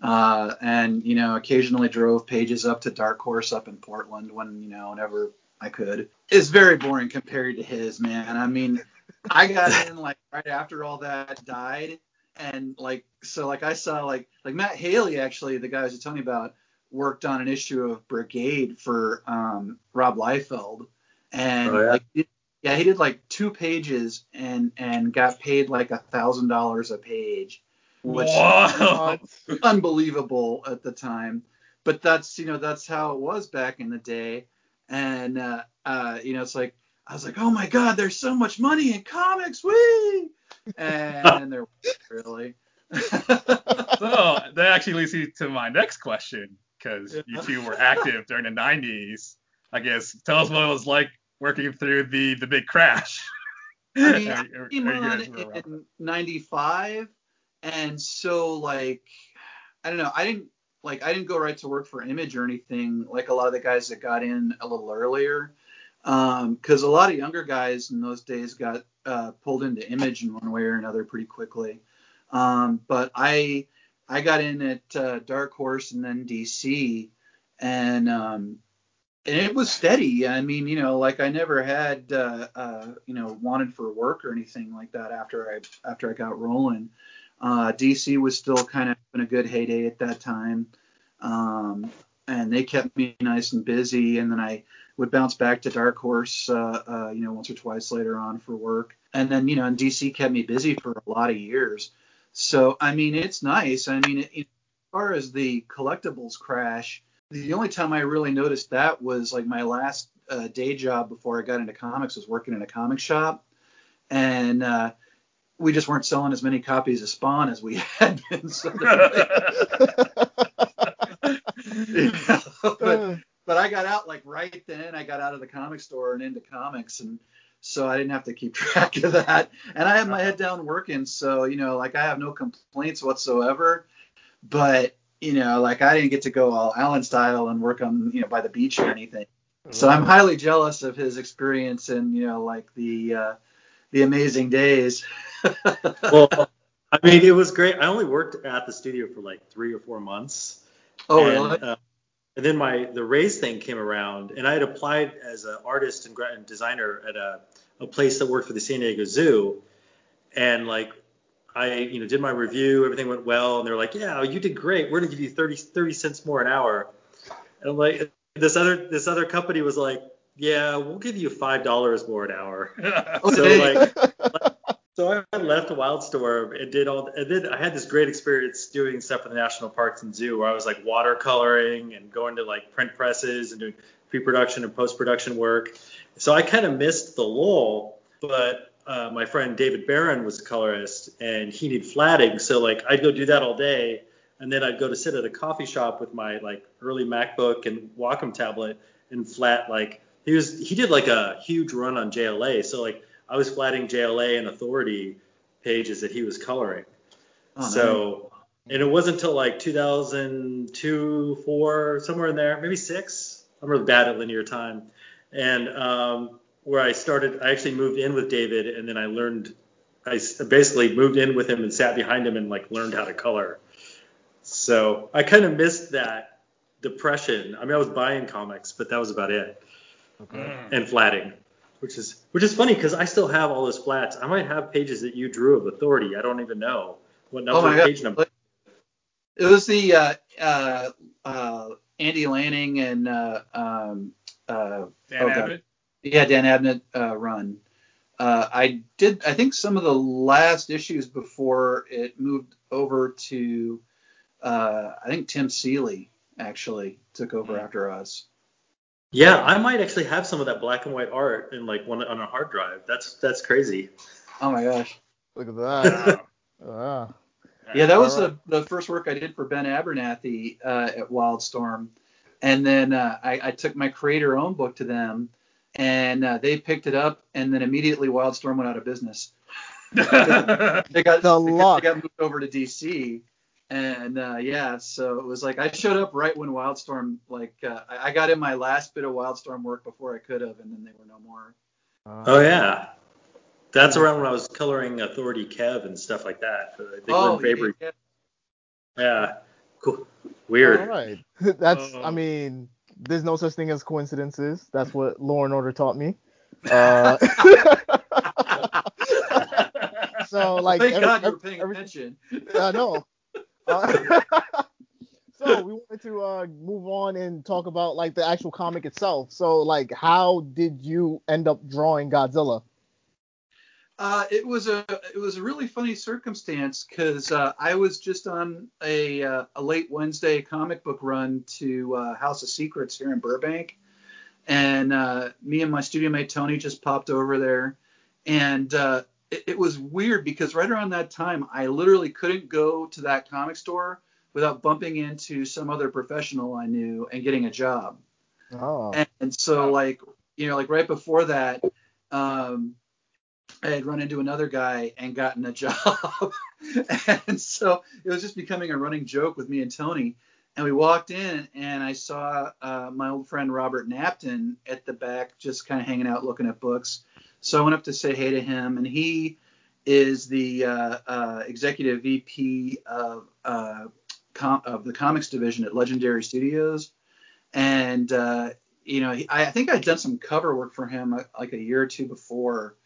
uh, 0.00 0.54
and 0.60 1.04
you 1.04 1.14
know 1.14 1.36
occasionally 1.36 1.88
drove 1.88 2.26
pages 2.26 2.66
up 2.66 2.82
to 2.82 2.90
Dark 2.90 3.20
Horse 3.20 3.52
up 3.52 3.68
in 3.68 3.76
Portland 3.76 4.30
when 4.30 4.62
you 4.62 4.70
know 4.70 4.90
whenever 4.90 5.32
I 5.60 5.68
could. 5.68 6.08
It's 6.28 6.48
very 6.48 6.76
boring 6.76 7.08
compared 7.08 7.56
to 7.56 7.62
his 7.62 8.00
man. 8.00 8.36
I 8.36 8.46
mean 8.46 8.82
I 9.30 9.46
got 9.46 9.86
in 9.88 9.96
like 9.96 10.18
right 10.32 10.46
after 10.46 10.84
all 10.84 10.98
that 10.98 11.44
died 11.44 11.98
and 12.36 12.74
like 12.78 13.04
so 13.22 13.46
like 13.46 13.62
I 13.62 13.74
saw 13.74 14.04
like 14.04 14.28
like 14.44 14.54
Matt 14.54 14.76
Haley 14.76 15.20
actually 15.20 15.58
the 15.58 15.68
guy 15.68 15.80
I 15.80 15.84
was 15.84 15.98
telling 15.98 16.18
you 16.18 16.22
about 16.22 16.54
worked 16.92 17.24
on 17.24 17.40
an 17.40 17.48
issue 17.48 17.90
of 17.90 18.06
Brigade 18.06 18.78
for 18.78 19.22
um, 19.26 19.78
Rob 19.92 20.16
Liefeld, 20.16 20.86
and 21.32 21.70
Oh, 21.70 21.80
yeah? 21.80 21.90
like 21.90 22.04
he- 22.14 22.28
yeah, 22.62 22.76
he 22.76 22.84
did 22.84 22.98
like 22.98 23.28
two 23.28 23.50
pages 23.50 24.24
and 24.32 24.70
and 24.76 25.12
got 25.12 25.40
paid 25.40 25.68
like 25.68 25.90
a 25.90 25.98
thousand 25.98 26.46
dollars 26.48 26.92
a 26.92 26.98
page, 26.98 27.62
which 28.04 28.28
Whoa. 28.28 29.18
unbelievable 29.62 30.62
at 30.66 30.82
the 30.82 30.92
time. 30.92 31.42
But 31.84 32.02
that's 32.02 32.38
you 32.38 32.46
know 32.46 32.58
that's 32.58 32.86
how 32.86 33.12
it 33.12 33.18
was 33.18 33.48
back 33.48 33.80
in 33.80 33.90
the 33.90 33.98
day, 33.98 34.46
and 34.88 35.38
uh, 35.38 35.64
uh, 35.84 36.20
you 36.22 36.34
know 36.34 36.42
it's 36.42 36.54
like 36.54 36.76
I 37.04 37.14
was 37.14 37.24
like, 37.24 37.38
oh 37.38 37.50
my 37.50 37.66
god, 37.66 37.96
there's 37.96 38.16
so 38.16 38.34
much 38.34 38.60
money 38.60 38.94
in 38.94 39.02
comics, 39.02 39.64
wee! 39.64 40.28
And 40.76 41.52
there 41.52 41.66
wasn't 41.82 41.98
really. 42.10 42.54
So 43.98 44.38
that 44.54 44.72
actually 44.72 44.94
leads 44.94 45.14
me 45.14 45.28
to 45.38 45.48
my 45.48 45.68
next 45.68 45.98
question, 45.98 46.56
because 46.78 47.16
you 47.26 47.40
two 47.42 47.62
were 47.62 47.74
active 47.78 48.26
during 48.26 48.44
the 48.44 48.50
90s. 48.50 49.36
I 49.72 49.80
guess 49.80 50.16
tell 50.24 50.38
us 50.38 50.50
what 50.50 50.62
it 50.62 50.68
was 50.68 50.86
like 50.86 51.08
working 51.42 51.72
through 51.72 52.04
the 52.04 52.34
the 52.34 52.46
big 52.46 52.66
crash. 52.66 53.20
I 53.96 54.18
mean, 54.18 54.28
Are- 54.28 54.34
I 54.34 54.58
are- 54.58 54.68
came 54.68 54.88
on 54.88 55.02
guys 55.02 55.28
were 55.28 55.36
around? 55.36 55.56
in 55.66 55.84
'95, 55.98 57.08
and 57.64 58.00
so 58.00 58.54
like, 58.54 59.02
I 59.84 59.90
don't 59.90 59.98
know, 59.98 60.12
I 60.16 60.24
didn't 60.24 60.46
like 60.82 61.02
I 61.02 61.12
didn't 61.12 61.26
go 61.28 61.36
right 61.38 61.58
to 61.58 61.68
work 61.68 61.86
for 61.86 62.02
Image 62.02 62.36
or 62.36 62.44
anything 62.44 63.06
like 63.10 63.28
a 63.28 63.34
lot 63.34 63.48
of 63.48 63.52
the 63.52 63.60
guys 63.60 63.88
that 63.88 64.00
got 64.00 64.22
in 64.22 64.54
a 64.60 64.66
little 64.66 64.90
earlier, 64.90 65.52
because 66.04 66.82
a 66.82 66.88
lot 66.88 67.10
of 67.10 67.18
younger 67.18 67.42
guys 67.42 67.90
in 67.90 68.00
those 68.00 68.22
days 68.22 68.54
got 68.54 68.84
uh, 69.04 69.32
pulled 69.42 69.64
into 69.64 69.86
Image 69.90 70.22
in 70.22 70.32
one 70.32 70.50
way 70.52 70.62
or 70.62 70.76
another 70.78 71.04
pretty 71.04 71.26
quickly. 71.26 71.80
Um, 72.30 72.80
but 72.86 73.10
I 73.14 73.66
I 74.08 74.20
got 74.22 74.40
in 74.40 74.62
at 74.62 74.96
uh, 74.96 75.18
Dark 75.18 75.52
Horse 75.52 75.92
and 75.92 76.02
then 76.04 76.24
DC, 76.24 77.10
and 77.58 78.08
um, 78.08 78.56
and 79.24 79.36
it 79.36 79.54
was 79.54 79.70
steady. 79.70 80.26
I 80.26 80.40
mean, 80.40 80.66
you 80.66 80.80
know, 80.80 80.98
like 80.98 81.20
I 81.20 81.28
never 81.28 81.62
had, 81.62 82.12
uh, 82.12 82.48
uh, 82.54 82.86
you 83.06 83.14
know, 83.14 83.38
wanted 83.40 83.74
for 83.74 83.92
work 83.92 84.24
or 84.24 84.32
anything 84.32 84.74
like 84.74 84.92
that 84.92 85.12
after 85.12 85.50
I 85.50 85.88
after 85.88 86.10
I 86.10 86.14
got 86.14 86.38
rolling. 86.38 86.90
Uh, 87.40 87.72
DC 87.72 88.18
was 88.18 88.38
still 88.38 88.64
kind 88.64 88.90
of 88.90 88.96
in 89.14 89.20
a 89.20 89.26
good 89.26 89.46
heyday 89.46 89.86
at 89.86 89.98
that 89.98 90.20
time, 90.20 90.66
um, 91.20 91.90
and 92.26 92.52
they 92.52 92.64
kept 92.64 92.96
me 92.96 93.16
nice 93.20 93.52
and 93.52 93.64
busy. 93.64 94.18
And 94.18 94.30
then 94.30 94.40
I 94.40 94.64
would 94.96 95.10
bounce 95.10 95.34
back 95.34 95.62
to 95.62 95.70
Dark 95.70 95.96
Horse, 95.98 96.48
uh, 96.48 96.82
uh, 96.86 97.10
you 97.10 97.24
know, 97.24 97.32
once 97.32 97.50
or 97.50 97.54
twice 97.54 97.92
later 97.92 98.18
on 98.18 98.38
for 98.38 98.56
work. 98.56 98.96
And 99.14 99.28
then, 99.28 99.48
you 99.48 99.56
know, 99.56 99.64
and 99.64 99.76
DC 99.76 100.14
kept 100.14 100.32
me 100.32 100.42
busy 100.42 100.74
for 100.74 100.92
a 100.92 101.10
lot 101.10 101.30
of 101.30 101.36
years. 101.36 101.90
So 102.32 102.76
I 102.80 102.94
mean, 102.94 103.14
it's 103.14 103.42
nice. 103.42 103.86
I 103.86 104.00
mean, 104.00 104.18
it, 104.18 104.30
it, 104.32 104.40
as 104.40 104.90
far 104.90 105.12
as 105.12 105.32
the 105.32 105.64
collectibles 105.68 106.38
crash, 106.38 107.02
the 107.32 107.54
only 107.54 107.68
time 107.68 107.92
I 107.94 108.00
really 108.00 108.30
noticed 108.30 108.70
that 108.70 109.00
was 109.00 109.32
like 109.32 109.46
my 109.46 109.62
last 109.62 110.10
uh, 110.28 110.48
day 110.48 110.76
job 110.76 111.08
before 111.08 111.40
I 111.40 111.42
got 111.42 111.60
into 111.60 111.72
comics 111.72 112.16
was 112.16 112.28
working 112.28 112.52
in 112.52 112.60
a 112.60 112.66
comic 112.66 112.98
shop, 112.98 113.44
and 114.10 114.62
uh, 114.62 114.92
we 115.58 115.72
just 115.72 115.88
weren't 115.88 116.04
selling 116.04 116.32
as 116.32 116.42
many 116.42 116.60
copies 116.60 117.02
of 117.02 117.08
Spawn 117.08 117.48
as 117.48 117.62
we 117.62 117.76
had 117.98 118.20
been. 118.28 118.50
So 118.50 118.70
but 122.62 123.18
but 123.46 123.56
I 123.56 123.68
got 123.70 123.86
out 123.86 124.06
like 124.06 124.20
right 124.24 124.62
then. 124.66 124.94
I 124.94 125.02
got 125.02 125.20
out 125.20 125.32
of 125.32 125.40
the 125.40 125.46
comic 125.46 125.80
store 125.80 126.12
and 126.12 126.22
into 126.22 126.40
comics, 126.40 127.00
and 127.00 127.18
so 127.62 127.88
I 127.88 127.96
didn't 127.96 128.12
have 128.12 128.24
to 128.24 128.34
keep 128.34 128.52
track 128.54 128.96
of 128.98 129.12
that. 129.12 129.50
And 129.74 129.88
I 129.88 129.96
had 129.96 130.08
my 130.08 130.20
head 130.20 130.36
down 130.36 130.66
working, 130.66 131.06
so 131.06 131.44
you 131.44 131.56
know, 131.56 131.78
like 131.78 131.94
I 131.94 132.02
have 132.02 132.18
no 132.18 132.32
complaints 132.32 133.02
whatsoever. 133.02 133.86
But 134.42 134.96
you 135.22 135.34
know, 135.34 135.60
like 135.60 135.82
I 135.82 135.94
didn't 135.94 136.10
get 136.10 136.22
to 136.22 136.30
go 136.30 136.52
all 136.52 136.74
Allen 136.76 137.04
style 137.04 137.48
and 137.48 137.62
work 137.62 137.80
on 137.80 138.10
you 138.12 138.20
know 138.22 138.26
by 138.26 138.40
the 138.40 138.48
beach 138.48 138.78
or 138.78 138.90
anything. 138.90 139.26
So 139.70 139.88
I'm 139.88 140.04
highly 140.04 140.36
jealous 140.36 140.82
of 140.82 140.96
his 140.96 141.16
experience 141.16 141.88
and 141.88 142.16
you 142.16 142.26
know 142.26 142.42
like 142.42 142.66
the 142.74 143.14
uh, 143.14 143.34
the 143.92 144.02
amazing 144.02 144.50
days. 144.50 145.04
well, 146.02 146.28
I 146.90 146.98
mean, 147.04 147.22
it 147.22 147.30
was 147.30 147.52
great. 147.52 147.76
I 147.76 147.86
only 147.86 148.04
worked 148.04 148.44
at 148.44 148.66
the 148.66 148.72
studio 148.72 149.06
for 149.14 149.20
like 149.20 149.48
three 149.50 149.72
or 149.72 149.78
four 149.78 150.00
months. 150.00 150.60
oh 151.08 151.24
and, 151.24 151.34
really? 151.34 151.60
uh, 151.60 151.76
and 152.36 152.44
then 152.44 152.56
my 152.56 152.88
the 152.92 153.04
raise 153.04 153.38
thing 153.38 153.60
came 153.60 153.78
around, 153.78 154.32
and 154.32 154.48
I 154.48 154.54
had 154.54 154.62
applied 154.62 155.12
as 155.24 155.44
an 155.44 155.58
artist 155.64 156.06
and, 156.06 156.18
and 156.18 156.44
designer 156.44 157.00
at 157.08 157.14
a, 157.14 157.40
a 157.78 157.86
place 157.86 158.18
that 158.18 158.26
worked 158.26 158.48
for 158.48 158.54
the 158.54 158.60
San 158.60 158.80
Diego 158.80 159.04
Zoo, 159.04 159.62
and 160.34 160.66
like 160.66 160.92
I 161.54 161.74
you 161.76 162.00
know 162.00 162.06
did 162.06 162.20
my 162.20 162.30
review, 162.30 162.84
everything 162.84 163.08
went 163.08 163.24
well, 163.24 163.58
and 163.58 163.66
they're 163.66 163.76
like, 163.76 163.94
yeah, 163.94 164.22
you 164.22 164.40
did 164.40 164.56
great. 164.56 164.90
We're 164.90 165.00
gonna 165.00 165.10
give 165.10 165.20
you 165.20 165.30
30 165.30 165.56
30 165.56 165.92
cents 165.92 166.26
more 166.26 166.40
an 166.40 166.46
hour. 166.46 166.88
And 167.60 167.70
I'm 167.70 167.76
like, 167.76 168.12
this 168.34 168.56
other 168.56 168.88
this 168.88 169.06
other 169.06 169.24
company 169.24 169.62
was 169.62 169.76
like, 169.76 170.02
yeah, 170.36 170.76
we'll 170.76 170.98
give 170.98 171.16
you 171.16 171.30
five 171.30 171.64
dollars 171.64 172.06
more 172.08 172.24
an 172.24 172.32
hour. 172.32 172.72
So 173.34 173.44
like 173.44 173.92
so 174.94 175.24
I 175.32 175.36
left 175.38 175.70
Wildstorm 175.70 176.60
and 176.60 176.70
did 176.70 176.86
all, 176.86 177.06
and 177.06 177.30
then 177.30 177.52
I 177.52 177.56
had 177.56 177.74
this 177.74 177.86
great 177.86 178.08
experience 178.08 178.66
doing 178.66 179.00
stuff 179.00 179.22
for 179.22 179.30
the 179.30 179.34
National 179.34 179.70
Parks 179.70 180.02
and 180.02 180.14
Zoo, 180.14 180.38
where 180.38 180.48
I 180.50 180.52
was 180.52 180.66
like 180.66 180.84
watercoloring 180.84 181.96
and 181.96 182.12
going 182.12 182.36
to 182.36 182.44
like 182.44 182.72
print 182.72 182.94
presses 182.94 183.52
and 183.52 183.60
doing 183.60 183.74
pre-production 184.10 184.64
and 184.64 184.76
post-production 184.76 185.36
work. 185.36 185.70
So 186.18 186.34
I 186.34 186.42
kind 186.42 186.66
of 186.66 186.76
missed 186.76 187.16
the 187.16 187.22
lull, 187.22 188.00
but 188.20 188.71
uh, 188.86 189.10
my 189.12 189.24
friend 189.24 189.56
David 189.56 189.86
Baron 189.86 190.24
was 190.24 190.40
a 190.40 190.44
colorist 190.44 191.10
and 191.20 191.52
he 191.52 191.68
needed 191.68 191.86
flatting, 191.86 192.38
so 192.38 192.60
like 192.60 192.82
I'd 192.88 193.02
go 193.02 193.12
do 193.12 193.26
that 193.26 193.42
all 193.42 193.56
day, 193.56 194.02
and 194.40 194.52
then 194.52 194.62
I'd 194.62 194.78
go 194.78 194.88
to 194.88 194.96
sit 194.96 195.14
at 195.14 195.24
a 195.24 195.30
coffee 195.30 195.66
shop 195.66 196.00
with 196.00 196.14
my 196.14 196.38
like 196.38 196.66
early 196.80 197.04
MacBook 197.04 197.66
and 197.66 197.90
Wacom 197.98 198.34
tablet 198.34 198.78
and 199.10 199.28
flat 199.28 199.70
like 199.70 200.00
he 200.24 200.32
was 200.32 200.66
he 200.68 200.74
did 200.74 200.90
like 200.90 201.08
a 201.08 201.38
huge 201.42 201.72
run 201.72 201.96
on 201.96 202.10
JLA, 202.10 202.64
so 202.64 202.82
like 202.82 203.02
I 203.28 203.36
was 203.36 203.50
flatting 203.50 203.88
JLA 203.88 204.38
and 204.38 204.48
Authority 204.48 205.16
pages 205.62 206.00
that 206.02 206.10
he 206.10 206.22
was 206.22 206.38
coloring. 206.38 206.84
Oh, 207.56 207.68
so, 207.68 208.32
and 208.68 208.80
it 208.82 208.86
wasn't 208.86 209.16
until 209.16 209.34
like 209.34 209.58
2002, 209.58 211.42
four, 211.44 212.00
somewhere 212.00 212.28
in 212.28 212.36
there, 212.36 212.60
maybe 212.60 212.76
six. 212.76 213.44
I'm 213.62 213.68
really 213.68 213.84
bad 213.84 214.08
at 214.08 214.18
linear 214.18 214.42
time. 214.42 214.82
And 215.32 215.68
um, 215.68 216.40
where 216.64 216.80
I 216.80 216.92
started, 216.92 217.40
I 217.42 217.50
actually 217.50 217.74
moved 217.74 217.98
in 217.98 218.14
with 218.14 218.30
David, 218.30 218.66
and 218.66 218.88
then 218.88 218.96
I 218.96 219.06
learned, 219.06 219.54
I 220.06 220.20
basically 220.48 220.94
moved 220.94 221.16
in 221.16 221.34
with 221.34 221.48
him 221.48 221.62
and 221.62 221.72
sat 221.72 221.96
behind 221.96 222.26
him 222.26 222.36
and 222.36 222.48
like 222.48 222.70
learned 222.70 222.94
how 222.94 223.04
to 223.04 223.14
color. 223.14 223.58
So 224.42 225.10
I 225.14 225.22
kind 225.22 225.44
of 225.44 225.56
missed 225.56 225.92
that 225.92 226.40
depression. 226.80 227.56
I 227.60 227.64
mean, 227.64 227.74
I 227.74 227.78
was 227.78 227.88
buying 227.88 228.26
comics, 228.26 228.72
but 228.72 228.90
that 228.90 228.98
was 228.98 229.10
about 229.10 229.30
it 229.30 229.62
Mm. 230.32 230.52
and 230.70 230.88
flatting, 230.88 231.32
which 231.80 231.98
is 231.98 232.22
which 232.30 232.44
is 232.44 232.54
funny 232.54 232.74
because 232.74 232.94
I 232.94 233.06
still 233.06 233.26
have 233.26 233.50
all 233.50 233.64
those 233.64 233.78
flats. 233.78 234.16
I 234.20 234.26
might 234.28 234.46
have 234.46 234.72
pages 234.72 235.00
that 235.02 235.16
you 235.16 235.28
drew 235.28 235.58
of 235.58 235.66
Authority. 235.66 236.14
I 236.16 236.22
don't 236.22 236.40
even 236.40 236.58
know 236.60 236.98
what 237.30 237.44
number 237.44 237.58
Oh 237.58 237.62
my 237.62 237.76
God. 237.76 237.86
page 237.86 238.02
number. 238.02 238.26
It 239.36 239.44
was 239.46 239.66
the 239.66 239.94
uh, 239.94 240.14
uh, 240.40 240.90
uh, 241.24 241.68
Andy 241.98 242.26
Lanning 242.26 242.80
and 242.80 243.08
uh, 243.08 243.40
um, 243.52 244.12
uh, 244.48 244.84
Dan 245.08 245.22
Oh, 245.22 245.28
God. 245.28 245.62
Abbott. 246.04 246.12
yeah 246.12 246.24
Dan 246.24 246.44
Abnett 246.44 246.80
uh, 246.94 247.16
run. 247.16 247.58
Uh, 248.18 248.48
I 248.52 248.82
did 248.98 249.24
I 249.24 249.32
think 249.34 249.54
some 249.54 249.76
of 249.76 249.82
the 249.82 249.94
last 249.94 250.70
issues 250.70 251.06
before 251.06 251.86
it 251.90 252.20
moved 252.20 252.54
over 252.70 253.10
to 253.28 253.80
uh, 254.42 254.92
I 255.04 255.08
think 255.08 255.28
Tim 255.28 255.48
Seeley 255.48 256.10
actually 256.38 256.98
took 257.14 257.34
over 257.34 257.54
Hmm. 257.58 257.64
after 257.64 257.90
us. 257.90 258.26
Yeah, 259.14 259.42
I 259.44 259.58
might 259.58 259.80
actually 259.80 260.04
have 260.04 260.26
some 260.26 260.40
of 260.40 260.46
that 260.46 260.60
black 260.60 260.86
and 260.86 260.94
white 260.94 261.10
art 261.10 261.52
in 261.52 261.66
like 261.66 261.86
one 261.86 262.02
on 262.02 262.20
a 262.20 262.26
hard 262.26 262.50
drive. 262.50 262.82
That's 262.86 263.14
that's 263.14 263.42
crazy. 263.42 263.90
Oh 264.40 264.50
my 264.50 264.64
gosh. 264.64 264.98
Look 265.36 265.48
at 265.48 265.56
that. 265.56 266.20
Wow. 266.64 267.08
Ah. 267.68 267.74
Yeah, 267.74 267.86
that 267.86 267.98
was 267.98 268.14
Alright. 268.16 268.36
the, 268.46 268.60
the 268.60 268.66
first 268.66 268.88
work 268.88 269.08
I 269.08 269.14
did 269.14 269.34
for 269.34 269.44
Ben 269.46 269.64
Abernathy 269.64 270.58
uh, 270.64 270.90
at 270.96 271.08
Wildstorm. 271.10 271.88
And 272.40 272.64
then 272.64 272.92
uh, 272.92 273.18
I, 273.20 273.40
I 273.42 273.50
took 273.50 273.74
my 273.74 273.88
creator 273.88 274.38
own 274.38 274.54
book 274.54 274.76
to 274.76 274.84
them, 274.84 275.28
and 275.74 276.24
uh, 276.24 276.38
they 276.38 276.58
picked 276.58 276.86
it 276.86 276.94
up, 276.94 277.22
and 277.34 277.52
then 277.52 277.62
immediately 277.62 278.08
Wildstorm 278.08 278.56
went 278.56 278.68
out 278.68 278.76
of 278.76 278.84
business. 278.84 279.32
They 279.94 280.02
got, 280.04 280.46
The 280.46 280.84
because 280.92 281.24
luck. 281.24 281.82
they 281.82 281.88
got 281.88 281.96
moved 281.96 282.08
over 282.18 282.40
to 282.40 282.48
DC. 282.48 283.20
And 283.70 284.18
uh, 284.18 284.36
yeah, 284.36 284.76
so 284.78 285.18
it 285.18 285.24
was 285.24 285.42
like 285.42 285.58
I 285.58 285.70
showed 285.70 285.96
up 285.96 286.10
right 286.14 286.36
when 286.36 286.50
Wildstorm, 286.50 287.16
like 287.28 287.54
uh, 287.62 287.80
I 287.88 288.08
I 288.08 288.12
got 288.12 288.28
in 288.30 288.38
my 288.38 288.54
last 288.54 288.94
bit 288.94 289.04
of 289.04 289.12
Wildstorm 289.12 289.62
work 289.62 289.82
before 289.84 290.14
I 290.14 290.18
could 290.18 290.40
have, 290.42 290.60
and 290.60 290.70
then 290.72 290.84
they 290.84 290.90
were 290.98 291.06
no 291.06 291.18
more. 291.20 291.54
Oh 292.26 292.40
yeah, 292.40 292.88
that's 293.72 293.96
around 293.96 294.18
when 294.18 294.26
I 294.26 294.30
was 294.30 294.46
coloring 294.48 295.00
Authority 295.00 295.46
Kev 295.46 295.86
and 295.86 295.98
stuff 295.98 296.24
like 296.26 296.40
that. 296.42 296.76
For 296.76 296.82
the 296.82 297.02
oh, 297.14 297.38
Glenn 297.38 297.54
Fabry. 297.56 297.74
yeah, 297.80 297.90
Yeah, 298.98 299.32
cool. 299.82 300.06
Weird. 300.48 300.80
All 300.80 300.86
right. 300.86 301.18
That's. 301.40 301.94
I 301.94 302.02
Oh. 302.02 302.10
mean, 302.10 302.68
there's 303.08 303.24
no 303.24 303.36
such 303.36 303.54
thing 303.54 303.70
as 303.70 303.82
coincidences. 303.82 304.66
That's 304.72 304.92
what 304.94 305.20
Law 305.20 305.44
and 305.44 305.54
Order 305.54 305.72
taught 305.72 305.96
me. 305.96 306.16
Uh, 306.70 307.16
so 310.28 310.56
like. 310.56 310.80
Thank 310.80 310.94
every- 310.94 311.04
God 311.06 311.22
you 311.22 311.30
were 311.30 311.38
paying 311.38 311.60
every- 311.60 311.76
attention. 311.76 312.16
I 312.54 312.72
know. 312.72 313.06
Uh, 313.68 313.86
so 315.38 315.62
we 315.62 315.72
wanted 315.72 316.02
to 316.02 316.20
uh, 316.20 316.46
move 316.60 316.84
on 316.88 317.14
and 317.16 317.46
talk 317.46 317.66
about 317.66 317.94
like 317.94 318.14
the 318.16 318.26
actual 318.28 318.50
comic 318.50 318.84
itself. 318.84 319.30
So 319.30 319.58
like, 319.60 319.92
how 319.92 320.40
did 320.52 320.80
you 320.82 321.22
end 321.28 321.46
up 321.46 321.66
drawing 321.68 322.10
Godzilla? 322.10 322.64
Uh, 324.02 324.24
it 324.32 324.44
was 324.44 324.66
a 324.66 324.84
it 325.14 325.18
was 325.20 325.36
a 325.36 325.42
really 325.42 325.68
funny 325.68 325.94
circumstance 325.94 326.84
because 326.90 327.30
uh, 327.30 327.52
I 327.56 327.76
was 327.76 328.00
just 328.00 328.26
on 328.26 328.66
a 328.82 329.22
uh, 329.22 329.44
a 329.54 329.62
late 329.62 329.86
Wednesday 329.92 330.42
comic 330.42 330.82
book 330.82 330.98
run 331.02 331.44
to 331.58 331.94
uh, 331.94 332.14
House 332.16 332.42
of 332.42 332.48
Secrets 332.48 332.98
here 332.98 333.12
in 333.12 333.20
Burbank, 333.20 333.78
and 334.48 334.92
uh, 334.92 335.28
me 335.40 335.62
and 335.62 335.70
my 335.70 335.80
studio 335.80 336.10
mate 336.10 336.30
Tony 336.30 336.56
just 336.56 336.82
popped 336.82 337.10
over 337.10 337.38
there, 337.38 337.76
and 338.26 338.74
uh, 338.74 339.04
it, 339.30 339.44
it 339.46 339.56
was 339.56 339.78
weird 339.78 340.24
because 340.24 340.52
right 340.56 340.68
around 340.68 340.90
that 340.90 341.12
time 341.12 341.46
I 341.54 341.66
literally 341.66 342.10
couldn't 342.10 342.48
go 342.48 342.86
to 342.86 343.02
that 343.02 343.30
comic 343.30 343.54
store 343.54 344.02
without 344.32 344.62
bumping 344.62 344.96
into 344.96 345.44
some 345.44 345.70
other 345.70 345.90
professional 345.90 346.56
I 346.56 346.66
knew 346.66 347.06
and 347.12 347.22
getting 347.22 347.44
a 347.44 347.52
job. 347.52 347.98
Oh. 348.52 348.90
And, 348.92 349.08
and 349.20 349.32
so 349.32 349.70
like 349.70 350.00
you 350.36 350.48
know 350.48 350.56
like 350.56 350.70
right 350.70 350.88
before 350.88 351.26
that, 351.26 351.62
um, 352.10 352.74
I 353.62 353.68
had 353.68 353.86
run 353.86 354.00
into 354.00 354.20
another 354.20 354.48
guy 354.48 354.92
and 354.98 355.14
gotten 355.14 355.44
a 355.46 355.52
job, 355.52 356.32
and 357.26 357.40
so 357.40 357.82
it 358.04 358.10
was 358.10 358.22
just 358.22 358.36
becoming 358.36 358.70
a 358.70 358.76
running 358.76 359.04
joke 359.04 359.36
with 359.36 359.48
me 359.48 359.62
and 359.62 359.74
Tony. 359.74 360.16
And 360.56 360.64
we 360.64 360.72
walked 360.72 361.10
in, 361.10 361.48
and 361.54 361.82
I 361.82 361.92
saw 361.92 362.50
uh, 362.60 362.90
my 362.92 363.08
old 363.08 363.28
friend 363.28 363.52
Robert 363.52 363.88
Napton 363.88 364.56
at 364.66 364.84
the 364.84 364.92
back, 364.92 365.38
just 365.38 365.66
kind 365.66 365.80
of 365.80 365.86
hanging 365.86 366.06
out, 366.06 366.24
looking 366.24 366.46
at 366.46 366.60
books. 366.60 367.04
So 367.40 367.58
I 367.58 367.62
went 367.62 367.74
up 367.74 367.84
to 367.84 367.92
say 367.92 368.14
hey 368.14 368.32
to 368.32 368.40
him, 368.40 368.76
and 368.76 368.86
he 368.86 369.38
is 369.86 370.28
the 370.28 370.64
uh, 370.64 370.98
uh, 371.06 371.42
executive 371.46 372.02
VP 372.02 372.78
of 372.86 373.28
uh, 373.44 373.86
com- 374.34 374.62
of 374.64 374.84
the 374.84 374.92
comics 374.92 375.28
division 375.28 375.64
at 375.64 375.74
Legendary 375.74 376.22
Studios. 376.22 376.92
And 377.54 378.12
uh, 378.12 378.50
you 378.84 379.00
know, 379.00 379.12
he, 379.12 379.26
I, 379.28 379.46
think 379.46 379.70
I'd 379.70 379.84
done 379.84 379.98
some 379.98 380.18
cover 380.18 380.56
work 380.56 380.74
for 380.74 380.86
him 380.86 381.14
uh, 381.14 381.22
like 381.38 381.52
a 381.52 381.58
year 381.58 381.82
or 381.82 381.86
two 381.86 382.06
before. 382.06 382.76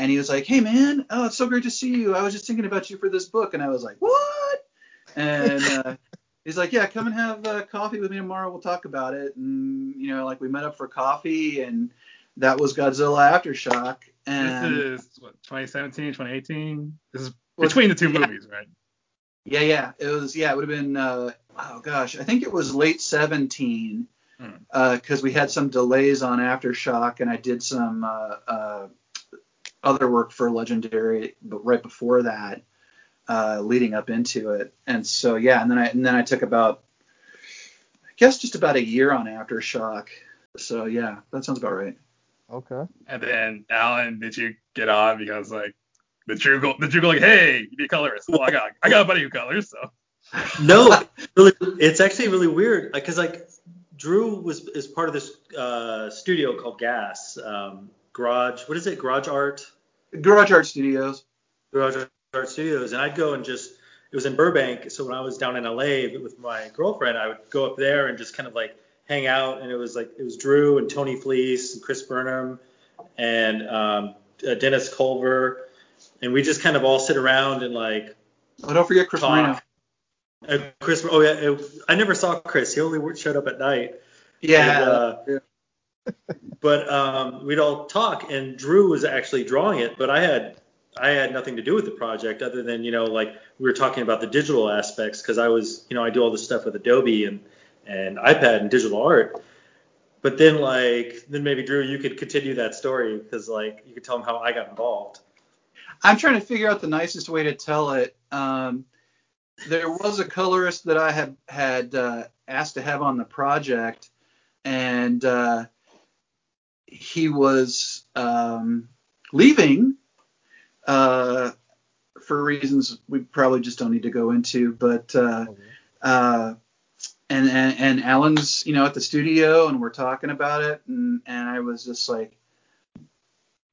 And 0.00 0.10
he 0.10 0.16
was 0.16 0.30
like, 0.30 0.46
"Hey 0.46 0.60
man, 0.60 1.04
oh 1.10 1.26
it's 1.26 1.36
so 1.36 1.46
great 1.46 1.64
to 1.64 1.70
see 1.70 1.90
you. 1.90 2.16
I 2.16 2.22
was 2.22 2.32
just 2.32 2.46
thinking 2.46 2.64
about 2.64 2.88
you 2.88 2.96
for 2.96 3.10
this 3.10 3.26
book." 3.26 3.52
And 3.52 3.62
I 3.62 3.68
was 3.68 3.82
like, 3.82 3.96
"What?" 3.98 4.66
And 5.14 5.62
uh, 5.62 5.96
he's 6.46 6.56
like, 6.56 6.72
"Yeah, 6.72 6.86
come 6.86 7.06
and 7.06 7.14
have 7.14 7.46
uh, 7.46 7.66
coffee 7.66 8.00
with 8.00 8.10
me 8.10 8.16
tomorrow. 8.16 8.50
We'll 8.50 8.62
talk 8.62 8.86
about 8.86 9.12
it." 9.12 9.36
And 9.36 9.94
you 9.94 10.16
know, 10.16 10.24
like 10.24 10.40
we 10.40 10.48
met 10.48 10.64
up 10.64 10.78
for 10.78 10.88
coffee, 10.88 11.60
and 11.60 11.90
that 12.38 12.58
was 12.58 12.72
Godzilla 12.72 13.30
Aftershock. 13.30 13.98
And 14.24 14.74
this 14.74 15.04
is 15.04 15.20
what 15.20 15.34
2017, 15.42 16.14
2018. 16.14 16.98
This 17.12 17.22
is 17.22 17.32
between 17.58 17.90
the 17.90 17.94
two 17.94 18.10
yeah. 18.10 18.20
movies, 18.20 18.48
right? 18.50 18.68
Yeah, 19.44 19.60
yeah. 19.60 19.92
It 19.98 20.06
was 20.06 20.34
yeah, 20.34 20.50
it 20.50 20.56
would 20.56 20.66
have 20.66 20.78
been 20.78 20.96
uh 20.96 21.32
oh 21.58 21.80
gosh, 21.80 22.18
I 22.18 22.24
think 22.24 22.42
it 22.42 22.50
was 22.50 22.74
late 22.74 23.02
17 23.02 24.08
Hmm. 24.40 24.94
because 24.94 25.22
we 25.22 25.32
had 25.32 25.50
some 25.50 25.68
delays 25.68 26.22
on 26.22 26.38
Aftershock 26.38 27.20
and 27.20 27.28
I 27.28 27.36
did 27.36 27.62
some 27.62 28.04
uh, 28.04 28.36
uh, 28.48 28.88
other 29.82 30.10
work 30.10 30.32
for 30.32 30.50
Legendary 30.50 31.36
but 31.42 31.64
right 31.64 31.82
before 31.82 32.22
that 32.24 32.62
uh, 33.28 33.60
leading 33.60 33.94
up 33.94 34.10
into 34.10 34.50
it. 34.52 34.74
And 34.86 35.06
so 35.06 35.36
yeah, 35.36 35.62
and 35.62 35.70
then 35.70 35.78
I 35.78 35.86
and 35.86 36.04
then 36.04 36.14
I 36.14 36.22
took 36.22 36.42
about 36.42 36.82
I 38.04 38.12
guess 38.16 38.38
just 38.38 38.54
about 38.54 38.76
a 38.76 38.84
year 38.84 39.12
on 39.12 39.26
Aftershock. 39.26 40.08
So 40.56 40.86
yeah, 40.86 41.18
that 41.32 41.44
sounds 41.44 41.58
about 41.58 41.72
right. 41.72 41.96
Okay. 42.52 42.82
And 43.06 43.22
then 43.22 43.64
Allen, 43.70 44.18
did 44.18 44.36
you 44.36 44.56
get 44.74 44.88
on 44.88 45.18
because 45.18 45.52
like 45.52 45.74
the 46.26 46.34
Drew 46.34 46.60
go, 46.60 46.74
the 46.78 46.88
Drew 46.88 47.00
go 47.00 47.08
like, 47.08 47.20
hey, 47.20 47.66
you 47.70 47.76
be 47.76 47.84
a 47.84 47.88
colorist. 47.88 48.28
Well, 48.28 48.42
I 48.42 48.50
got 48.50 48.72
I 48.82 48.90
got 48.90 49.02
a 49.02 49.04
buddy 49.04 49.22
who 49.22 49.30
colors, 49.30 49.70
so 49.70 49.90
No, 50.62 51.02
really, 51.36 51.52
it's 51.78 52.00
actually 52.00 52.28
really 52.28 52.46
weird 52.46 52.92
because 52.92 53.18
like 53.18 53.48
Drew 53.96 54.36
was 54.36 54.66
is 54.68 54.86
part 54.86 55.08
of 55.08 55.14
this 55.14 55.32
uh, 55.56 56.10
studio 56.10 56.56
called 56.60 56.78
Gas 56.78 57.38
um, 57.38 57.90
Garage. 58.20 58.68
What 58.68 58.76
is 58.76 58.86
it? 58.86 58.98
Garage 58.98 59.28
Art. 59.28 59.66
Garage 60.20 60.52
Art 60.52 60.66
Studios. 60.66 61.24
Garage 61.72 62.04
Art 62.34 62.48
Studios, 62.50 62.92
and 62.92 63.00
I'd 63.00 63.16
go 63.16 63.32
and 63.32 63.44
just 63.44 63.70
it 64.12 64.14
was 64.14 64.26
in 64.26 64.36
Burbank. 64.36 64.90
So 64.90 65.06
when 65.06 65.14
I 65.14 65.22
was 65.22 65.38
down 65.38 65.56
in 65.56 65.64
LA 65.64 66.20
with 66.22 66.38
my 66.38 66.70
girlfriend, 66.74 67.16
I 67.16 67.28
would 67.28 67.38
go 67.48 67.64
up 67.64 67.78
there 67.78 68.08
and 68.08 68.18
just 68.18 68.36
kind 68.36 68.46
of 68.46 68.54
like 68.54 68.76
hang 69.08 69.26
out. 69.26 69.62
And 69.62 69.70
it 69.72 69.76
was 69.76 69.96
like 69.96 70.10
it 70.18 70.22
was 70.22 70.36
Drew 70.36 70.76
and 70.76 70.90
Tony 70.90 71.16
Fleecs 71.16 71.72
and 71.74 71.82
Chris 71.82 72.02
Burnham 72.02 72.60
and 73.16 73.66
um, 73.66 74.14
uh, 74.46 74.54
Dennis 74.54 74.94
Culver, 74.94 75.66
and 76.20 76.34
we 76.34 76.42
just 76.42 76.60
kind 76.60 76.76
of 76.76 76.84
all 76.84 76.98
sit 76.98 77.16
around 77.16 77.62
and 77.62 77.72
like 77.72 78.14
Oh, 78.62 78.74
don't 78.74 78.86
forget 78.86 79.08
Chris 79.08 79.22
Marino. 79.22 79.54
talk. 79.54 79.64
Uh, 80.46 80.58
Chris, 80.80 81.06
oh 81.10 81.22
yeah, 81.22 81.32
it, 81.52 81.60
I 81.88 81.94
never 81.94 82.14
saw 82.14 82.38
Chris. 82.40 82.74
He 82.74 82.82
only 82.82 83.16
showed 83.16 83.36
up 83.36 83.46
at 83.46 83.58
night. 83.58 83.94
Yeah. 84.42 84.80
And, 84.80 84.90
uh, 84.90 85.40
but 86.60 86.88
um, 86.92 87.46
we'd 87.46 87.58
all 87.58 87.86
talk, 87.86 88.30
and 88.30 88.56
Drew 88.56 88.90
was 88.90 89.04
actually 89.04 89.44
drawing 89.44 89.80
it, 89.80 89.96
but 89.98 90.10
I 90.10 90.20
had 90.20 90.56
I 90.98 91.10
had 91.10 91.32
nothing 91.32 91.56
to 91.56 91.62
do 91.62 91.74
with 91.74 91.84
the 91.84 91.92
project 91.92 92.42
other 92.42 92.62
than 92.62 92.84
you 92.84 92.90
know 92.90 93.04
like 93.04 93.34
we 93.58 93.64
were 93.68 93.74
talking 93.74 94.02
about 94.02 94.20
the 94.20 94.26
digital 94.26 94.70
aspects 94.70 95.22
because 95.22 95.38
I 95.38 95.48
was 95.48 95.86
you 95.88 95.94
know 95.94 96.04
I 96.04 96.10
do 96.10 96.22
all 96.22 96.30
this 96.30 96.44
stuff 96.44 96.64
with 96.64 96.74
Adobe 96.76 97.24
and 97.24 97.40
and 97.86 98.18
iPad 98.18 98.60
and 98.60 98.70
digital 98.70 99.02
art. 99.02 99.42
But 100.22 100.36
then 100.36 100.60
like 100.60 101.26
then 101.28 101.42
maybe 101.42 101.62
Drew 101.62 101.82
you 101.82 101.98
could 101.98 102.18
continue 102.18 102.54
that 102.54 102.74
story 102.74 103.18
because 103.18 103.48
like 103.48 103.84
you 103.86 103.94
could 103.94 104.04
tell 104.04 104.16
him 104.16 104.22
how 104.22 104.38
I 104.38 104.52
got 104.52 104.68
involved. 104.68 105.20
I'm 106.02 106.16
trying 106.16 106.34
to 106.34 106.40
figure 106.40 106.68
out 106.68 106.80
the 106.80 106.88
nicest 106.88 107.28
way 107.28 107.44
to 107.44 107.54
tell 107.54 107.90
it. 107.90 108.16
Um, 108.32 108.86
there 109.68 109.90
was 109.90 110.18
a 110.18 110.24
colorist 110.24 110.86
that 110.86 110.96
I 110.96 111.12
had 111.12 111.36
had 111.48 111.94
uh, 111.94 112.24
asked 112.48 112.74
to 112.74 112.82
have 112.82 113.02
on 113.02 113.16
the 113.16 113.24
project, 113.24 114.10
and 114.64 115.24
uh, 115.24 115.66
he 116.90 117.28
was 117.28 118.04
um, 118.14 118.88
leaving 119.32 119.96
uh, 120.86 121.52
for 122.26 122.42
reasons 122.42 122.98
we 123.08 123.20
probably 123.20 123.60
just 123.60 123.78
don't 123.78 123.92
need 123.92 124.02
to 124.02 124.10
go 124.10 124.30
into. 124.30 124.72
But 124.72 125.14
uh, 125.14 125.46
uh, 126.02 126.54
and, 127.28 127.48
and 127.48 127.78
and 127.78 128.02
Allen's 128.02 128.66
you 128.66 128.74
know 128.74 128.84
at 128.84 128.94
the 128.94 129.00
studio, 129.00 129.68
and 129.68 129.80
we're 129.80 129.90
talking 129.90 130.30
about 130.30 130.62
it, 130.62 130.82
and 130.86 131.22
and 131.26 131.48
I 131.48 131.60
was 131.60 131.84
just 131.84 132.08
like, 132.08 132.36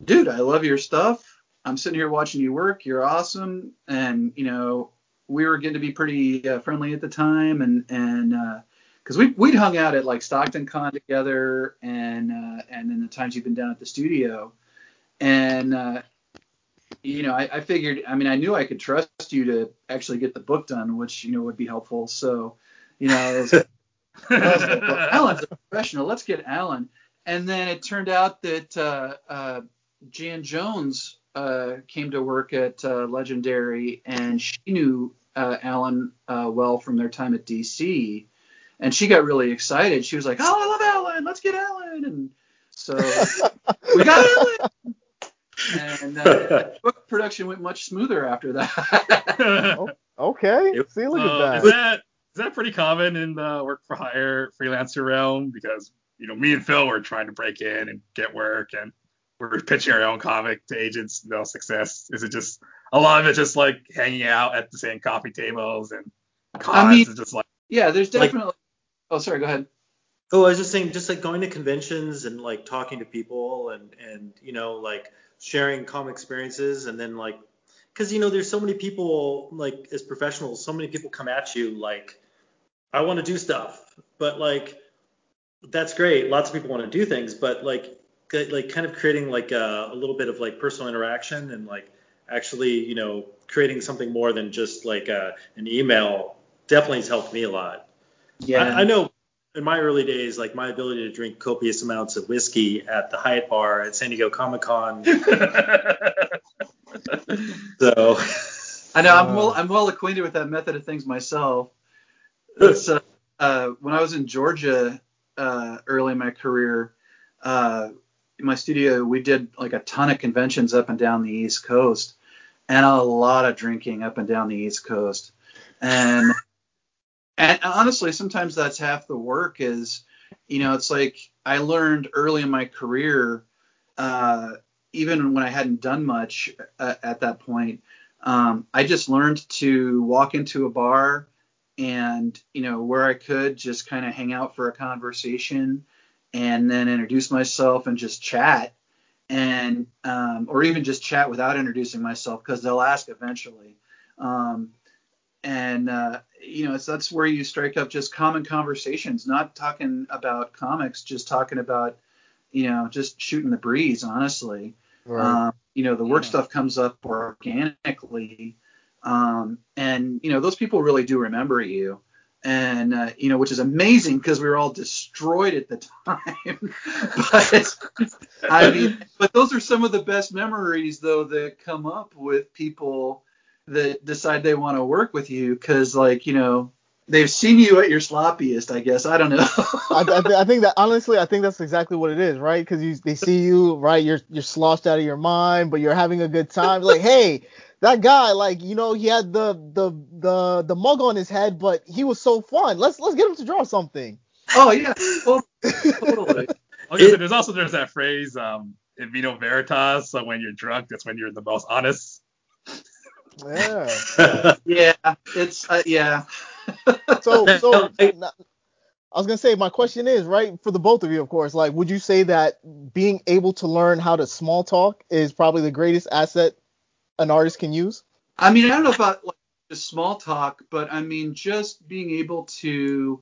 dude, 0.04 0.28
I 0.28 0.40
love 0.40 0.64
your 0.64 0.78
stuff. 0.78 1.24
I'm 1.68 1.78
sitting 1.78 2.00
here 2.00 2.10
watching 2.10 2.42
you 2.42 2.54
work. 2.54 2.86
You're 2.86 3.04
awesome. 3.04 3.74
And, 3.90 4.32
you 4.36 4.46
know, 4.46 4.92
we 5.28 5.46
were 5.46 5.58
getting 5.58 5.74
to 5.74 5.80
be 5.80 5.92
pretty 5.92 6.48
uh, 6.48 6.60
friendly 6.60 6.94
at 6.94 7.02
the 7.02 7.10
time. 7.10 7.62
And, 7.62 7.84
and, 7.90 8.34
uh, 8.34 8.60
cause 9.08 9.18
we, 9.18 9.28
we'd 9.38 9.56
hung 9.56 9.78
out 9.78 9.96
at 9.96 10.06
like 10.06 10.22
Stockton 10.22 10.66
Con 10.66 10.92
together 10.92 11.76
and, 11.82 12.32
uh, 12.32 12.64
and 12.70 12.90
then 12.90 13.02
the 13.02 13.08
times 13.08 13.36
you've 13.36 13.46
been 13.46 13.54
down 13.54 13.72
at 13.72 13.80
the 13.80 13.86
studio. 13.86 14.52
And, 15.20 15.74
uh, 15.74 16.02
you 17.04 17.24
know, 17.24 17.34
I, 17.34 17.50
I 17.52 17.60
figured, 17.62 18.04
I 18.08 18.16
mean, 18.16 18.28
I 18.28 18.36
knew 18.36 18.54
I 18.54 18.66
could 18.66 18.80
trust 18.80 19.32
you 19.32 19.46
to 19.46 19.72
actually 19.88 20.18
get 20.18 20.34
the 20.34 20.40
book 20.40 20.68
done, 20.68 20.98
which, 20.98 21.24
you 21.24 21.32
know, 21.32 21.42
would 21.44 21.58
be 21.58 21.66
helpful. 21.66 22.08
So, 22.08 22.56
you 23.00 23.08
know, 23.08 23.40
was, 23.40 23.52
was 24.30 24.62
like, 24.64 24.82
well, 24.82 25.10
Allen's 25.12 25.44
a 25.44 25.56
professional. 25.56 26.06
Let's 26.06 26.24
get 26.24 26.44
Allen. 26.46 26.90
And 27.26 27.48
then 27.48 27.68
it 27.68 27.84
turned 27.84 28.10
out 28.10 28.42
that, 28.42 28.76
uh, 28.76 29.16
uh, 29.30 29.62
Jann 30.10 30.44
Jones 30.44 31.18
uh, 31.36 31.78
came 31.88 32.12
to 32.12 32.22
work 32.22 32.54
at 32.54 32.84
uh, 32.84 33.06
Legendary, 33.06 34.02
and 34.06 34.42
she 34.42 34.58
knew 34.66 35.16
uh, 35.36 35.58
Allen 35.62 36.12
uh, 36.28 36.50
well 36.52 36.80
from 36.80 36.98
their 36.98 37.10
time 37.10 37.34
at 37.34 37.46
DC, 37.46 38.26
and 38.80 38.94
she 38.94 39.08
got 39.08 39.24
really 39.24 39.52
excited. 39.52 40.06
She 40.06 40.16
was 40.16 40.26
like, 40.26 40.38
"Oh, 40.40 40.44
I 40.46 40.66
love 40.68 40.82
Allen! 40.82 41.24
Let's 41.24 41.40
get 41.40 41.56
Allen!" 41.56 42.04
And 42.06 42.30
so 42.72 42.96
we 43.96 44.04
got 44.04 44.26
Allen. 44.38 44.96
And 45.80 46.18
uh, 46.20 46.70
book 46.84 47.08
production 47.08 47.48
went 47.48 47.62
much 47.62 47.86
smoother 47.86 48.26
after 48.28 48.54
that. 48.54 49.88
Okay. 50.20 50.72
Yep. 50.74 50.90
See, 50.90 51.08
look 51.08 51.20
So 51.20 51.46
at 51.46 51.58
is 51.58 51.64
that. 51.66 51.70
that 51.70 51.96
is 52.00 52.38
that 52.44 52.54
pretty 52.56 52.72
common 52.72 53.16
in 53.16 53.36
the 53.36 53.62
work 53.64 53.82
for 53.86 53.96
hire 53.96 54.50
freelancer 54.60 55.06
realm? 55.06 55.52
Because 55.52 55.92
you 56.18 56.26
know, 56.26 56.36
me 56.36 56.54
and 56.54 56.66
Phil 56.66 56.88
were 56.88 57.02
trying 57.02 57.28
to 57.28 57.34
break 57.34 57.62
in 57.62 57.88
and 57.88 58.02
get 58.16 58.34
work, 58.34 58.72
and 58.74 58.92
we're 59.40 59.60
pitching 59.60 59.94
our 59.94 60.02
own 60.02 60.18
comic 60.18 60.66
to 60.68 60.76
agents. 60.76 61.24
No 61.24 61.44
success. 61.44 62.08
Is 62.10 62.24
it 62.24 62.32
just 62.32 62.60
a 62.92 63.00
lot 63.00 63.22
of 63.22 63.28
it 63.28 63.34
just 63.34 63.56
like 63.56 63.86
hanging 63.96 64.24
out 64.24 64.56
at 64.56 64.72
the 64.72 64.80
same 64.80 65.00
coffee 65.00 65.30
tables 65.30 65.92
and 65.92 66.10
cons? 66.58 67.08
mean- 67.08 67.16
just 67.16 67.34
like 67.36 67.46
yeah, 67.70 67.92
there's 67.92 68.12
Like- 68.12 68.32
definitely. 68.32 68.54
Oh, 69.10 69.20
sorry. 69.20 69.40
Go 69.40 69.46
ahead. 69.46 69.68
Oh, 70.32 70.44
I 70.46 70.50
was 70.50 70.58
just 70.58 70.72
saying, 70.72 70.92
just 70.92 71.08
like 71.08 71.22
going 71.22 71.42
to 71.42 71.48
conventions 71.48 72.26
and 72.26 72.42
like 72.42 72.66
talking 72.66 73.00
to 73.00 73.06
people 73.06 73.70
and 73.70 73.96
and 74.00 74.34
you 74.42 74.52
know 74.52 74.74
like 74.74 75.12
sharing 75.40 75.86
common 75.86 76.12
experiences 76.12 76.86
and 76.86 77.00
then 77.00 77.16
like 77.16 77.40
because 77.94 78.12
you 78.12 78.20
know 78.20 78.30
there's 78.30 78.50
so 78.50 78.60
many 78.60 78.74
people 78.74 79.50
like 79.52 79.88
as 79.92 80.02
professionals, 80.02 80.64
so 80.64 80.74
many 80.74 80.90
people 80.90 81.10
come 81.10 81.28
at 81.28 81.56
you 81.56 81.72
like 81.80 82.20
I 82.94 83.02
want 83.02 83.18
to 83.20 83.24
do 83.24 83.38
stuff, 83.38 83.96
but 84.18 84.40
like 84.40 84.78
that's 85.70 85.94
great. 85.94 86.30
Lots 86.30 86.50
of 86.50 86.56
people 86.56 86.70
want 86.70 86.84
to 86.84 86.90
do 86.90 87.06
things, 87.06 87.34
but 87.34 87.64
like 87.64 88.00
like 88.34 88.70
kind 88.70 88.86
of 88.86 88.94
creating 88.94 89.30
like 89.30 89.52
a, 89.52 89.90
a 89.92 89.96
little 89.96 90.18
bit 90.18 90.28
of 90.28 90.40
like 90.40 90.60
personal 90.60 90.90
interaction 90.90 91.52
and 91.52 91.66
like 91.66 91.90
actually 92.30 92.86
you 92.86 92.96
know 92.96 93.26
creating 93.48 93.80
something 93.80 94.12
more 94.12 94.34
than 94.34 94.52
just 94.52 94.86
like 94.86 95.08
a, 95.08 95.36
an 95.56 95.68
email 95.68 96.36
definitely 96.68 96.98
has 96.98 97.08
helped 97.08 97.34
me 97.34 97.44
a 97.44 97.50
lot. 97.50 97.87
Yeah. 98.40 98.64
I, 98.64 98.82
I 98.82 98.84
know 98.84 99.12
in 99.56 99.64
my 99.64 99.80
early 99.80 100.04
days, 100.04 100.38
like 100.38 100.54
my 100.56 100.70
ability 100.70 101.08
to 101.08 101.12
drink 101.12 101.40
copious 101.40 101.82
amounts 101.82 102.16
of 102.16 102.30
whiskey 102.30 102.88
at 102.88 103.10
the 103.10 103.18
Hyatt 103.18 103.50
Bar 103.50 103.82
at 103.82 103.96
San 103.96 104.12
Diego 104.12 104.30
Comic 104.30 104.62
Con. 104.62 105.04
so 107.80 108.18
I 108.96 109.02
know 109.02 109.16
I'm 109.16 109.30
Uh. 109.30 109.36
well 109.36 109.54
I'm 109.56 109.68
well 109.68 109.88
acquainted 109.90 110.22
with 110.22 110.34
that 110.34 110.50
method 110.50 110.76
of 110.76 110.86
things 110.86 111.06
myself. 111.06 111.70
It's, 112.60 112.90
uh, 112.90 113.00
uh, 113.40 113.70
when 113.82 113.94
I 113.94 114.02
was 114.02 114.14
in 114.14 114.26
Georgia 114.28 115.00
uh, 115.38 115.78
early 115.86 116.14
in 116.14 116.18
my 116.18 116.32
career, 116.32 116.94
uh, 117.44 117.90
in 118.40 118.46
my 118.46 118.56
studio, 118.56 119.04
we 119.04 119.22
did 119.22 119.50
like 119.58 119.74
a 119.74 119.80
ton 119.80 120.10
of 120.10 120.20
conventions 120.20 120.74
up 120.74 120.90
and 120.90 120.98
down 120.98 121.24
the 121.24 121.32
East 121.32 121.64
Coast, 121.64 122.16
and 122.68 122.86
a 122.86 123.02
lot 123.02 123.46
of 123.46 123.56
drinking 123.56 124.04
up 124.04 124.18
and 124.18 124.28
down 124.28 124.48
the 124.48 124.56
East 124.56 124.86
Coast, 124.86 125.32
and 125.82 126.32
and 127.38 127.60
honestly, 127.64 128.12
sometimes 128.12 128.56
that's 128.56 128.78
half 128.80 129.08
the 129.08 129.18
work. 129.18 129.58
Is 129.60 130.04
you 130.48 130.60
know, 130.60 130.74
it's 130.76 130.92
like 130.92 131.18
I 131.46 131.60
learned 131.60 132.10
early 132.14 132.44
in 132.44 132.50
my 132.52 132.66
career, 132.66 133.46
uh, 133.98 134.54
even 134.94 135.34
when 135.34 135.44
I 135.44 135.50
hadn't 135.50 135.82
done 135.82 136.06
much 136.06 136.52
uh, 136.80 136.96
at 137.04 137.22
that 137.22 137.40
point, 137.40 137.84
um, 138.22 138.68
I 138.74 138.86
just 138.86 139.10
learned 139.10 139.48
to 139.52 140.04
walk 140.04 140.36
into 140.36 140.66
a 140.66 140.72
bar 140.72 141.28
and 141.78 142.40
you 142.54 142.64
know 142.64 142.82
where 142.84 143.06
I 143.06 143.16
could 143.16 143.58
just 143.58 143.88
kind 143.90 144.06
of 144.06 144.14
hang 144.14 144.34
out 144.34 144.56
for 144.56 144.70
a 144.70 144.74
conversation 144.74 145.86
and 146.34 146.70
then 146.72 146.90
introduce 146.90 147.32
myself 147.32 147.88
and 147.88 147.98
just 147.98 148.22
chat 148.22 148.76
and 149.30 149.88
um, 150.04 150.48
or 150.50 150.64
even 150.64 150.84
just 150.84 151.04
chat 151.04 151.30
without 151.30 151.58
introducing 151.58 152.02
myself 152.02 152.42
because 152.44 152.62
they'll 152.64 152.82
ask 152.82 153.10
eventually 153.10 153.78
um, 154.20 154.72
and 155.44 155.90
uh, 155.90 156.22
you 156.48 156.68
know 156.68 156.76
it's 156.76 156.86
that's 156.86 157.12
where 157.12 157.26
you 157.26 157.44
strike 157.44 157.78
up 157.78 157.90
just 157.90 158.14
common 158.14 158.46
conversations 158.46 159.28
not 159.28 159.56
talking 159.56 160.08
about 160.10 160.54
comics 160.54 161.04
just 161.04 161.28
talking 161.28 161.60
about 161.60 161.98
you 162.52 162.70
know 162.70 162.88
just 162.90 163.20
shooting 163.22 163.52
the 163.52 163.58
breeze 163.58 164.04
honestly 164.04 164.76
Right. 165.06 165.48
um, 165.48 165.54
you 165.74 165.84
know 165.84 165.96
the 165.96 166.06
work 166.06 166.24
Yeah. 166.24 166.30
stuff 166.30 166.50
comes 166.50 166.78
up 166.78 166.98
organically 167.06 168.58
um, 169.04 169.60
and 169.76 170.20
you 170.24 170.32
know 170.32 170.40
those 170.40 170.56
people 170.56 170.82
really 170.82 171.06
do 171.06 171.20
remember 171.20 171.62
you 171.62 172.00
and 172.44 172.94
uh, 172.94 173.10
you 173.18 173.30
know 173.30 173.38
which 173.38 173.52
is 173.52 173.60
amazing 173.60 174.18
because 174.18 174.40
we 174.40 174.48
were 174.48 174.58
all 174.58 174.72
destroyed 174.72 175.54
at 175.56 175.68
the 175.70 175.78
time 176.06 176.74
but 177.32 177.78
i 178.50 178.72
mean 178.72 178.98
but 179.18 179.34
those 179.34 179.54
are 179.54 179.60
some 179.60 179.84
of 179.84 179.92
the 179.92 180.02
best 180.04 180.34
memories 180.34 181.00
though 181.00 181.24
that 181.24 181.60
come 181.64 181.86
up 181.86 182.16
with 182.16 182.54
people 182.54 183.24
that 183.68 184.04
decide 184.06 184.44
they 184.44 184.54
want 184.56 184.78
to 184.78 184.84
work 184.84 185.14
with 185.14 185.30
you 185.30 185.54
because 185.54 185.96
like 185.96 186.26
you 186.26 186.34
know 186.34 186.72
they've 187.08 187.30
seen 187.30 187.60
you 187.60 187.80
at 187.82 187.90
your 187.90 188.00
sloppiest 188.00 188.74
i 188.74 188.80
guess 188.80 189.06
i 189.06 189.18
don't 189.18 189.30
know 189.30 189.38
I, 189.90 190.02
I, 190.02 190.22
th- 190.22 190.36
I 190.36 190.44
think 190.44 190.62
that 190.64 190.74
honestly, 190.78 191.18
I 191.18 191.26
think 191.26 191.44
that's 191.44 191.62
exactly 191.62 191.96
what 191.96 192.12
it 192.12 192.20
is, 192.20 192.38
right? 192.38 192.60
Because 192.60 192.84
you 192.84 192.96
they 192.96 193.16
see 193.16 193.40
you, 193.40 193.76
right? 193.76 194.04
You're 194.04 194.20
you're 194.30 194.44
sloshed 194.44 194.86
out 194.86 195.00
of 195.00 195.06
your 195.06 195.18
mind, 195.18 195.72
but 195.72 195.80
you're 195.80 195.96
having 195.96 196.22
a 196.22 196.28
good 196.28 196.50
time. 196.50 196.82
Like, 196.82 197.00
hey, 197.02 197.48
that 197.80 198.02
guy, 198.02 198.34
like, 198.34 198.62
you 198.62 198.76
know, 198.76 198.94
he 198.94 199.08
had 199.08 199.32
the 199.32 199.54
the 199.54 199.92
the 200.20 200.64
the 200.64 200.76
mug 200.76 201.00
on 201.02 201.16
his 201.16 201.30
head, 201.30 201.58
but 201.58 201.84
he 201.88 202.04
was 202.04 202.20
so 202.22 202.42
fun. 202.42 202.78
Let's 202.78 203.00
let's 203.00 203.16
get 203.16 203.30
him 203.30 203.36
to 203.38 203.46
draw 203.46 203.64
something. 203.64 204.20
oh 204.56 204.72
yeah 204.72 204.94
well, 205.26 205.42
totally 205.64 206.48
I 206.90 206.94
was 206.94 207.00
gonna 207.00 207.00
say, 207.00 207.14
It- 207.14 207.20
there's 207.20 207.32
also 207.32 207.52
there's 207.54 207.72
that 207.72 207.90
phrase, 207.90 208.36
um, 208.36 208.76
in 208.98 209.12
vino 209.12 209.38
veritas. 209.38 210.12
So 210.12 210.24
when 210.24 210.42
you're 210.42 210.54
drunk, 210.54 210.88
that's 210.90 211.06
when 211.06 211.18
you're 211.18 211.32
the 211.34 211.42
most 211.42 211.66
honest. 211.70 212.22
Yeah. 213.46 214.02
yeah 214.66 214.94
it's 215.36 215.70
uh, 215.70 215.82
yeah 215.86 216.24
So 217.22 217.52
so 217.56 217.92
I- 218.00 218.12
I 219.14 219.20
was 219.20 219.28
gonna 219.28 219.38
say 219.38 219.56
my 219.56 219.70
question 219.70 220.08
is 220.08 220.26
right 220.26 220.62
for 220.62 220.72
the 220.72 220.80
both 220.80 221.04
of 221.04 221.12
you, 221.12 221.22
of 221.22 221.30
course. 221.30 221.54
Like, 221.54 221.74
would 221.74 221.90
you 221.90 222.00
say 222.00 222.24
that 222.24 222.60
being 222.94 223.22
able 223.28 223.54
to 223.54 223.68
learn 223.68 224.00
how 224.00 224.16
to 224.16 224.28
small 224.28 224.64
talk 224.64 225.04
is 225.10 225.32
probably 225.34 225.62
the 225.62 225.72
greatest 225.72 226.08
asset 226.12 226.54
an 227.20 227.32
artist 227.32 227.60
can 227.60 227.74
use? 227.74 228.04
I 228.38 228.52
mean, 228.52 228.66
I 228.66 228.70
don't 228.70 228.84
know 228.84 228.92
about 228.92 229.26
like 229.26 229.36
just 229.72 229.88
small 229.88 230.16
talk, 230.16 230.62
but 230.70 230.92
I 230.92 231.02
mean 231.02 231.34
just 231.34 231.88
being 231.88 232.12
able 232.20 232.44
to 232.62 233.22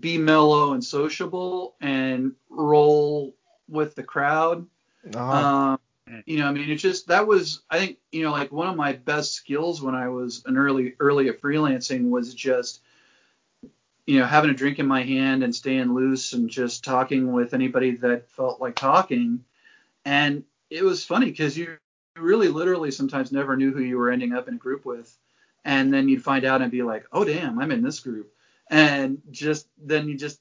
be 0.00 0.18
mellow 0.18 0.72
and 0.72 0.84
sociable 0.84 1.76
and 1.80 2.32
roll 2.50 3.34
with 3.68 3.94
the 3.94 4.02
crowd. 4.02 4.66
Uh-huh. 5.14 5.44
Um, 5.44 5.78
you 6.26 6.38
know, 6.38 6.46
I 6.46 6.52
mean, 6.52 6.70
it's 6.70 6.82
just 6.82 7.08
that 7.08 7.26
was 7.26 7.62
I 7.70 7.78
think 7.78 7.98
you 8.12 8.22
know 8.22 8.32
like 8.32 8.52
one 8.52 8.68
of 8.68 8.76
my 8.76 8.92
best 8.92 9.34
skills 9.34 9.82
when 9.82 9.94
I 9.94 10.08
was 10.08 10.42
an 10.46 10.56
early 10.56 10.94
early 11.00 11.28
at 11.28 11.40
freelancing 11.40 12.10
was 12.10 12.34
just 12.34 12.80
you 14.06 14.18
know 14.18 14.26
having 14.26 14.50
a 14.50 14.54
drink 14.54 14.78
in 14.78 14.86
my 14.86 15.02
hand 15.02 15.42
and 15.42 15.54
staying 15.54 15.94
loose 15.94 16.32
and 16.32 16.48
just 16.48 16.84
talking 16.84 17.32
with 17.32 17.54
anybody 17.54 17.92
that 17.96 18.30
felt 18.30 18.60
like 18.60 18.76
talking. 18.76 19.44
And 20.04 20.44
it 20.70 20.82
was 20.82 21.04
funny 21.04 21.26
because 21.26 21.56
you 21.56 21.78
really 22.16 22.48
literally 22.48 22.90
sometimes 22.90 23.32
never 23.32 23.56
knew 23.56 23.72
who 23.72 23.82
you 23.82 23.98
were 23.98 24.10
ending 24.10 24.32
up 24.32 24.48
in 24.48 24.54
a 24.54 24.58
group 24.58 24.84
with. 24.84 25.16
And 25.64 25.92
then 25.92 26.08
you'd 26.08 26.24
find 26.24 26.44
out 26.44 26.62
and 26.62 26.70
be 26.70 26.82
like, 26.82 27.06
oh, 27.12 27.24
damn, 27.24 27.58
I'm 27.58 27.72
in 27.72 27.82
this 27.82 28.00
group. 28.00 28.32
And 28.70 29.20
just 29.30 29.66
then 29.78 30.08
you 30.08 30.16
just 30.16 30.40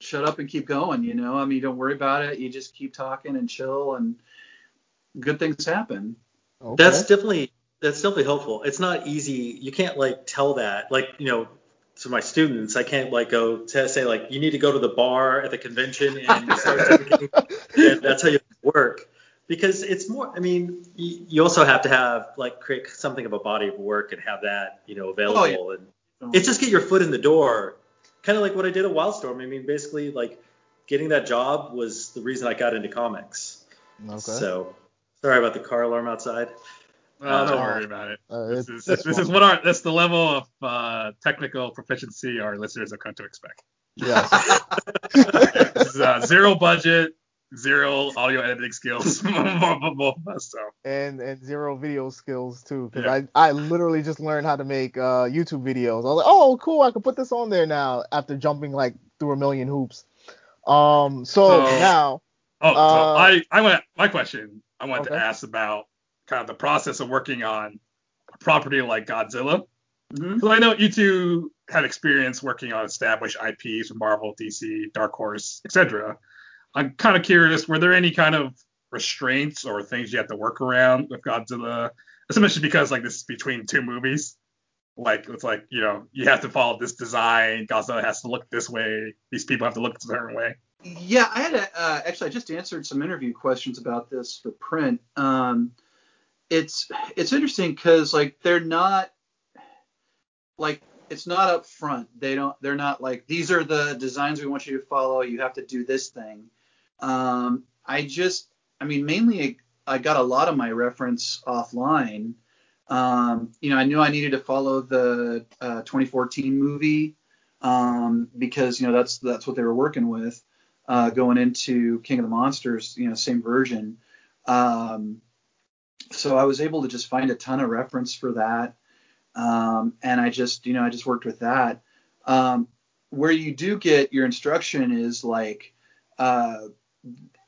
shut 0.00 0.24
up 0.24 0.38
and 0.38 0.48
keep 0.48 0.66
going, 0.66 1.04
you 1.04 1.14
know? 1.14 1.38
I 1.38 1.44
mean, 1.44 1.56
you 1.56 1.62
don't 1.62 1.76
worry 1.76 1.94
about 1.94 2.24
it. 2.24 2.38
You 2.38 2.48
just 2.48 2.74
keep 2.74 2.94
talking 2.94 3.36
and 3.36 3.48
chill 3.48 3.94
and 3.94 4.16
good 5.18 5.38
things 5.38 5.64
happen. 5.64 6.16
Okay. 6.62 6.82
That's 6.82 7.06
definitely 7.06 7.52
that's 7.80 8.00
definitely 8.00 8.24
helpful. 8.24 8.62
It's 8.62 8.80
not 8.80 9.06
easy. 9.06 9.58
You 9.60 9.72
can't 9.72 9.98
like 9.98 10.26
tell 10.26 10.54
that 10.54 10.90
like 10.90 11.08
you 11.18 11.26
know 11.26 11.48
to 11.96 12.08
my 12.08 12.20
students. 12.20 12.76
I 12.76 12.82
can't 12.82 13.12
like 13.12 13.30
go 13.30 13.58
to 13.58 13.88
say 13.88 14.04
like 14.04 14.28
you 14.30 14.40
need 14.40 14.50
to 14.50 14.58
go 14.58 14.72
to 14.72 14.78
the 14.78 14.88
bar 14.88 15.42
at 15.42 15.50
the 15.50 15.58
convention 15.58 16.18
and 16.18 16.52
start 16.54 16.90
and 17.76 18.02
that's 18.02 18.22
how 18.22 18.28
you 18.28 18.40
work. 18.62 19.08
Because 19.48 19.82
it's 19.84 20.08
more. 20.10 20.32
I 20.34 20.40
mean, 20.40 20.84
you, 20.96 21.26
you 21.28 21.42
also 21.42 21.64
have 21.64 21.82
to 21.82 21.88
have 21.88 22.30
like 22.36 22.60
create 22.60 22.88
something 22.88 23.24
of 23.24 23.32
a 23.32 23.38
body 23.38 23.68
of 23.68 23.78
work 23.78 24.12
and 24.12 24.20
have 24.22 24.42
that 24.42 24.82
you 24.86 24.96
know 24.96 25.10
available. 25.10 25.40
Oh, 25.40 25.70
yeah. 25.70 25.76
And 26.20 26.34
it's 26.34 26.46
just 26.46 26.60
get 26.60 26.70
your 26.70 26.80
foot 26.80 27.02
in 27.02 27.10
the 27.10 27.18
door. 27.18 27.76
Kind 28.22 28.36
of 28.36 28.42
like 28.42 28.56
what 28.56 28.66
I 28.66 28.70
did 28.70 28.84
at 28.84 28.90
Wildstorm. 28.90 29.40
I 29.40 29.46
mean, 29.46 29.66
basically 29.66 30.10
like 30.10 30.42
getting 30.88 31.10
that 31.10 31.26
job 31.26 31.74
was 31.74 32.10
the 32.10 32.22
reason 32.22 32.48
I 32.48 32.54
got 32.54 32.74
into 32.74 32.88
comics. 32.88 33.64
okay. 34.04 34.18
So 34.18 34.74
sorry 35.26 35.38
about 35.38 35.54
the 35.54 35.60
car 35.60 35.82
alarm 35.82 36.06
outside. 36.08 36.48
Well, 37.20 37.46
don't 37.46 37.58
Uh, 37.58 37.62
worry 37.62 37.84
about 37.84 38.10
it. 38.10 38.20
Uh, 38.30 38.46
This 38.46 38.68
it- 38.68 38.74
is 38.76 38.84
that's 38.84 39.02
this 39.02 39.18
is 39.18 39.28
what 39.28 39.42
our 39.42 39.60
that's 39.64 39.80
the 39.80 39.92
level 39.92 40.28
of 40.38 40.44
uh, 40.62 41.12
technical 41.22 41.70
proficiency 41.70 42.40
our 42.40 42.56
listeners 42.56 42.90
have 42.92 43.00
come 43.00 43.14
to 43.14 43.24
expect. 43.24 43.62
Yes. 43.96 44.28
this 45.14 45.94
is 45.94 46.00
uh, 46.00 46.20
zero 46.20 46.54
budget, 46.54 47.14
zero 47.56 48.10
audio 48.16 48.42
editing 48.42 48.72
skills, 48.72 49.22
both 49.22 50.16
of 50.18 50.28
us. 50.28 50.50
So 50.50 50.58
and 50.84 51.20
and 51.20 51.42
zero 51.44 51.76
video 51.76 52.10
skills 52.10 52.62
too, 52.62 52.90
because 52.92 53.04
Yeah. 53.06 53.26
I 53.34 53.48
I 53.48 53.52
literally 53.52 54.02
just 54.02 54.20
learned 54.20 54.46
how 54.46 54.56
to 54.56 54.64
make 54.64 54.96
uh 54.98 55.24
YouTube 55.36 55.62
videos. 55.64 56.02
I 56.04 56.08
was 56.12 56.16
like, 56.18 56.26
oh 56.28 56.58
cool, 56.60 56.82
I 56.82 56.90
can 56.90 57.00
put 57.02 57.16
this 57.16 57.32
on 57.32 57.48
there 57.50 57.66
now 57.66 58.04
after 58.12 58.36
jumping 58.36 58.72
like 58.72 58.94
through 59.18 59.32
a 59.32 59.36
million 59.36 59.68
hoops. 59.68 60.04
Um, 60.66 61.24
so 61.24 61.64
So- 61.64 61.78
now, 61.78 62.20
Oh, 62.60 62.72
so 62.72 62.80
Uh, 62.80 63.14
I, 63.18 63.42
I 63.52 63.60
went, 63.60 63.82
my 63.98 64.08
question, 64.08 64.62
I 64.80 64.86
wanted 64.86 65.10
to 65.10 65.16
ask 65.16 65.42
about 65.42 65.84
kind 66.26 66.40
of 66.40 66.46
the 66.46 66.54
process 66.54 67.00
of 67.00 67.08
working 67.08 67.42
on 67.42 67.78
a 68.32 68.38
property 68.38 68.82
like 68.82 69.06
Godzilla. 69.06 69.66
Mhm. 70.12 70.34
Because 70.34 70.50
I 70.50 70.58
know 70.58 70.74
you 70.74 70.88
two 70.90 71.52
have 71.68 71.84
experience 71.84 72.42
working 72.42 72.72
on 72.72 72.84
established 72.84 73.36
IPs 73.40 73.88
from 73.88 73.98
Marvel, 73.98 74.34
DC, 74.40 74.92
Dark 74.92 75.12
Horse, 75.14 75.60
etc. 75.64 76.16
I'm 76.74 76.90
kind 76.92 77.16
of 77.16 77.22
curious, 77.22 77.66
were 77.66 77.78
there 77.78 77.94
any 77.94 78.10
kind 78.10 78.34
of 78.34 78.54
restraints 78.92 79.64
or 79.64 79.82
things 79.82 80.12
you 80.12 80.18
had 80.18 80.28
to 80.28 80.36
work 80.36 80.60
around 80.60 81.08
with 81.10 81.22
Godzilla? 81.22 81.90
Especially 82.28 82.62
because 82.62 82.90
like 82.90 83.02
this 83.02 83.16
is 83.16 83.24
between 83.24 83.66
two 83.66 83.82
movies. 83.82 84.36
Like 84.96 85.28
it's 85.28 85.44
like, 85.44 85.64
you 85.70 85.80
know, 85.80 86.06
you 86.12 86.26
have 86.28 86.40
to 86.42 86.48
follow 86.48 86.78
this 86.78 86.94
design, 86.94 87.66
Godzilla 87.66 88.02
has 88.02 88.22
to 88.22 88.28
look 88.28 88.48
this 88.50 88.68
way, 88.70 89.14
these 89.30 89.44
people 89.44 89.66
have 89.66 89.74
to 89.74 89.80
look 89.80 89.96
a 89.96 90.00
certain 90.00 90.34
way. 90.34 90.54
Yeah, 90.82 91.28
I 91.34 91.40
had 91.40 91.54
a, 91.54 91.80
uh, 91.80 92.02
actually 92.06 92.28
I 92.28 92.32
just 92.32 92.50
answered 92.50 92.86
some 92.86 93.02
interview 93.02 93.32
questions 93.32 93.78
about 93.78 94.10
this 94.10 94.38
for 94.38 94.52
print. 94.52 95.00
Um, 95.16 95.72
it's 96.50 96.88
it's 97.16 97.32
interesting 97.32 97.72
because 97.72 98.14
like 98.14 98.40
they're 98.42 98.60
not 98.60 99.10
like 100.58 100.82
it's 101.10 101.26
not 101.26 101.50
up 101.50 101.66
front. 101.66 102.08
They 102.18 102.34
don't 102.34 102.56
they're 102.60 102.76
not 102.76 103.00
like 103.00 103.26
these 103.26 103.50
are 103.50 103.64
the 103.64 103.96
designs 103.98 104.40
we 104.40 104.46
want 104.46 104.66
you 104.66 104.78
to 104.78 104.86
follow. 104.86 105.22
You 105.22 105.40
have 105.40 105.54
to 105.54 105.66
do 105.66 105.84
this 105.84 106.08
thing. 106.08 106.44
Um, 107.00 107.64
I 107.84 108.02
just 108.02 108.48
I 108.80 108.84
mean 108.84 109.04
mainly 109.04 109.58
I 109.86 109.98
got 109.98 110.16
a 110.16 110.22
lot 110.22 110.48
of 110.48 110.56
my 110.56 110.70
reference 110.70 111.42
offline. 111.46 112.34
Um, 112.88 113.52
you 113.60 113.70
know 113.70 113.76
I 113.76 113.84
knew 113.84 114.00
I 114.00 114.10
needed 114.10 114.32
to 114.32 114.38
follow 114.38 114.82
the 114.82 115.46
uh, 115.60 115.82
2014 115.82 116.56
movie 116.56 117.16
um, 117.60 118.28
because 118.38 118.80
you 118.80 118.86
know 118.86 118.92
that's 118.92 119.18
that's 119.18 119.46
what 119.46 119.56
they 119.56 119.62
were 119.62 119.74
working 119.74 120.08
with 120.08 120.40
uh, 120.88 121.10
going 121.10 121.38
into 121.38 122.00
King 122.00 122.18
of 122.20 122.24
the 122.24 122.30
Monsters, 122.30 122.96
you 122.96 123.08
know, 123.08 123.14
same 123.14 123.42
version. 123.42 123.98
Um, 124.46 125.20
so 126.12 126.36
I 126.36 126.44
was 126.44 126.60
able 126.60 126.82
to 126.82 126.88
just 126.88 127.08
find 127.08 127.30
a 127.30 127.34
ton 127.34 127.60
of 127.60 127.68
reference 127.68 128.14
for 128.14 128.32
that, 128.32 128.76
um, 129.34 129.94
and 130.02 130.20
I 130.20 130.30
just, 130.30 130.66
you 130.66 130.72
know, 130.72 130.84
I 130.84 130.90
just 130.90 131.06
worked 131.06 131.24
with 131.24 131.40
that. 131.40 131.82
Um, 132.26 132.68
where 133.10 133.30
you 133.30 133.54
do 133.54 133.78
get 133.78 134.12
your 134.12 134.24
instruction 134.24 134.92
is 134.92 135.24
like, 135.24 135.72
uh, 136.18 136.68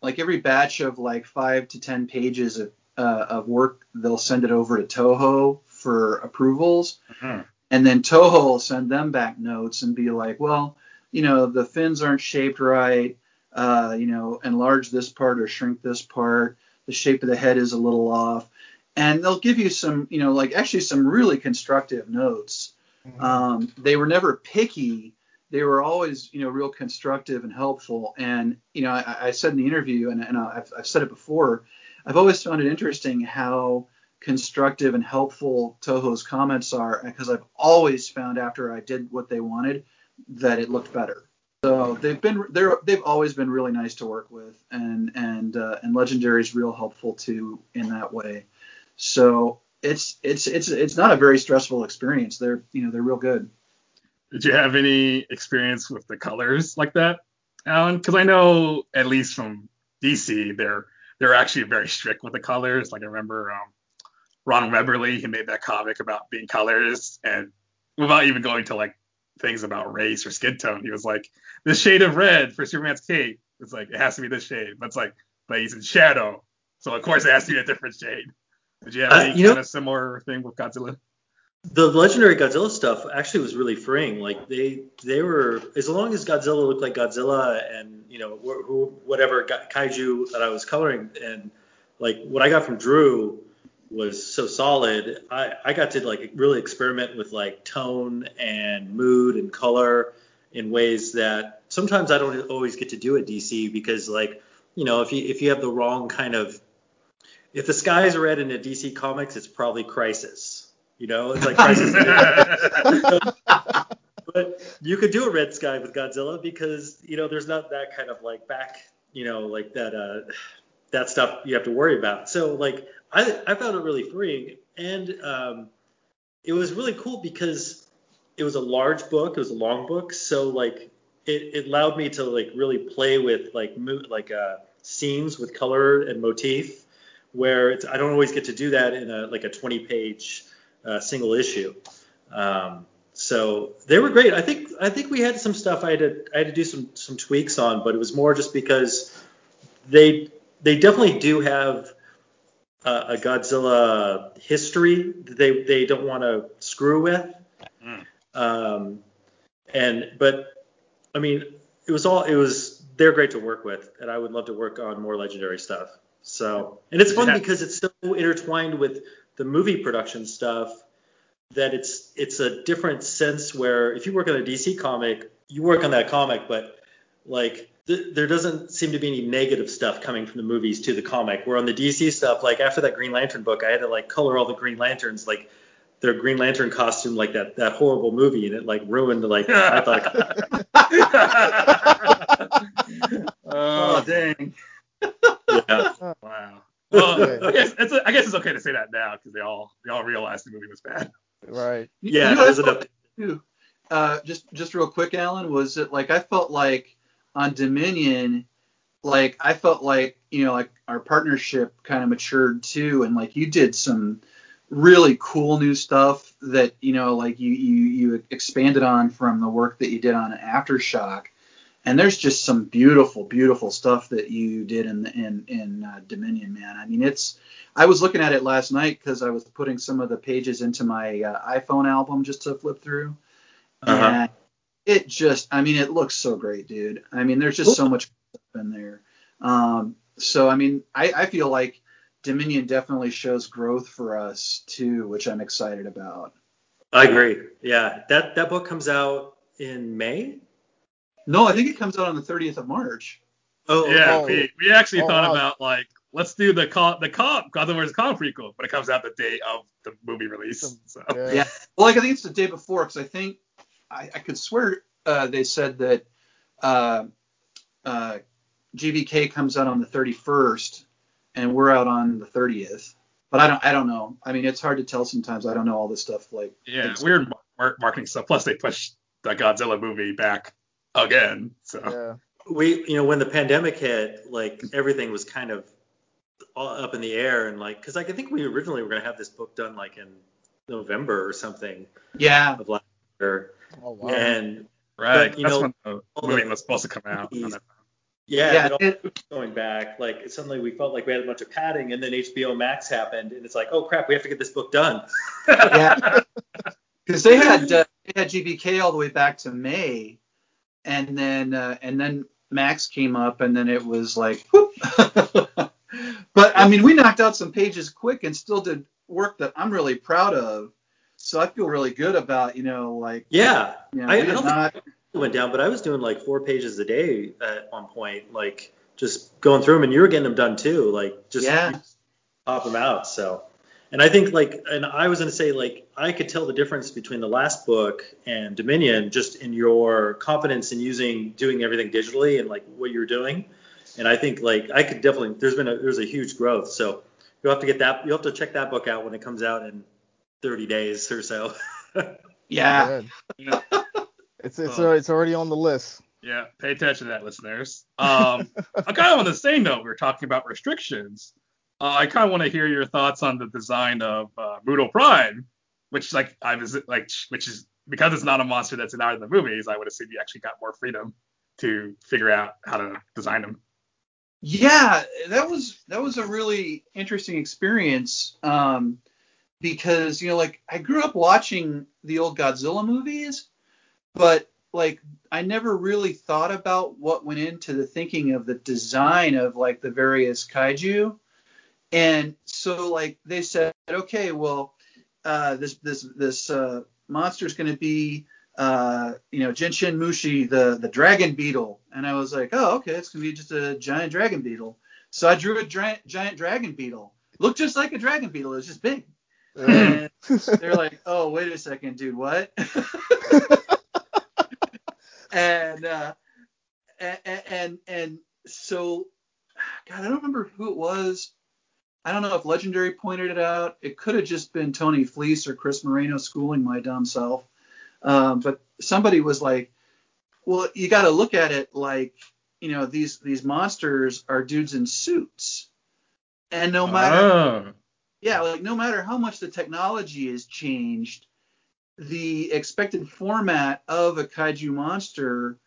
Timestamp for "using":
340.80-341.30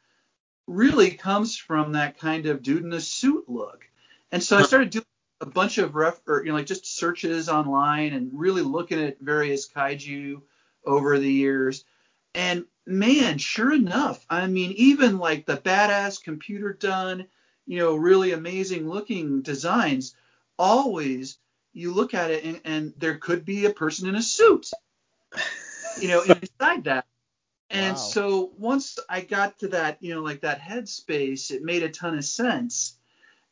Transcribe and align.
really 0.65 1.11
comes 1.11 1.57
from 1.57 1.91
that 1.91 2.17
kind 2.17 2.45
of 2.45 2.63
dude 2.63 2.83
in 2.83 2.93
a 2.93 3.01
suit 3.01 3.49
look. 3.49 3.87
And 4.31 4.41
so 4.41 4.57
I 4.57 4.61
started 4.61 4.91
doing 4.91 5.05
a 5.41 5.45
bunch 5.45 5.77
of 5.77 5.95
ref 5.95 6.21
or 6.27 6.43
you 6.43 6.49
know 6.49 6.57
like 6.57 6.67
just 6.67 6.85
searches 6.85 7.49
online 7.49 8.13
and 8.13 8.29
really 8.33 8.61
looking 8.61 9.01
at 9.03 9.19
various 9.19 9.67
kaiju 9.67 10.41
over 10.85 11.19
the 11.19 11.31
years. 11.31 11.83
And 12.33 12.65
man, 12.85 13.37
sure 13.37 13.73
enough, 13.73 14.25
I 14.29 14.47
mean 14.47 14.71
even 14.77 15.17
like 15.17 15.45
the 15.45 15.57
badass 15.57 16.23
computer 16.23 16.71
done, 16.73 17.27
you 17.65 17.79
know, 17.79 17.95
really 17.95 18.31
amazing 18.31 18.87
looking 18.87 19.41
designs 19.41 20.15
always 20.57 21.37
you 21.73 21.93
look 21.93 22.13
at 22.13 22.31
it 22.31 22.43
and, 22.43 22.61
and 22.63 22.93
there 22.97 23.17
could 23.17 23.43
be 23.43 23.65
a 23.65 23.73
person 23.73 24.07
in 24.07 24.15
a 24.15 24.21
suit, 24.21 24.69
you 25.95 26.07
know, 26.07 26.21
inside 26.21 26.85
that. 26.85 27.05
And 27.69 27.95
Wow. 27.95 28.03
so 28.03 28.51
once 28.57 28.99
I 29.09 29.21
got 29.21 29.59
to 29.59 29.69
that, 29.69 29.97
you 30.01 30.13
know, 30.13 30.21
like 30.21 30.41
that 30.41 30.59
headspace, 30.59 31.51
it 31.51 31.63
made 31.63 31.83
a 31.83 31.89
ton 31.89 32.17
of 32.17 32.25
sense. 32.25 32.97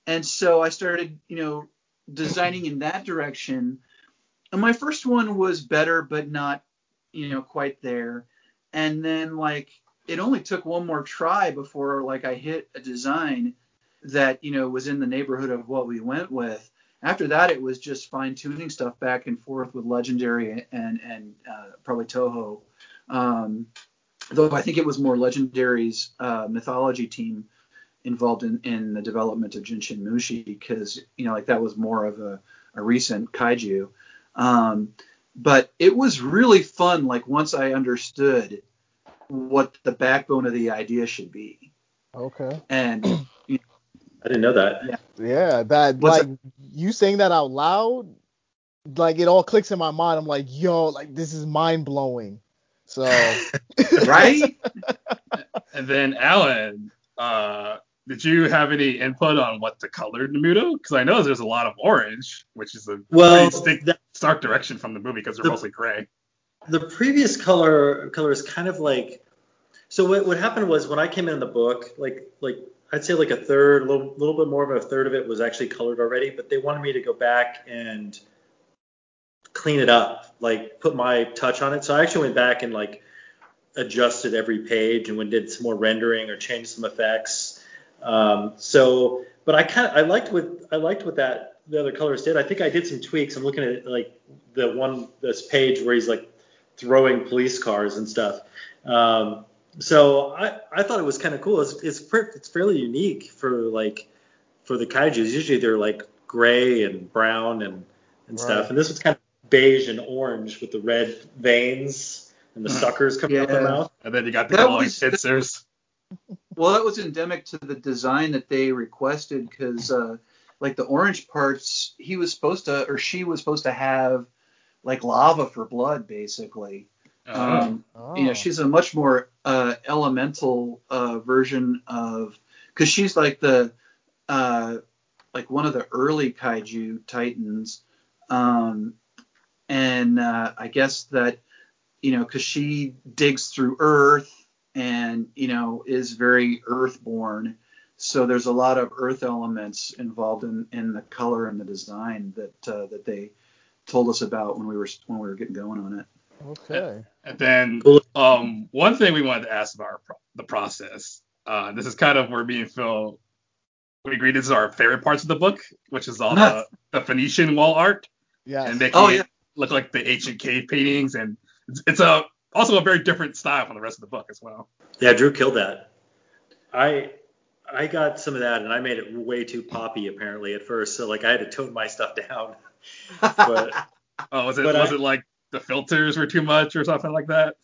And 0.07 0.25
so 0.25 0.61
I 0.61 0.69
started, 0.69 1.19
you 1.27 1.37
know, 1.37 1.69
designing 2.11 2.65
in 2.65 2.79
that 2.79 3.05
direction. 3.05 3.79
And 4.51 4.61
my 4.61 4.73
first 4.73 5.05
one 5.05 5.37
was 5.37 5.61
better, 5.61 6.01
but 6.01 6.29
not, 6.29 6.63
you 7.13 7.29
know, 7.29 7.41
quite 7.41 7.81
there. 7.81 8.25
And 8.73 9.03
then 9.03 9.37
like 9.37 9.69
it 10.07 10.19
only 10.19 10.41
took 10.41 10.65
one 10.65 10.85
more 10.85 11.03
try 11.03 11.51
before 11.51 12.03
like 12.03 12.25
I 12.25 12.33
hit 12.35 12.69
a 12.75 12.79
design 12.79 13.53
that, 14.03 14.43
you 14.43 14.51
know, 14.51 14.67
was 14.69 14.87
in 14.87 14.99
the 14.99 15.07
neighborhood 15.07 15.49
of 15.49 15.69
what 15.69 15.87
we 15.87 15.99
went 15.99 16.31
with 16.31 16.69
after 17.01 17.27
that 17.27 17.51
it 17.51 17.61
was 17.61 17.79
just 17.79 18.09
fine 18.09 18.35
tuning 18.35 18.69
stuff 18.69 18.99
back 18.99 19.27
and 19.27 19.41
forth 19.41 19.73
with 19.73 19.85
legendary 19.85 20.65
and 20.71 20.99
and 21.01 21.35
uh, 21.49 21.71
probably 21.83 22.05
toho. 22.05 22.61
Um, 23.09 23.67
though 24.31 24.51
i 24.51 24.61
think 24.61 24.77
it 24.77 24.85
was 24.85 24.99
more 24.99 25.15
legendary's 25.15 26.11
uh, 26.19 26.47
mythology 26.49 27.07
team 27.07 27.45
involved 28.03 28.43
in, 28.43 28.59
in 28.63 28.93
the 28.93 29.01
development 29.01 29.55
of 29.55 29.63
jinshin 29.63 30.01
mushi 30.01 30.45
because 30.45 31.01
you 31.17 31.25
know 31.25 31.33
like 31.33 31.47
that 31.47 31.61
was 31.61 31.75
more 31.75 32.05
of 32.05 32.19
a, 32.19 32.39
a 32.75 32.81
recent 32.81 33.31
kaiju. 33.31 33.89
Um, 34.35 34.93
but 35.35 35.73
it 35.79 35.95
was 35.95 36.21
really 36.21 36.63
fun 36.63 37.05
like 37.05 37.27
once 37.27 37.53
i 37.53 37.73
understood 37.73 38.61
what 39.27 39.77
the 39.83 39.91
backbone 39.91 40.45
of 40.45 40.53
the 40.53 40.71
idea 40.71 41.05
should 41.05 41.31
be. 41.31 41.71
Okay. 42.15 42.59
and 42.69 43.05
I 44.23 44.27
didn't 44.27 44.41
know 44.41 44.53
that. 44.53 44.99
Yeah, 45.17 45.63
that 45.63 45.97
What's 45.97 46.19
like 46.27 46.37
you 46.71 46.91
saying 46.91 47.17
that 47.17 47.31
out 47.31 47.51
loud, 47.51 48.07
like 48.95 49.19
it 49.19 49.27
all 49.27 49.43
clicks 49.43 49.71
in 49.71 49.79
my 49.79 49.91
mind. 49.91 50.19
I'm 50.19 50.25
like, 50.25 50.45
yo, 50.47 50.87
like 50.87 51.13
this 51.15 51.33
is 51.33 51.45
mind 51.45 51.85
blowing. 51.85 52.39
So 52.85 53.03
right 54.07 54.57
And 55.73 55.87
then 55.87 56.15
Allen, 56.15 56.91
uh, 57.17 57.77
did 58.07 58.23
you 58.25 58.49
have 58.49 58.71
any 58.71 58.91
input 58.99 59.37
on 59.37 59.59
what 59.59 59.79
the 59.79 59.87
color 59.87 60.27
Namuto? 60.27 60.73
Because 60.73 60.93
I 60.93 61.03
know 61.03 61.21
there's 61.21 61.39
a 61.41 61.45
lot 61.45 61.67
of 61.67 61.73
orange, 61.77 62.45
which 62.53 62.73
is 62.75 62.87
a 62.87 62.97
Well, 63.11 63.35
pretty 63.35 63.51
distinct, 63.51 63.85
that- 63.85 63.99
stark 64.15 64.41
direction 64.41 64.77
from 64.77 64.93
the 64.95 64.99
movie 64.99 65.21
because 65.21 65.37
they're 65.37 65.43
The- 65.43 65.49
mostly 65.51 65.69
gray. 65.69 66.07
the 66.67 66.79
previous 66.81 67.37
color 67.37 68.09
color 68.09 68.31
is 68.31 68.41
kind 68.41 68.67
of 68.67 68.79
like 68.79 69.23
so 69.87 70.05
what, 70.05 70.25
what 70.27 70.37
happened 70.37 70.67
was 70.67 70.87
when 70.87 70.99
I 70.99 71.07
came 71.07 71.29
in 71.29 71.39
the 71.39 71.45
book 71.45 71.91
like 71.97 72.27
like 72.41 72.57
I'd 72.91 73.05
say 73.05 73.13
like 73.13 73.31
a 73.31 73.37
third 73.37 73.83
a 73.83 73.85
little, 73.85 74.13
little 74.17 74.37
bit 74.37 74.47
more 74.47 74.63
of 74.63 74.75
a 74.75 74.85
third 74.85 75.07
of 75.07 75.13
it 75.13 75.27
was 75.27 75.41
actually 75.41 75.67
colored 75.67 75.99
already 75.99 76.29
but 76.29 76.49
they 76.49 76.57
wanted 76.57 76.81
me 76.81 76.93
to 76.93 77.01
go 77.01 77.13
back 77.13 77.67
and 77.67 78.19
clean 79.53 79.79
it 79.79 79.89
up 79.89 80.29
like 80.39 80.79
put 80.79 80.95
my 80.95 81.25
touch 81.25 81.61
on 81.61 81.73
it. 81.73 81.83
So 81.83 81.95
I 81.95 82.01
actually 82.01 82.23
went 82.23 82.35
back 82.35 82.63
and 82.63 82.73
like 82.73 83.01
adjusted 83.75 84.33
every 84.33 84.59
page 84.59 85.09
and 85.09 85.17
went 85.17 85.29
did 85.29 85.51
some 85.51 85.63
more 85.63 85.75
rendering 85.75 86.29
or 86.29 86.37
changed 86.37 86.69
some 86.69 86.85
effects. 86.85 87.63
Um, 88.01 88.53
so 88.57 89.25
but 89.45 89.55
I 89.55 89.63
kind 89.63 89.87
of 89.87 89.97
I 89.97 90.01
liked 90.01 90.31
what 90.31 90.47
I 90.71 90.77
liked 90.77 91.05
what 91.05 91.15
that 91.17 91.57
the 91.67 91.79
other 91.79 91.91
colors 91.91 92.23
did. 92.23 92.37
I 92.37 92.43
think 92.43 92.61
I 92.61 92.69
did 92.69 92.87
some 92.87 93.01
tweaks. 93.01 93.35
I'm 93.35 93.43
looking 93.43 93.63
at 93.63 93.85
like 93.85 94.19
the 94.53 94.71
one 94.71 95.09
this 95.21 95.45
page 95.45 95.81
where 95.81 95.93
he's 95.93 96.07
like 96.07 96.31
throwing 96.77 97.27
police 97.27 97.61
cars 97.61 97.97
and 97.97 98.07
stuff. 98.07 98.41
Um, 98.85 99.45
so 99.77 100.31
I, 100.35 100.59
I 100.71 100.83
thought 100.83 100.99
it 100.99 101.03
was 101.03 101.17
kind 101.17 101.35
of 101.35 101.41
cool. 101.41 101.61
It's 101.61 101.81
it's, 101.83 101.99
per- 101.99 102.31
it's 102.35 102.49
fairly 102.49 102.79
unique 102.79 103.31
for 103.31 103.61
like 103.61 104.07
for 104.63 104.77
the 104.77 104.85
kaiju's. 104.85 105.33
Usually 105.33 105.59
they're 105.59 105.77
like 105.77 106.01
gray 106.27 106.83
and 106.83 107.11
brown 107.11 107.61
and 107.61 107.85
and 108.27 108.39
stuff. 108.39 108.69
And 108.69 108.77
this 108.77 108.89
was 108.89 108.99
kind 108.99 109.15
of 109.15 109.49
beige 109.49 109.87
and 109.89 109.99
orange 109.99 110.61
with 110.61 110.71
the 110.71 110.79
red 110.79 111.15
veins 111.37 112.33
and 112.55 112.63
the 112.65 112.69
suckers 112.69 113.17
coming 113.17 113.37
out 113.37 113.47
the 113.47 113.55
Yeah. 113.55 113.61
mouth. 113.61 113.91
And 114.03 114.13
then 114.13 114.25
you 114.25 114.31
got 114.31 114.49
the 114.49 114.57
That 114.57 114.67
glowing 114.67 114.85
was- 114.85 114.99
pincers. 114.99 115.65
Well, 116.55 116.73
that 116.73 116.83
was 116.83 116.97
endemic 116.97 117.45
to 117.45 117.57
the 117.59 117.75
design 117.75 118.31
that 118.31 118.49
they 118.49 118.71
requested 118.71 119.49
because, 119.49 119.91
uh, 119.91 120.17
like 120.59 120.75
the 120.75 120.83
orange 120.83 121.27
parts, 121.27 121.93
he 121.97 122.17
was 122.17 122.33
supposed 122.33 122.65
to, 122.65 122.85
or 122.89 122.97
she 122.97 123.23
was 123.23 123.39
supposed 123.39 123.63
to 123.63 123.71
have, 123.71 124.25
like 124.83 125.03
lava 125.03 125.45
for 125.45 125.65
blood, 125.65 126.05
basically. 126.07 126.87
Um, 127.27 127.85
oh. 127.95 128.15
You 128.15 128.25
know, 128.25 128.33
she's 128.33 128.59
a 128.59 128.67
much 128.67 128.93
more 128.95 129.28
uh, 129.45 129.75
elemental 129.87 130.81
uh, 130.89 131.19
version 131.19 131.81
of 131.87 132.37
because 132.67 132.89
she's 132.89 133.15
like 133.15 133.39
the 133.39 133.71
uh, 134.27 134.77
like 135.33 135.49
one 135.49 135.65
of 135.65 135.73
the 135.73 135.87
early 135.91 136.31
kaiju 136.31 137.05
titans, 137.07 137.81
um, 138.29 138.95
and 139.67 140.19
uh, 140.19 140.53
I 140.57 140.67
guess 140.67 141.03
that 141.05 141.39
you 142.01 142.11
know 142.11 142.23
because 142.23 142.41
she 142.41 142.95
digs 143.15 143.47
through 143.47 143.77
Earth 143.79 144.33
and 144.75 145.27
you 145.35 145.47
know 145.47 145.83
is 145.85 146.13
very 146.13 146.61
Earthborn. 146.67 147.57
So 147.97 148.25
there's 148.25 148.45
a 148.45 148.53
lot 148.53 148.77
of 148.77 148.93
Earth 148.97 149.23
elements 149.23 149.91
involved 149.91 150.45
in, 150.45 150.67
in 150.71 150.93
the 150.93 151.01
color 151.01 151.47
and 151.47 151.59
the 151.59 151.65
design 151.65 152.33
that 152.37 152.67
uh, 152.67 152.85
that 152.87 153.05
they 153.05 153.31
told 153.87 154.09
us 154.09 154.21
about 154.21 154.57
when 154.57 154.67
we 154.67 154.77
were 154.77 154.87
when 155.07 155.19
we 155.19 155.27
were 155.27 155.35
getting 155.35 155.53
going 155.53 155.81
on 155.81 155.99
it. 155.99 156.05
Okay. 156.45 157.03
And 157.23 157.37
then 157.37 157.81
um, 158.15 158.69
one 158.71 158.95
thing 158.97 159.13
we 159.13 159.21
wanted 159.21 159.45
to 159.45 159.53
ask 159.53 159.75
about 159.75 159.87
our 159.87 160.01
pro- 160.05 160.15
the 160.35 160.43
process. 160.43 161.21
Uh, 161.45 161.71
this 161.73 161.85
is 161.85 161.95
kind 161.95 162.17
of 162.17 162.29
where 162.29 162.43
me 162.43 162.61
and 162.61 162.71
Phil 162.71 163.19
we 164.05 164.13
agreed 164.13 164.35
this 164.35 164.45
is 164.45 164.51
our 164.51 164.71
favorite 164.71 165.03
parts 165.03 165.23
of 165.23 165.27
the 165.27 165.35
book, 165.35 165.59
which 165.89 166.07
is 166.07 166.21
all 166.21 166.33
the, 166.33 166.65
the 166.91 167.01
Phoenician 167.01 167.55
wall 167.55 167.73
art 167.73 168.07
Yeah. 168.45 168.63
and 168.63 168.79
making 168.79 168.95
Oh, 168.97 169.09
it 169.09 169.27
look 169.55 169.71
like 169.71 169.91
the 169.91 170.07
ancient 170.09 170.39
cave 170.39 170.67
paintings, 170.69 171.15
and 171.15 171.35
it's, 171.67 171.83
it's 171.85 171.99
a 171.99 172.23
also 172.53 172.77
a 172.77 172.81
very 172.81 172.99
different 172.99 173.35
style 173.35 173.65
from 173.65 173.75
the 173.75 173.81
rest 173.81 173.97
of 173.97 174.01
the 174.01 174.07
book 174.07 174.27
as 174.31 174.41
well. 174.41 174.69
Yeah, 175.01 175.11
Drew 175.13 175.33
killed 175.33 175.55
that. 175.55 175.91
I 176.73 177.11
I 177.71 177.87
got 177.87 178.19
some 178.21 178.35
of 178.35 178.39
that 178.39 178.61
and 178.61 178.71
I 178.71 178.79
made 178.79 178.97
it 178.99 179.13
way 179.13 179.43
too 179.43 179.61
poppy 179.63 180.07
apparently 180.07 180.53
at 180.53 180.65
first, 180.65 180.95
so 180.95 181.07
like 181.07 181.25
I 181.25 181.31
had 181.31 181.41
to 181.41 181.49
tone 181.49 181.73
my 181.73 181.87
stuff 181.87 182.15
down. 182.15 182.55
But 183.21 183.73
Oh, 184.31 184.45
was 184.45 184.57
it 184.57 184.65
was 184.65 184.75
I- 184.75 184.95
it 184.95 184.99
like 184.99 185.23
the 185.51 185.59
filters 185.59 186.17
were 186.17 186.27
too 186.27 186.41
much 186.41 186.75
or 186.75 186.83
something 186.83 187.11
like 187.11 187.27
that? 187.27 187.55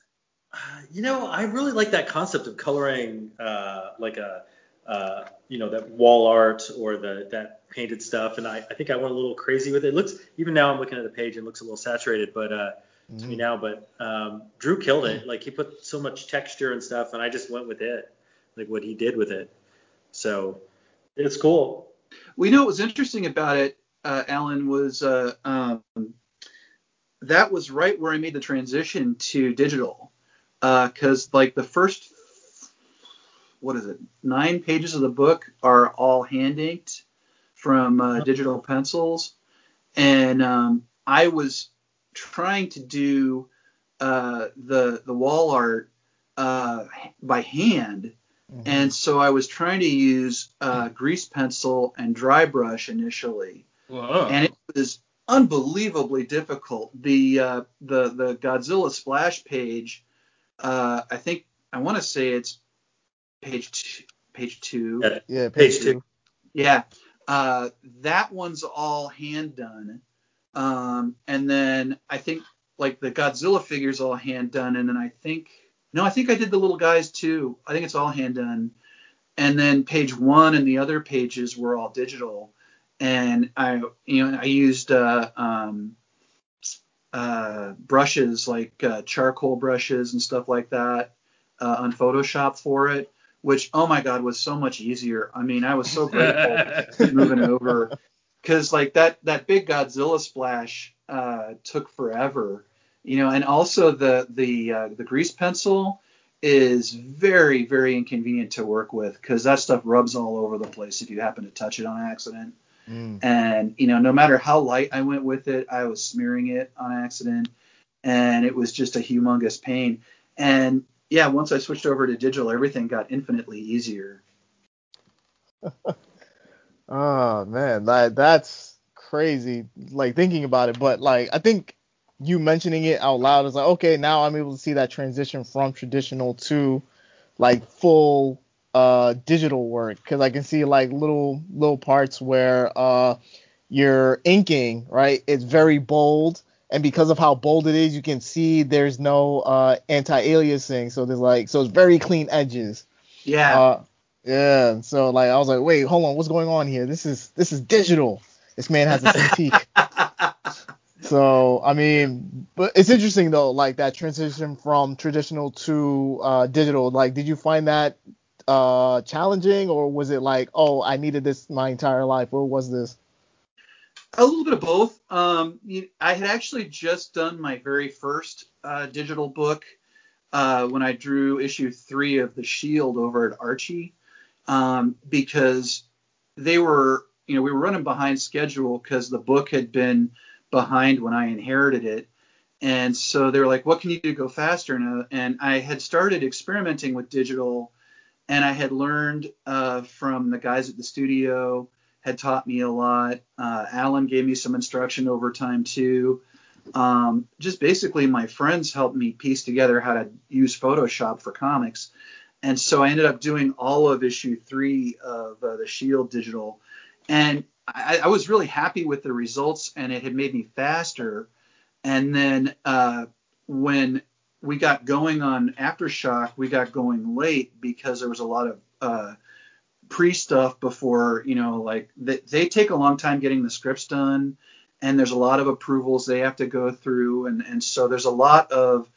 uh, 0.55 0.81
you 0.91 1.01
know, 1.01 1.27
I 1.27 1.43
really 1.43 1.71
like 1.71 1.91
that 1.91 2.07
concept 2.07 2.47
of 2.47 2.57
coloring 2.57 3.31
uh, 3.39 3.91
like 3.99 4.17
a 4.17 4.43
uh, 4.87 5.25
you 5.49 5.57
know 5.57 5.69
that 5.69 5.89
wall 5.89 6.27
art 6.27 6.63
or 6.77 6.97
the 6.97 7.27
that 7.31 7.67
painted 7.69 8.01
stuff, 8.01 8.37
and 8.37 8.47
I, 8.47 8.57
I 8.57 8.73
think 8.73 8.89
I 8.89 8.95
went 8.95 9.11
a 9.11 9.15
little 9.15 9.35
crazy 9.35 9.71
with 9.71 9.83
it. 9.83 9.89
it. 9.89 9.93
Looks 9.93 10.13
even 10.37 10.53
now 10.53 10.71
I'm 10.71 10.79
looking 10.79 10.97
at 10.97 11.03
the 11.03 11.09
page, 11.09 11.35
and 11.35 11.43
it 11.43 11.45
looks 11.45 11.61
a 11.61 11.63
little 11.63 11.77
saturated, 11.77 12.33
but 12.33 12.53
uh, 12.53 12.71
to 13.17 13.25
me 13.25 13.35
now. 13.35 13.57
But 13.57 13.89
um, 13.99 14.43
Drew 14.59 14.79
killed 14.79 15.05
it. 15.05 15.27
Like 15.27 15.43
he 15.43 15.51
put 15.51 15.85
so 15.85 15.99
much 15.99 16.27
texture 16.27 16.71
and 16.71 16.81
stuff, 16.81 17.13
and 17.13 17.21
I 17.21 17.29
just 17.29 17.51
went 17.51 17.67
with 17.67 17.81
it, 17.81 18.13
like 18.55 18.67
what 18.67 18.83
he 18.83 18.93
did 18.93 19.17
with 19.17 19.31
it. 19.31 19.51
So 20.11 20.61
it's 21.17 21.37
cool. 21.37 21.87
We 22.37 22.49
know 22.49 22.59
what 22.59 22.67
was 22.67 22.79
interesting 22.79 23.25
about 23.25 23.57
it, 23.57 23.77
uh, 24.05 24.23
Allen, 24.27 24.69
was 24.69 25.01
uh, 25.01 25.33
um, 25.43 25.83
that 27.21 27.51
was 27.51 27.71
right 27.71 27.99
where 27.99 28.13
I 28.13 28.17
made 28.17 28.33
the 28.33 28.39
transition 28.39 29.15
to 29.15 29.53
digital. 29.53 30.11
Because, 30.61 31.29
like, 31.33 31.53
the 31.53 31.63
first, 31.63 32.11
what 33.59 33.75
is 33.75 33.85
it, 33.85 33.99
nine 34.23 34.61
pages 34.61 34.95
of 34.95 35.01
the 35.01 35.09
book 35.09 35.51
are 35.61 35.89
all 35.89 36.23
hand 36.23 36.59
inked 36.59 37.03
from 37.53 38.01
uh, 38.01 38.19
digital 38.21 38.59
pencils. 38.59 39.33
And 39.95 40.41
um, 40.41 40.83
I 41.05 41.27
was 41.27 41.69
trying 42.13 42.69
to 42.69 42.79
do 42.79 43.49
uh, 43.99 44.47
the, 44.57 45.03
the 45.05 45.13
wall 45.13 45.51
art 45.51 45.89
uh, 46.37 46.85
by 47.21 47.41
hand. 47.41 48.13
Mhm. 48.51 48.63
And 48.65 48.93
so 48.93 49.19
I 49.19 49.31
was 49.31 49.47
trying 49.47 49.79
to 49.79 49.89
use 49.89 50.49
uh, 50.61 50.89
grease 50.89 51.25
pencil 51.25 51.95
and 51.97 52.13
dry 52.15 52.45
brush 52.45 52.89
initially, 52.89 53.65
Whoa. 53.87 54.27
and 54.29 54.45
it 54.45 54.53
was 54.75 54.99
unbelievably 55.27 56.25
difficult. 56.25 56.91
The 57.01 57.39
uh, 57.39 57.61
the 57.81 58.09
the 58.09 58.35
Godzilla 58.35 58.91
splash 58.91 59.43
page, 59.43 60.05
uh, 60.59 61.01
I 61.09 61.17
think 61.17 61.45
I 61.71 61.79
want 61.79 61.97
to 61.97 62.03
say 62.03 62.29
it's 62.29 62.59
page 63.41 63.71
two, 63.71 64.03
page 64.33 64.61
two. 64.61 65.01
Yeah. 65.03 65.19
yeah. 65.27 65.49
Page 65.49 65.79
two. 65.79 66.03
Yeah, 66.53 66.83
uh, 67.27 67.69
that 68.01 68.31
one's 68.31 68.63
all 68.63 69.09
hand 69.09 69.55
done, 69.55 70.01
um, 70.53 71.15
and 71.27 71.49
then 71.49 71.99
I 72.09 72.17
think 72.17 72.43
like 72.77 72.99
the 72.99 73.11
Godzilla 73.11 73.61
figures 73.61 73.99
all 73.99 74.15
hand 74.15 74.51
done, 74.51 74.75
and 74.75 74.87
then 74.87 74.97
I 74.97 75.09
think 75.21 75.49
no, 75.91 76.03
I 76.03 76.09
think 76.09 76.29
I 76.29 76.35
did 76.35 76.51
the 76.51 76.59
little 76.59 76.77
guys 76.77 77.11
too. 77.11 77.57
I 77.67 77.73
think 77.73 77.85
it's 77.85 77.95
all 77.95 78.09
hand 78.09 78.35
done, 78.35 78.71
and 79.37 79.59
then 79.59 79.83
page 79.83 80.15
one 80.15 80.55
and 80.55 80.67
the 80.67 80.77
other 80.77 81.01
pages 81.01 81.57
were 81.57 81.77
all 81.77 81.89
digital, 81.89 82.53
and 82.99 83.51
I 83.55 83.81
you 84.05 84.31
know 84.31 84.39
I 84.41 84.45
used 84.45 84.91
uh, 84.91 85.29
um, 85.35 85.95
uh, 87.13 87.73
brushes 87.73 88.47
like 88.47 88.83
uh, 88.83 89.01
charcoal 89.03 89.55
brushes 89.55 90.13
and 90.13 90.21
stuff 90.21 90.47
like 90.47 90.69
that 90.69 91.15
uh, 91.59 91.77
on 91.79 91.93
Photoshop 91.93 92.59
for 92.59 92.89
it, 92.89 93.11
which 93.41 93.69
oh 93.73 93.87
my 93.87 94.01
god 94.01 94.23
was 94.23 94.39
so 94.39 94.55
much 94.55 94.81
easier. 94.81 95.31
I 95.33 95.41
mean 95.43 95.63
I 95.63 95.75
was 95.75 95.89
so 95.89 96.07
grateful 96.09 97.11
moving 97.13 97.41
over 97.41 97.91
because 98.41 98.71
like 98.71 98.93
that 98.93 99.23
that 99.23 99.47
big 99.47 99.67
Godzilla 99.67 100.19
splash 100.19 100.95
uh, 101.09 101.53
took 101.63 101.89
forever, 101.89 102.65
you 103.03 103.17
know, 103.17 103.29
and 103.29 103.43
also 103.43 103.91
the 103.91 104.27
the 104.29 104.73
uh, 104.73 104.87
the 104.95 105.03
grease 105.03 105.31
pencil 105.31 106.01
is 106.41 106.91
very 106.91 107.65
very 107.65 107.97
inconvenient 107.97 108.51
to 108.51 108.65
work 108.65 108.93
with 108.93 109.19
because 109.19 109.43
that 109.43 109.59
stuff 109.59 109.81
rubs 109.83 110.15
all 110.15 110.37
over 110.37 110.57
the 110.57 110.67
place 110.67 111.01
if 111.01 111.09
you 111.09 111.19
happen 111.19 111.43
to 111.45 111.51
touch 111.51 111.79
it 111.79 111.85
on 111.85 111.99
accident. 111.99 112.53
Mm. 112.89 113.23
And 113.23 113.75
you 113.77 113.87
know, 113.87 113.99
no 113.99 114.13
matter 114.13 114.37
how 114.37 114.59
light 114.59 114.89
I 114.91 115.01
went 115.01 115.23
with 115.23 115.47
it, 115.47 115.67
I 115.71 115.85
was 115.85 116.05
smearing 116.05 116.47
it 116.47 116.71
on 116.77 116.91
accident, 116.91 117.49
and 118.03 118.45
it 118.45 118.55
was 118.55 118.71
just 118.71 118.95
a 118.95 118.99
humongous 118.99 119.61
pain. 119.61 120.03
And 120.37 120.85
yeah, 121.09 121.27
once 121.27 121.51
I 121.51 121.59
switched 121.59 121.85
over 121.85 122.07
to 122.07 122.17
digital, 122.17 122.51
everything 122.51 122.87
got 122.87 123.11
infinitely 123.11 123.59
easier. 123.59 124.21
Oh 126.87 127.45
man, 127.45 127.85
that 127.85 128.15
that's 128.15 128.77
crazy. 128.93 129.65
Like 129.75 130.15
thinking 130.15 130.43
about 130.43 130.69
it, 130.69 130.77
but 130.79 131.01
like 131.01 131.29
I 131.33 131.39
think 131.39 131.75
you 132.19 132.39
mentioning 132.39 132.83
it 132.85 133.01
out 133.01 133.19
loud 133.19 133.45
is 133.45 133.55
like 133.55 133.65
okay, 133.65 133.97
now 133.97 134.23
I'm 134.23 134.35
able 134.35 134.51
to 134.51 134.57
see 134.57 134.73
that 134.73 134.91
transition 134.91 135.43
from 135.43 135.73
traditional 135.73 136.35
to 136.35 136.83
like 137.37 137.67
full 137.67 138.41
uh 138.75 139.13
digital 139.25 139.69
work 139.69 139.97
because 139.97 140.21
I 140.21 140.29
can 140.29 140.43
see 140.43 140.65
like 140.65 140.91
little 140.91 141.41
little 141.49 141.77
parts 141.77 142.21
where 142.21 142.71
uh 142.77 143.15
you're 143.69 144.21
inking 144.23 144.87
right. 144.89 145.23
It's 145.27 145.43
very 145.43 145.79
bold. 145.79 146.41
And 146.69 146.81
because 146.81 147.09
of 147.09 147.19
how 147.19 147.35
bold 147.35 147.67
it 147.67 147.75
is, 147.75 147.95
you 147.95 148.01
can 148.01 148.21
see 148.21 148.63
there's 148.63 148.99
no 148.99 149.41
uh, 149.41 149.77
anti-aliasing, 149.87 150.91
so 150.91 151.05
there's 151.05 151.19
like 151.19 151.47
so 151.47 151.61
it's 151.61 151.71
very 151.71 151.99
clean 151.99 152.27
edges. 152.31 152.85
Yeah. 153.23 153.59
Uh, 153.59 153.83
yeah. 154.23 154.81
So 154.81 155.11
like 155.11 155.29
I 155.29 155.37
was 155.37 155.47
like, 155.47 155.61
wait, 155.61 155.83
hold 155.83 156.05
on, 156.05 156.15
what's 156.15 156.27
going 156.27 156.47
on 156.47 156.67
here? 156.67 156.85
This 156.85 157.05
is 157.05 157.29
this 157.29 157.51
is 157.51 157.61
digital. 157.61 158.21
This 158.55 158.69
man 158.69 158.87
has 158.87 159.03
a 159.03 159.07
Cintiq. 159.07 160.35
so 161.01 161.61
I 161.63 161.73
mean, 161.73 162.47
but 162.55 162.71
it's 162.75 162.89
interesting 162.89 163.29
though, 163.31 163.51
like 163.51 163.77
that 163.77 163.93
transition 163.93 164.55
from 164.55 164.95
traditional 164.95 165.51
to 165.51 166.19
uh, 166.23 166.47
digital. 166.47 166.89
Like, 166.89 167.13
did 167.13 167.27
you 167.27 167.35
find 167.35 167.67
that 167.67 167.97
uh, 168.47 169.01
challenging, 169.01 169.69
or 169.69 169.91
was 169.91 170.11
it 170.11 170.21
like, 170.21 170.49
oh, 170.53 170.81
I 170.81 170.97
needed 170.97 171.23
this 171.23 171.49
my 171.49 171.69
entire 171.69 172.05
life? 172.05 172.29
Or 172.31 172.45
was 172.47 172.71
this? 172.71 172.97
A 174.17 174.23
little 174.23 174.43
bit 174.43 174.53
of 174.53 174.61
both. 174.61 174.99
Um, 175.09 175.59
I 175.99 176.13
had 176.13 176.29
actually 176.29 176.65
just 176.65 177.13
done 177.13 177.39
my 177.39 177.57
very 177.57 177.89
first 177.89 178.45
uh, 178.63 178.85
digital 178.85 179.27
book 179.27 179.65
uh, 180.31 180.67
when 180.67 180.81
I 180.81 180.93
drew 180.93 181.39
issue 181.39 181.71
three 181.71 182.19
of 182.19 182.35
The 182.35 182.43
Shield 182.43 182.97
over 182.97 183.31
at 183.31 183.39
Archie, 183.39 183.93
um, 184.47 184.95
because 185.07 185.83
they 186.37 186.57
were, 186.57 187.05
you 187.27 187.35
know, 187.35 187.41
we 187.41 187.51
were 187.51 187.59
running 187.59 187.83
behind 187.83 188.21
schedule 188.21 188.77
because 188.77 189.09
the 189.09 189.17
book 189.17 189.49
had 189.49 189.71
been 189.71 190.11
behind 190.51 190.99
when 190.99 191.13
I 191.13 191.27
inherited 191.27 191.85
it. 191.85 192.07
And 192.61 192.95
so 192.95 193.31
they 193.31 193.39
were 193.39 193.47
like, 193.47 193.65
what 193.65 193.81
can 193.81 193.91
you 193.91 193.99
do 193.99 194.11
to 194.11 194.15
go 194.15 194.29
faster? 194.29 194.75
And, 194.75 195.01
uh, 195.01 195.07
and 195.11 195.37
I 195.41 195.59
had 195.59 195.81
started 195.81 196.23
experimenting 196.23 196.93
with 196.93 197.09
digital 197.09 197.71
and 198.27 198.43
I 198.43 198.51
had 198.51 198.71
learned 198.71 199.31
uh, 199.45 199.81
from 199.81 200.29
the 200.29 200.37
guys 200.37 200.69
at 200.69 200.77
the 200.77 200.83
studio, 200.83 201.69
had 202.01 202.17
taught 202.17 202.47
me 202.47 202.61
a 202.61 202.69
lot. 202.69 203.19
Uh, 203.37 203.65
Allen 203.71 204.07
gave 204.07 204.25
me 204.25 204.35
some 204.35 204.55
instruction 204.55 205.07
over 205.07 205.31
time 205.31 205.63
too. 205.63 206.21
Um, 206.73 207.27
just 207.39 207.59
basically, 207.59 208.07
my 208.07 208.27
friends 208.27 208.73
helped 208.73 208.95
me 208.95 209.11
piece 209.11 209.43
together 209.43 209.79
how 209.79 209.93
to 209.93 210.09
use 210.29 210.59
Photoshop 210.59 211.21
for 211.21 211.31
comics. 211.31 211.91
And 212.41 212.59
so 212.59 212.83
I 212.83 212.89
ended 212.89 213.05
up 213.05 213.21
doing 213.21 213.51
all 213.57 213.89
of 213.89 214.03
issue 214.03 214.39
three 214.39 214.97
of 215.03 215.43
uh, 215.43 215.57
the 215.57 215.67
Shield 215.67 216.11
digital. 216.11 216.59
And 217.09 217.43
I, 217.67 217.99
I 218.03 218.07
was 218.07 218.29
really 218.29 218.47
happy 218.47 218.85
with 218.85 219.03
the 219.03 219.13
results, 219.13 219.71
and 219.75 219.91
it 219.91 220.03
had 220.03 220.13
made 220.13 220.33
me 220.33 220.49
faster. 220.55 221.27
And 221.83 222.13
then 222.15 222.55
uh, 222.63 223.07
when 223.47 224.01
we 224.45 224.57
got 224.57 224.85
going 224.85 225.21
on 225.21 225.55
Aftershock, 225.59 226.33
we 226.37 226.47
got 226.47 226.71
going 226.71 227.15
late 227.15 227.59
because 227.59 227.99
there 227.99 228.09
was 228.09 228.19
a 228.19 228.25
lot 228.25 228.47
of 228.47 228.59
uh, 228.81 229.13
pre 229.89 230.13
stuff 230.13 230.59
before, 230.59 231.23
you 231.25 231.35
know, 231.35 231.61
like 231.61 231.89
they, 231.97 232.17
they 232.17 232.47
take 232.47 232.69
a 232.69 232.75
long 232.75 232.97
time 232.97 233.19
getting 233.19 233.43
the 233.43 233.49
scripts 233.49 233.87
done, 233.87 234.37
and 234.81 234.97
there's 234.97 235.11
a 235.11 235.17
lot 235.17 235.39
of 235.39 235.47
approvals 235.47 236.05
they 236.05 236.19
have 236.19 236.37
to 236.37 236.45
go 236.45 236.71
through, 236.71 237.27
and 237.27 237.41
and 237.41 237.63
so 237.63 237.87
there's 237.87 238.05
a 238.05 238.11
lot 238.11 238.51
of 238.51 238.89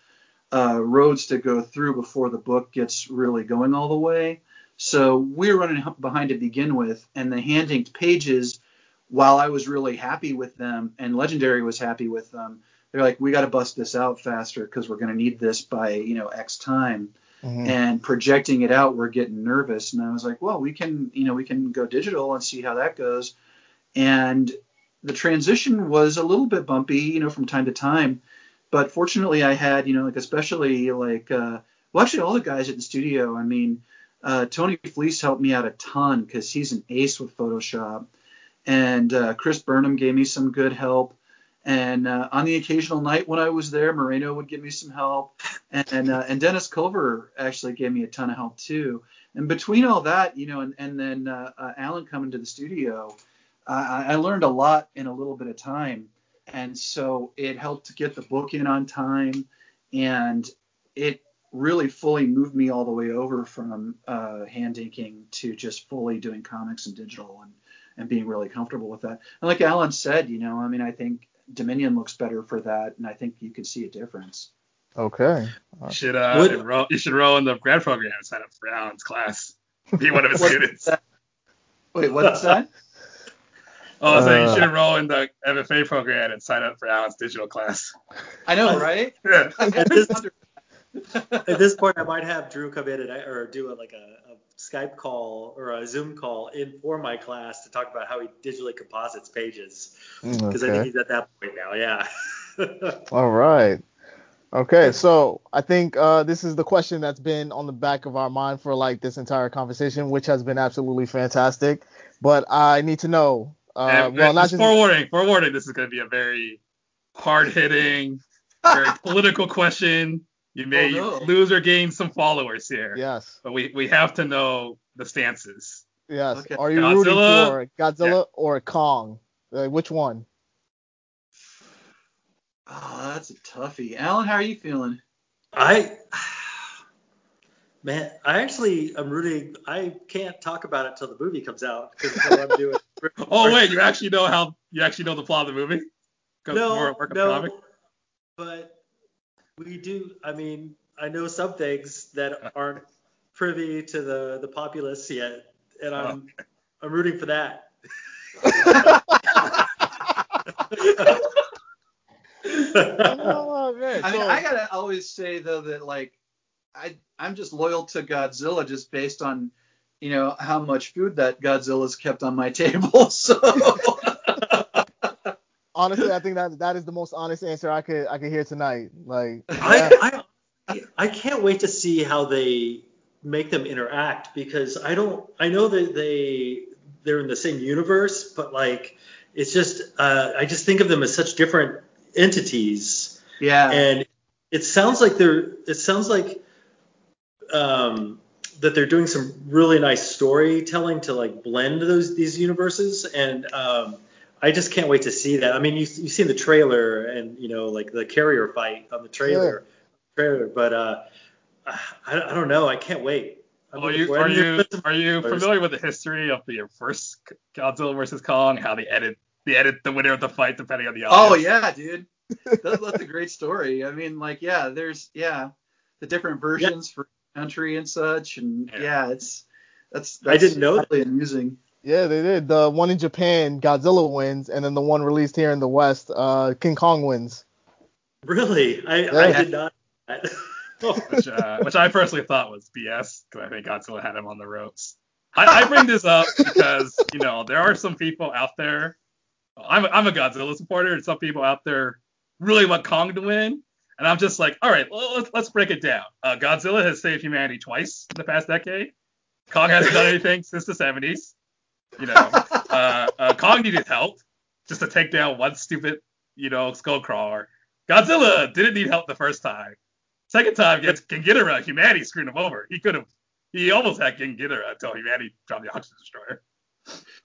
uh, 0.53 0.81
roads 0.83 1.27
to 1.27 1.39
go 1.39 1.61
through 1.61 1.95
before 1.95 2.31
the 2.31 2.39
book 2.39 2.73
gets 2.73 3.11
really 3.11 3.45
going 3.45 3.75
all 3.75 3.89
the 3.89 3.99
way. 3.99 4.41
So 4.77 5.19
we 5.19 5.53
were 5.53 5.59
running 5.59 5.85
behind 5.99 6.29
to 6.29 6.37
begin 6.37 6.77
with, 6.77 7.07
and 7.15 7.33
the 7.33 7.41
hand 7.41 7.71
inked 7.71 7.93
pages, 7.93 8.61
while 9.09 9.39
I 9.39 9.49
was 9.49 9.69
really 9.69 9.97
happy 9.97 10.35
with 10.35 10.57
them 10.57 10.95
and 10.99 11.17
Legendary 11.17 11.63
was 11.63 11.79
happy 11.79 12.09
with 12.09 12.31
them, 12.31 12.61
they're 12.93 13.03
like, 13.03 13.21
we 13.21 13.33
got 13.33 13.43
to 13.43 13.49
bust 13.49 13.77
this 13.77 13.95
out 13.95 14.21
faster 14.21 14.65
because 14.65 14.89
we're 14.89 14.97
going 14.97 15.11
to 15.13 15.17
need 15.17 15.39
this 15.39 15.63
by 15.63 15.91
you 15.91 16.15
know 16.15 16.29
X 16.29 16.59
time. 16.59 17.11
Mhm. 17.43 17.69
And 17.69 18.03
projecting 18.03 18.63
it 18.63 18.73
out, 18.73 18.97
we're 18.97 19.11
getting 19.11 19.45
nervous. 19.45 19.93
And 19.93 20.03
I 20.03 20.11
was 20.11 20.25
like, 20.25 20.43
well, 20.43 20.61
we 20.61 20.73
can 20.73 21.11
you 21.15 21.25
know 21.25 21.35
we 21.35 21.45
can 21.45 21.73
go 21.73 21.87
digital 21.87 22.35
and 22.35 22.43
see 22.43 22.63
how 22.63 22.75
that 22.75 22.97
goes. 22.97 23.35
And 23.95 24.51
the 25.03 25.13
transition 25.13 25.89
was 25.89 26.17
a 26.17 26.25
little 26.25 26.47
bit 26.47 26.67
bumpy, 26.67 26.99
you 26.99 27.21
know, 27.21 27.31
from 27.31 27.47
time 27.47 27.67
to 27.67 27.73
time. 27.73 28.23
But 28.71 28.91
fortunately, 28.91 29.43
I 29.43 29.53
had, 29.55 29.87
you 29.89 29.95
know, 29.95 30.05
like 30.05 30.17
especially 30.17 30.91
like, 30.91 31.31
uh, 31.31 31.61
well, 31.93 32.05
actually, 32.05 32.21
all 32.21 32.35
the 32.35 32.41
guys 32.41 32.69
at 32.69 32.77
the 32.77 32.83
studio. 32.83 33.37
I 33.37 33.43
mean, 33.43 33.83
uh, 34.23 34.47
Tony 34.47 34.77
Fleecs 34.77 35.21
helped 35.21 35.41
me 35.41 35.55
out 35.55 35.65
a 35.65 35.71
ton 35.71 36.25
because 36.25 36.51
he's 36.51 36.73
an 36.73 36.85
ace 36.89 37.19
with 37.19 37.37
Photoshop, 37.37 38.07
and 38.67 39.13
uh, 39.15 39.35
Chris 39.35 39.63
Burnham 39.63 39.97
gave 39.97 40.15
me 40.15 40.25
some 40.25 40.53
good 40.53 40.73
help. 40.73 41.15
And 41.69 42.09
uh, 42.09 42.31
on 42.33 42.47
the 42.47 42.57
occasional 42.57 43.03
night 43.03 43.29
when 43.29 43.39
I 43.39 43.51
was 43.51 43.71
there, 43.71 43.93
Moreno 43.93 44.33
would 44.33 44.49
give 44.49 44.63
me 44.63 44.71
some 44.71 44.91
help, 44.91 45.39
and 45.71 46.09
uh, 46.09 46.25
and 46.27 46.41
Dennis 46.41 46.67
Culver 46.67 47.31
actually 47.39 47.75
gave 47.75 47.93
me 47.93 48.05
a 48.05 48.07
ton 48.07 48.31
of 48.31 48.37
help 48.37 48.57
too. 48.57 49.03
And 49.35 49.49
between 49.49 49.85
all 49.85 50.01
that, 50.01 50.39
you 50.39 50.47
know, 50.47 50.61
and, 50.63 50.75
and 50.79 50.99
then 50.99 51.29
uh, 51.29 51.53
uh, 51.59 51.73
Allen 51.77 52.07
coming 52.07 52.31
to 52.31 52.39
the 52.39 52.47
studio, 52.47 53.15
I, 53.67 54.13
I 54.13 54.15
learned 54.15 54.45
a 54.45 54.49
lot 54.49 54.89
in 54.95 55.09
a 55.09 55.13
little 55.13 55.37
bit 55.37 55.47
of 55.47 55.57
time, 55.57 56.09
and 56.47 56.77
so 56.77 57.33
it 57.37 57.59
helped 57.59 57.89
to 57.89 57.93
get 57.93 58.15
the 58.15 58.23
book 58.23 58.55
in 58.55 58.67
on 58.67 58.87
time, 58.87 59.47
and 59.93 60.49
it 60.97 61.21
really 61.53 61.89
fully 61.89 62.27
moved 62.27 62.55
me 62.55 62.71
all 62.71 62.87
the 62.87 62.93
way 62.93 63.11
over 63.11 63.45
from 63.45 63.97
uh, 64.07 64.47
hand 64.47 64.79
inking 64.79 65.25
to 65.33 65.55
just 65.55 65.87
fully 65.91 66.19
doing 66.19 66.43
comics 66.43 66.87
and 66.87 66.97
digital 66.97 67.41
and 67.43 67.53
and 67.99 68.09
being 68.09 68.27
really 68.27 68.49
comfortable 68.49 68.89
with 68.89 69.03
that. 69.03 69.19
And 69.43 69.49
like 69.49 69.61
Allen 69.61 69.93
said, 69.93 70.31
you 70.31 70.39
know, 70.39 70.61
I 70.61 70.69
mean, 70.69 70.81
I 70.81 70.93
think 70.93 71.28
Dominion 71.53 71.95
looks 71.97 72.17
better 72.17 72.43
for 72.43 72.61
that, 72.63 72.95
and 72.99 73.07
I 73.07 73.15
think 73.15 73.37
you 73.41 73.51
can 73.51 73.65
see 73.65 73.85
a 73.85 73.91
difference. 73.91 74.51
Okay. 74.97 75.49
You 75.83 75.91
should 75.93 76.17
uh, 76.17 76.35
Would- 76.39 76.53
enroll, 76.53 76.87
you 76.91 76.99
should 76.99 77.13
enroll 77.13 77.37
in 77.39 77.45
the 77.45 77.57
grad 77.57 77.83
program 77.83 78.13
and 78.17 78.27
sign 78.27 78.41
up 78.43 78.49
for 78.59 78.69
Allen's 78.69 79.03
class. 79.03 79.55
Be 79.97 80.11
one 80.11 80.25
of 80.25 80.33
his 80.33 80.41
students. 80.47 80.85
that? 80.87 81.03
Wait, 81.95 82.13
what's 82.13 82.43
that? 82.43 82.69
Oh, 84.01 84.13
I 84.13 84.17
was 84.19 84.27
you 84.27 84.31
Uh. 84.33 84.55
should 84.55 84.63
enroll 84.63 84.95
in 84.97 85.09
the 85.09 85.29
MFA 85.45 85.85
program 85.85 86.31
and 86.31 86.41
sign 86.41 86.63
up 86.63 86.79
for 86.79 86.87
Allen's 86.87 87.17
digital 87.17 87.49
class. 87.49 87.93
I 88.47 88.55
know, 88.55 88.79
right? 88.81 89.13
Yeah. 89.25 89.51
At 89.59 89.89
this, 89.89 90.09
at 91.33 91.59
this 91.59 91.75
point, 91.75 91.99
I 91.99 92.05
might 92.05 92.23
have 92.23 92.49
Drew 92.49 92.71
come 92.71 92.87
in 92.87 93.01
and 93.01 93.13
I, 93.13 93.19
or 93.19 93.49
do 93.49 93.73
a, 93.73 93.75
like 93.75 93.93
a, 93.93 94.28
a 94.28 94.28
Skype 94.69 94.97
call 94.97 95.55
or 95.57 95.73
a 95.73 95.87
Zoom 95.87 96.17
call 96.17 96.49
in 96.49 96.75
for 96.83 96.99
my 96.99 97.17
class 97.17 97.65
to 97.65 97.71
talk 97.71 97.91
about 97.91 98.09
how 98.09 98.21
he 98.21 98.29
digitally 98.43 98.77
composites 98.77 99.29
pages 99.29 99.97
because 100.23 100.63
I 100.63 100.71
think 100.71 100.85
he's 100.85 100.97
at 100.97 101.09
that 101.09 101.29
point 101.41 101.55
now. 101.57 101.75
Yeah. 101.75 102.07
All 103.13 103.31
right. 103.31 103.81
Okay, 104.51 104.93
so 104.93 105.43
I 105.53 105.61
think 105.61 105.95
uh, 105.99 106.23
this 106.23 106.43
is 106.43 106.57
the 106.57 106.65
question 106.65 107.03
that's 107.03 107.21
been 107.21 107.53
on 107.53 107.67
the 107.67 107.73
back 107.73 108.07
of 108.07 108.17
our 108.17 108.31
mind 108.31 108.63
for 108.63 108.75
like 108.75 109.03
this 109.03 109.19
entire 109.19 109.51
conversation, 109.51 110.09
which 110.09 110.25
has 110.25 110.43
been 110.43 110.57
absolutely 110.57 111.05
fantastic. 111.05 111.85
But 112.23 112.47
I 112.49 112.81
need 112.81 113.01
to 113.01 113.09
know, 113.09 113.55
uh, 113.77 113.89
And- 114.07 114.17
well, 114.17 114.33
not 114.33 114.45
just 114.45 114.53
just 114.53 114.63
forewarning, 114.63 115.09
forewarning, 115.11 115.53
this 115.53 115.67
is 115.67 115.73
going 115.73 115.87
to 115.87 115.91
be 115.91 115.99
a 115.99 116.07
very 116.07 116.61
hard 117.15 117.49
hitting, 117.49 118.21
very 118.65 118.89
political 119.05 119.47
question. 119.47 120.25
You 120.59 120.65
oh, 120.65 120.69
may 120.71 120.99
Oh, 120.99 121.19
no. 121.21 121.25
lose 121.25 121.53
or 121.53 121.61
gain 121.61 121.93
some 121.93 122.11
followers 122.11 122.69
here, 122.69 122.97
yes, 122.97 123.39
but 123.45 123.53
we, 123.53 123.71
we 123.77 123.87
have 123.87 124.15
to 124.15 124.25
know 124.25 124.77
the 124.97 125.05
stances. 125.05 125.85
yes. 126.09 126.39
Okay. 126.39 126.57
Are 126.57 126.73
you 126.73 126.81
rooting 126.81 127.15
Godzilla? 127.15 127.47
for 127.47 127.67
Godzilla 127.79 128.25
or 128.33 128.61
Kong? 128.61 129.21
Like, 129.53 129.71
which 129.71 129.93
one? 129.93 130.27
Oh, 132.67 133.11
that's 133.15 133.31
a 133.31 133.35
toughie. 133.35 133.97
Allen, 133.97 134.27
how 134.27 134.35
are 134.35 134.43
you 134.43 134.57
feeling? 134.57 135.01
I 135.53 135.97
man, 137.85 138.11
I 138.25 138.41
actually 138.41 138.97
am 138.97 139.11
rooting. 139.11 139.55
I 139.69 139.95
can't 140.09 140.41
talk 140.41 140.65
about 140.65 140.87
it 140.87 140.97
till 140.97 141.07
the 141.07 141.25
movie 141.25 141.41
comes 141.41 141.63
out 141.63 141.93
because 141.93 142.27
I'm 142.27 142.49
doing. 142.57 142.79
Oh 143.31 143.55
wait, 143.55 143.71
you 143.71 143.81
actually 143.81 144.11
know 144.11 144.27
how 144.27 144.57
you 144.73 144.83
actually 144.83 145.05
know 145.05 145.15
the 145.15 145.23
plot 145.23 145.49
of 145.49 145.55
the 145.55 145.61
movie? 145.61 145.85
no, 146.49 146.75
more 146.75 146.97
work 146.99 147.15
no, 147.15 147.49
but 148.37 148.78
we 149.59 149.79
do. 149.79 150.13
I 150.23 150.33
mean, 150.33 150.75
I 151.01 151.09
know 151.09 151.29
some 151.29 151.55
things 151.55 152.11
that 152.15 152.53
aren't 152.57 152.85
privy 153.35 153.83
to 153.83 154.03
the 154.03 154.39
the 154.41 154.49
populace 154.49 155.11
yet, 155.11 155.53
and 155.83 155.95
I'm 155.95 156.27
oh. 156.39 156.45
I'm 156.83 156.93
rooting 156.93 157.19
for 157.19 157.27
that. 157.27 157.65
oh, 162.45 163.75
man. 163.79 164.01
I 164.05 164.13
mean, 164.13 164.23
I 164.23 164.43
gotta 164.43 164.69
always 164.73 165.11
say 165.11 165.41
though 165.41 165.63
that 165.63 165.85
like, 165.85 166.13
I 166.75 166.97
I'm 167.19 167.35
just 167.35 167.53
loyal 167.53 167.85
to 167.87 168.03
Godzilla 168.03 168.67
just 168.67 168.91
based 168.91 169.23
on, 169.23 169.51
you 170.01 170.11
know, 170.11 170.37
how 170.39 170.61
much 170.61 170.93
food 170.95 171.17
that 171.17 171.41
Godzilla's 171.41 171.97
kept 171.97 172.23
on 172.23 172.37
my 172.37 172.51
table. 172.63 173.11
So. 173.11 173.41
Honestly, 175.79 176.13
I 176.13 176.19
think 176.19 176.35
that 176.35 176.59
that 176.59 176.77
is 176.77 176.85
the 176.85 176.93
most 176.93 177.15
honest 177.15 177.43
answer 177.43 177.71
I 177.71 177.81
could 177.81 178.07
I 178.09 178.19
could 178.19 178.31
hear 178.31 178.45
tonight. 178.45 178.91
Like, 179.07 179.45
yeah. 179.51 179.89
I, 180.03 180.23
I 180.69 180.81
I 180.99 181.09
can't 181.09 181.43
wait 181.43 181.61
to 181.61 181.69
see 181.69 182.03
how 182.03 182.27
they 182.27 182.81
make 183.23 183.51
them 183.51 183.65
interact 183.65 184.35
because 184.35 184.77
I 184.77 184.95
don't 184.95 185.29
I 185.41 185.49
know 185.49 185.69
that 185.69 185.95
they 185.95 186.65
they're 187.05 187.21
in 187.21 187.29
the 187.29 187.37
same 187.37 187.61
universe, 187.61 188.35
but 188.35 188.53
like 188.53 188.99
it's 189.35 189.53
just 189.53 189.83
uh, 189.99 190.33
I 190.37 190.45
just 190.45 190.67
think 190.67 190.81
of 190.81 190.89
them 190.89 191.03
as 191.03 191.15
such 191.15 191.37
different 191.37 191.81
entities, 192.17 193.23
yeah. 193.41 193.71
and 193.71 194.07
it 194.51 194.65
sounds 194.65 195.01
like 195.01 195.17
they're 195.17 195.53
it 195.67 195.77
sounds 195.77 196.09
like 196.09 196.43
um, 197.53 198.21
that 198.61 198.75
they're 198.75 198.87
doing 198.87 199.07
some 199.07 199.33
really 199.47 199.79
nice 199.79 200.03
storytelling 200.03 201.01
to 201.03 201.13
like 201.13 201.43
blend 201.43 201.81
those 201.81 202.17
these 202.17 202.39
universes 202.39 203.05
and 203.05 203.51
um, 203.53 203.97
I 204.41 204.53
just 204.53 204.73
can't 204.73 204.89
wait 204.89 205.03
to 205.03 205.11
see 205.11 205.39
that. 205.39 205.55
I 205.55 205.59
mean, 205.59 205.75
you 205.75 205.81
you've 205.81 206.13
seen 206.13 206.29
the 206.29 206.35
trailer 206.35 207.07
and 207.07 207.39
you 207.39 207.49
know 207.49 207.67
like 207.67 207.93
the 207.93 208.05
carrier 208.05 208.53
fight 208.55 208.89
on 208.93 209.03
the 209.03 209.09
trailer, 209.09 209.65
trailer, 210.17 210.47
but 210.47 210.73
uh, 210.73 211.03
I, 211.67 211.81
I 212.07 212.35
don't 212.35 212.49
know. 212.49 212.69
I 212.69 212.77
can't 212.77 213.03
wait. 213.03 213.45
I'm 213.73 213.83
Are 213.83 213.91
you 213.91 214.15
are 214.15 214.29
you 214.29 214.65
are 214.85 214.93
you 214.93 215.21
familiar 215.21 215.61
with 215.61 215.73
the 215.73 215.79
history 215.79 216.31
of 216.31 216.43
the 216.47 216.63
first 216.79 217.19
Godzilla 217.55 217.95
versus 217.95 218.23
Kong? 218.23 218.57
How 218.57 218.75
they 218.75 218.87
edit 218.87 219.19
they 219.45 219.57
edit 219.57 219.83
the 219.85 219.93
winner 219.93 220.13
of 220.13 220.21
the 220.21 220.29
fight 220.29 220.57
depending 220.57 220.89
on 220.89 220.95
the 220.95 221.05
oh 221.07 221.35
yeah, 221.35 221.71
dude. 221.73 222.07
That, 222.45 222.81
that's 222.83 223.03
a 223.03 223.07
great 223.07 223.31
story. 223.31 223.85
I 223.85 223.91
mean, 223.91 224.19
like, 224.19 224.43
yeah, 224.43 224.69
there's 224.69 225.11
yeah, 225.15 225.51
the 226.01 226.07
different 226.07 226.41
versions 226.41 226.91
for 226.91 227.09
country 227.35 227.77
and 227.77 227.89
such, 227.89 228.37
and 228.37 228.71
Yeah. 228.73 228.83
yeah, 228.83 229.11
it's 229.11 229.45
that's, 229.93 230.19
that's 230.19 230.35
I 230.35 230.39
didn't 230.39 230.61
know 230.61 230.77
that. 230.77 230.89
really 230.91 231.03
amusing. 231.03 231.59
Yeah, 231.89 232.07
they 232.07 232.21
did. 232.21 232.49
The 232.49 232.69
one 232.69 232.91
in 232.91 232.99
Japan, 232.99 233.63
Godzilla 233.63 234.13
wins, 234.13 234.51
and 234.51 234.63
then 234.63 234.75
the 234.75 234.81
one 234.83 235.03
released 235.03 235.37
here 235.37 235.53
in 235.53 235.59
the 235.59 235.69
West, 235.69 236.11
uh, 236.15 236.53
King 236.61 236.75
Kong 236.75 237.01
wins. 237.01 237.47
Really, 238.27 238.87
I, 238.87 239.09
I 239.09 239.33
did 239.33 239.51
not. 239.51 239.73
which 241.11 241.29
uh, 241.29 241.61
which 241.63 241.77
I 241.77 241.89
personally 241.89 242.27
thought 242.27 242.51
was 242.51 242.71
BS 242.77 243.23
because 243.31 243.47
I 243.47 243.49
think 243.49 243.65
Godzilla 243.65 244.03
had 244.03 244.17
him 244.17 244.27
on 244.27 244.37
the 244.37 244.47
ropes. 244.47 244.99
I, 245.35 245.63
I 245.63 245.65
bring 245.65 245.87
this 245.87 246.05
up 246.05 246.27
because 246.37 246.95
you 247.15 247.21
know 247.21 247.45
there 247.45 247.59
are 247.59 247.75
some 247.75 247.95
people 247.95 248.31
out 248.33 248.51
there. 248.59 248.99
I'm 249.57 249.87
a, 249.87 249.89
I'm 249.89 250.07
a 250.07 250.13
Godzilla 250.13 250.55
supporter, 250.57 250.93
and 250.93 251.03
some 251.03 251.17
people 251.17 251.43
out 251.43 251.65
there 251.65 252.01
really 252.39 252.67
want 252.67 252.85
Kong 252.85 253.15
to 253.15 253.21
win, 253.23 253.63
and 253.99 254.07
I'm 254.07 254.19
just 254.19 254.39
like, 254.39 254.59
all 254.61 254.71
right, 254.71 254.89
well, 254.91 255.15
let's 255.17 255.31
let's 255.33 255.49
break 255.49 255.71
it 255.71 255.81
down. 255.81 256.05
Uh, 256.23 256.37
Godzilla 256.39 256.85
has 256.85 257.01
saved 257.01 257.23
humanity 257.23 257.59
twice 257.59 258.07
in 258.11 258.17
the 258.19 258.25
past 258.25 258.47
decade. 258.47 258.93
Kong 259.51 259.71
hasn't 259.71 259.95
done 259.95 260.05
anything 260.05 260.43
since 260.43 260.67
the 260.67 260.75
70s. 260.75 261.33
You 261.99 262.07
know, 262.07 262.15
uh, 262.71 263.09
uh, 263.19 263.35
Kong 263.35 263.63
needed 263.63 263.87
help 263.87 264.19
just 264.69 264.81
to 264.81 264.87
take 264.89 265.11
down 265.11 265.39
one 265.39 265.55
stupid, 265.55 265.99
you 266.37 266.51
know, 266.51 266.73
skull 266.73 267.01
crawler. 267.01 267.49
Godzilla 267.89 268.53
didn't 268.53 268.75
need 268.75 268.87
help 268.89 269.07
the 269.07 269.15
first 269.15 269.43
time. 269.43 269.75
Second 270.29 270.55
time 270.55 270.81
against 270.81 271.09
King 271.09 271.23
Ghidorah, 271.23 271.63
humanity 271.63 272.05
screwed 272.05 272.29
him 272.29 272.37
over. 272.37 272.67
He 272.71 272.79
could 272.81 272.95
have, 272.95 273.07
he 273.53 273.71
almost 273.71 274.01
had 274.01 274.19
King 274.19 274.37
Ghidorah 274.37 274.73
until 274.73 274.95
humanity 274.95 275.35
dropped 275.47 275.65
the 275.65 275.75
oxygen 275.75 275.97
destroyer. 275.99 276.43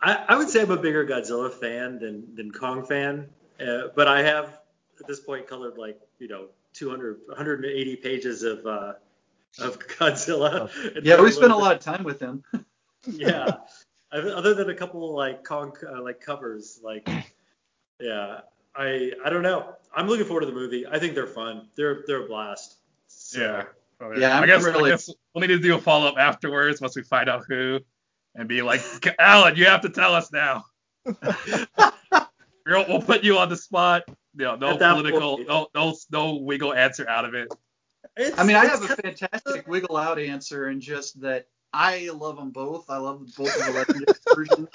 I, 0.02 0.26
I 0.30 0.38
would 0.38 0.50
say 0.50 0.62
I'm 0.62 0.72
a 0.72 0.78
bigger 0.78 1.06
Godzilla 1.06 1.52
fan 1.52 2.00
than 2.00 2.36
than 2.36 2.52
Kong 2.52 2.86
fan, 2.86 3.28
uh, 3.66 3.90
but 3.96 4.08
I 4.08 4.22
have 4.24 4.60
at 5.00 5.08
this 5.08 5.20
point 5.20 5.48
colored 5.48 5.78
like 5.78 6.00
you 6.20 6.28
know 6.28 6.48
200 6.74 7.20
180 7.28 7.96
pages 7.98 8.44
of 8.44 8.66
uh, 8.66 8.94
of 9.60 9.80
Godzilla. 9.80 10.70
Yeah, 11.04 11.22
we 11.22 11.32
spent 11.32 11.52
a 11.52 11.58
lot 11.58 11.76
of 11.76 11.80
time 11.82 12.04
with 12.04 12.20
him. 12.20 12.44
Yeah, 13.06 13.44
I've- 13.48 13.58
other 14.14 14.54
than 14.54 14.70
a 14.70 14.76
couple 14.76 15.14
like 15.16 15.44
Kong 15.44 15.76
uh, 15.88 16.02
like 16.02 16.22
covers, 16.22 16.80
like 16.84 17.08
yeah, 18.00 18.42
I 18.76 19.12
I 19.26 19.30
don't 19.30 19.44
know. 19.44 19.74
I'm 19.96 20.08
looking 20.08 20.26
forward 20.26 20.42
to 20.42 20.48
the 20.48 20.54
movie. 20.54 20.86
I 20.88 21.00
think 21.00 21.16
they're 21.16 21.28
fun. 21.28 21.68
They're 21.76 22.04
they're 22.08 22.26
a 22.26 22.28
blast. 22.28 22.78
So, 23.08 23.40
Yeah. 23.42 23.64
So, 24.00 24.14
Yeah, 24.18 24.36
I'm 24.38 24.44
I 24.44 24.48
guess, 24.48 24.64
really- 24.64 24.92
I 24.92 24.94
guess 24.96 25.10
we'll 25.34 25.42
need 25.42 25.48
to 25.48 25.60
do 25.60 25.76
a 25.76 25.80
follow 25.80 26.08
up 26.08 26.18
afterwards 26.18 26.82
once 26.82 26.96
we 26.96 27.04
find 27.04 27.30
out 27.30 27.44
who, 27.48 27.80
and 28.36 28.48
be 28.50 28.62
like, 28.62 28.82
Allen, 29.20 29.56
you 29.56 29.66
have 29.66 29.82
to 29.82 29.90
tell 29.90 30.14
us 30.16 30.32
now. 30.32 30.66
we'll, 32.66 32.86
we'll 32.88 33.02
put 33.02 33.24
you 33.24 33.38
on 33.38 33.50
the 33.50 33.58
spot. 33.58 34.04
You 34.36 34.46
know, 34.46 34.56
no 34.56 34.78
political, 34.78 35.38
point- 35.38 35.48
no, 35.48 35.68
no, 35.76 35.96
no 36.12 36.36
wiggle 36.36 36.74
answer 36.74 37.08
out 37.08 37.26
of 37.26 37.34
it. 37.36 37.50
It's- 38.18 38.38
I 38.38 38.44
mean, 38.44 38.56
I 38.56 38.66
have 38.66 38.84
a 38.84 38.88
kind 38.88 39.00
fantastic 39.02 39.68
wiggle 39.68 39.96
out 39.96 40.20
answer, 40.20 40.68
and 40.68 40.82
just 40.82 41.22
that 41.22 41.48
I 41.74 42.10
love 42.14 42.38
them 42.38 42.52
both. 42.52 42.90
I 42.90 42.98
love 42.98 43.26
both 43.36 43.58
of 43.58 43.66
the 43.66 43.72
legendary 43.72 44.14
versions. 44.36 44.68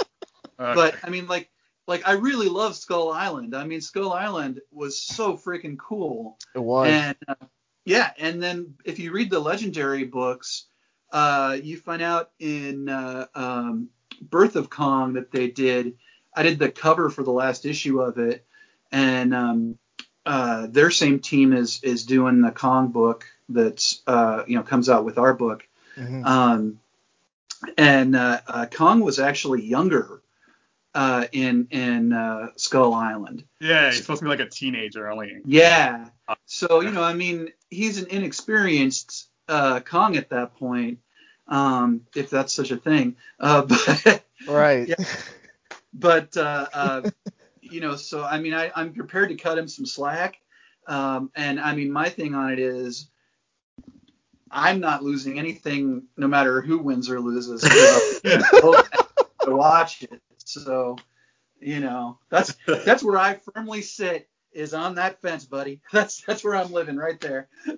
Uh, 0.59 0.75
But 0.75 0.97
I 1.05 1.11
mean, 1.11 1.27
like, 1.29 1.49
like 1.87 2.07
I 2.07 2.13
really 2.13 2.49
love 2.49 2.77
Skull 2.77 3.11
Island. 3.13 3.55
I 3.55 3.65
mean, 3.65 3.81
Skull 3.81 4.13
Island 4.13 4.61
was 4.73 5.01
so 5.01 5.37
freaking 5.37 5.79
cool. 5.79 6.37
It 6.55 6.59
was. 6.59 6.89
And 6.89 7.17
uh, 7.29 7.47
yeah, 7.85 8.11
and 8.19 8.43
then 8.43 8.75
if 8.85 8.99
you 8.99 9.13
read 9.13 9.31
the 9.31 9.39
legendary 9.41 10.05
books, 10.05 10.67
uh, 11.13 11.57
you 11.63 11.79
find 11.79 12.03
out 12.03 12.31
in 12.39 12.89
uh, 12.89 13.27
um, 13.35 13.89
Birth 14.21 14.57
of 14.57 14.69
Kong 14.69 15.15
that 15.15 15.31
they 15.31 15.49
did. 15.49 15.97
I 16.35 16.43
did 16.43 16.59
the 16.59 16.71
cover 16.71 17.09
for 17.11 17.23
the 17.23 17.33
last 17.33 17.65
issue 17.65 18.03
of 18.03 18.19
it, 18.19 18.45
and 18.93 19.35
um, 19.35 19.79
uh, 20.27 20.67
their 20.67 20.91
same 20.91 21.21
team 21.21 21.53
is 21.53 21.83
is 21.83 22.05
doing 22.05 22.43
the 22.43 22.51
Kong 22.51 22.89
book 22.89 23.25
that's 23.49 24.03
uh, 24.07 24.45
you 24.47 24.57
know 24.57 24.63
comes 24.63 24.89
out 24.89 25.05
with 25.05 25.17
our 25.19 25.33
book. 25.33 25.67
Mhm. 25.97 26.25
Um, 26.27 26.81
and 27.77 28.17
uh, 28.17 28.41
uh, 28.47 28.67
Kong 28.67 29.01
was 29.01 29.19
actually 29.19 29.63
younger 29.63 30.23
uh, 30.95 31.27
in 31.33 31.69
in 31.71 32.13
uh, 32.13 32.49
Skull 32.57 32.95
Island. 32.95 33.45
yeah, 33.61 33.87
he's 33.87 34.01
supposed 34.01 34.21
to 34.21 34.25
be 34.25 34.31
like 34.31 34.41
a 34.41 34.49
teenager 34.49 35.09
only. 35.11 35.41
Yeah. 35.45 36.09
So 36.47 36.81
you 36.81 36.91
know, 36.91 37.03
I 37.03 37.15
mean, 37.15 37.53
he's 37.71 37.99
an 37.99 38.07
inexperienced 38.11 39.29
uh, 39.49 39.81
Kong 39.81 40.17
at 40.17 40.31
that 40.31 40.57
point, 40.57 40.99
um, 41.49 42.03
if 42.15 42.31
that's 42.31 42.53
such 42.53 42.71
a 42.71 42.77
thing. 42.77 43.17
Uh, 43.41 43.63
but 43.67 44.23
right. 44.47 44.89
Yeah. 44.89 44.97
but 45.93 46.37
uh, 46.37 46.67
uh, 46.73 47.11
you 47.61 47.81
know, 47.81 47.97
so 47.97 48.25
I 48.25 48.41
mean, 48.41 48.55
I, 48.55 48.71
I'm 48.75 48.93
prepared 48.93 49.31
to 49.31 49.37
cut 49.37 49.59
him 49.59 49.69
some 49.69 49.87
slack. 49.87 50.41
Um, 50.87 51.31
and 51.35 51.61
I 51.61 51.75
mean, 51.75 51.93
my 51.93 52.09
thing 52.09 52.35
on 52.35 52.51
it 52.51 52.59
is, 52.59 53.09
I'm 54.51 54.81
not 54.81 55.03
losing 55.03 55.39
anything, 55.39 56.05
no 56.17 56.27
matter 56.29 56.61
who 56.61 56.79
wins 56.79 57.11
or 57.11 57.21
loses. 57.21 57.63
To 59.45 59.55
watch 59.55 60.03
it. 60.03 60.21
So, 60.45 60.97
you 61.61 61.81
know, 61.81 62.19
that's 62.29 62.55
that's 62.67 63.03
where 63.03 63.17
I 63.17 63.41
firmly 63.55 63.83
sit 63.83 64.29
is 64.53 64.75
on 64.75 64.97
that 64.97 65.21
fence, 65.23 65.45
buddy. 65.45 65.81
That's 65.93 66.23
that's 66.27 66.43
where 66.43 66.57
I'm 66.57 66.73
living 66.73 66.97
right 66.97 67.21
there. 67.21 67.49
All 67.69 67.75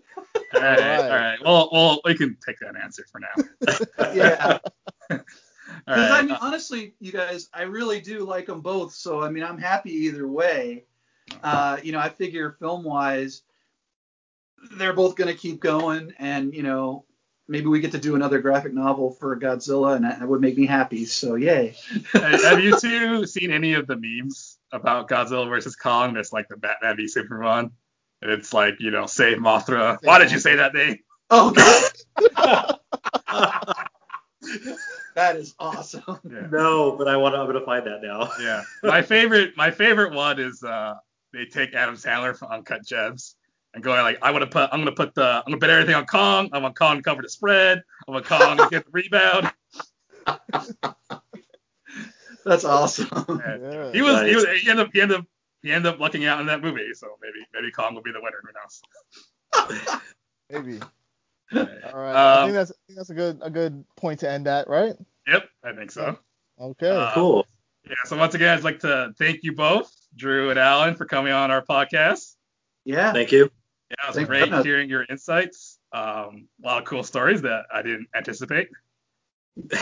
right, 0.60 0.78
Alright. 0.78 1.00
all 1.00 1.08
right. 1.08 1.38
Well, 1.44 1.68
well, 1.72 2.00
we 2.04 2.14
can 2.14 2.36
take 2.44 2.58
that 2.60 2.74
answer 2.82 3.04
for 3.10 3.20
now. 3.20 4.08
Yeah. 4.14 4.58
All 5.10 5.18
Because 5.86 6.10
right. 6.10 6.10
I 6.10 6.22
mean, 6.22 6.36
honestly, 6.40 6.94
you 7.00 7.12
guys, 7.12 7.48
I 7.52 7.62
really 7.62 8.00
do 8.00 8.24
like 8.24 8.46
them 8.46 8.60
both. 8.60 8.92
So 8.94 9.22
I 9.22 9.30
mean, 9.30 9.44
I'm 9.44 9.58
happy 9.58 9.92
either 10.06 10.26
way. 10.26 10.84
Uh, 11.42 11.78
you 11.82 11.92
know, 11.92 11.98
I 12.00 12.08
figure 12.08 12.56
film 12.58 12.82
wise, 12.84 13.42
they're 14.72 14.92
both 14.92 15.16
going 15.16 15.28
to 15.28 15.38
keep 15.38 15.60
going, 15.60 16.12
and 16.18 16.54
you 16.54 16.62
know, 16.62 17.04
maybe 17.48 17.66
we 17.66 17.80
get 17.80 17.92
to 17.92 17.98
do 17.98 18.14
another 18.14 18.40
graphic 18.40 18.72
novel 18.72 19.10
for 19.10 19.38
Godzilla, 19.38 19.96
and 19.96 20.04
that 20.04 20.26
would 20.26 20.40
make 20.40 20.56
me 20.56 20.66
happy. 20.66 21.04
So 21.04 21.34
yay. 21.34 21.76
Have 22.12 22.62
you 22.62 22.78
two 22.80 23.26
seen 23.26 23.50
any 23.50 23.74
of 23.74 23.86
the 23.86 23.96
memes 23.96 24.58
about 24.72 25.08
Godzilla 25.08 25.48
versus 25.48 25.76
Kong? 25.76 26.14
That's 26.14 26.32
like 26.32 26.48
the 26.48 26.56
Batman 26.56 26.96
v 26.96 27.08
Superman. 27.08 27.70
And 28.22 28.30
it's 28.30 28.52
like, 28.52 28.76
you 28.80 28.90
know, 28.90 29.06
save 29.06 29.38
Mothra. 29.38 29.98
Why 30.02 30.18
did 30.18 30.30
you 30.30 30.38
say 30.38 30.56
that 30.56 30.74
name? 30.74 30.98
Oh 31.30 31.52
god, 31.52 31.92
that 35.14 35.36
is 35.36 35.54
awesome. 35.60 36.18
Yeah. 36.24 36.48
no, 36.50 36.96
but 36.96 37.06
I 37.06 37.16
want 37.16 37.34
to. 37.34 37.38
I'm 37.38 37.46
gonna 37.46 37.64
find 37.64 37.86
that 37.86 38.02
now. 38.02 38.32
Yeah. 38.40 38.62
My 38.82 39.00
favorite 39.02 39.56
my 39.56 39.70
favorite 39.70 40.12
one 40.12 40.40
is 40.40 40.62
uh 40.64 40.94
they 41.32 41.44
take 41.44 41.72
Adam 41.74 41.94
Sandler 41.94 42.36
from 42.36 42.50
Uncut 42.50 42.84
Gems 42.84 43.36
and 43.74 43.82
going 43.82 44.00
like 44.02 44.18
I 44.22 44.30
want 44.32 44.42
to 44.42 44.50
put 44.50 44.68
I'm 44.72 44.80
gonna 44.80 44.92
put 44.92 45.14
the 45.14 45.24
I'm 45.24 45.42
gonna 45.46 45.58
bet 45.58 45.70
everything 45.70 45.94
on 45.94 46.06
Kong. 46.06 46.48
I 46.52 46.58
want 46.58 46.76
Kong 46.76 46.96
to 46.96 47.02
cover 47.02 47.22
the 47.22 47.28
spread. 47.28 47.82
I 48.06 48.10
want 48.10 48.24
Kong 48.26 48.56
to 48.56 48.68
get 48.70 48.84
the 48.84 48.90
rebound. 48.92 49.50
That's 52.44 52.64
awesome. 52.64 53.08
Yeah. 53.28 53.92
he 53.92 54.00
was, 54.02 54.22
he 54.28 54.34
was 54.34 54.44
he 54.62 54.70
ended 54.70 54.86
up 54.86 54.90
he 54.92 55.00
ended 55.00 55.18
up 55.18 55.26
he 55.62 55.70
ended 55.72 55.92
up 55.92 56.00
lucking 56.00 56.24
out 56.24 56.40
in 56.40 56.46
that 56.46 56.62
movie. 56.62 56.88
So 56.94 57.06
maybe 57.22 57.46
maybe 57.52 57.70
Kong 57.70 57.94
will 57.94 58.02
be 58.02 58.12
the 58.12 58.20
winner. 58.20 58.40
Who 58.42 58.50
knows? 59.72 60.00
Maybe. 60.50 60.80
Right. 61.52 61.84
All 61.92 62.00
right. 62.00 62.14
I 62.16 62.40
Um, 62.42 62.46
think 62.46 62.54
that's 62.54 62.70
I 62.70 62.74
think 62.86 62.96
that's 62.96 63.10
a 63.10 63.14
good 63.14 63.38
a 63.42 63.50
good 63.50 63.84
point 63.96 64.20
to 64.20 64.30
end 64.30 64.48
at, 64.48 64.68
right? 64.68 64.94
Yep, 65.28 65.48
I 65.64 65.72
think 65.74 65.90
so. 65.90 66.18
Okay. 66.60 66.90
Uh, 66.90 67.12
Cool. 67.14 67.46
Yeah, 67.86 67.94
so 68.04 68.16
once 68.16 68.34
again, 68.34 68.56
I'd 68.56 68.64
like 68.64 68.80
to 68.80 69.12
thank 69.18 69.40
you 69.42 69.52
both, 69.54 69.90
Drew 70.16 70.50
and 70.50 70.58
Allen, 70.58 70.94
for 70.96 71.04
coming 71.06 71.32
on 71.32 71.50
our 71.50 71.62
podcast. 71.64 72.34
Yeah. 72.84 73.12
Thank 73.12 73.32
you. 73.32 73.50
Yeah, 73.90 73.96
it 74.04 74.06
was 74.08 74.16
Thanks 74.16 74.26
for 74.26 74.32
great 74.32 74.40
having 74.40 74.54
us. 74.54 74.64
hearing 74.64 74.88
your 74.88 75.04
insights. 75.10 75.78
Um, 75.92 76.48
a 76.62 76.66
lot 76.66 76.78
of 76.78 76.84
cool 76.84 77.02
stories 77.02 77.42
that 77.42 77.66
I 77.72 77.82
didn't 77.82 78.08
anticipate. 78.14 78.68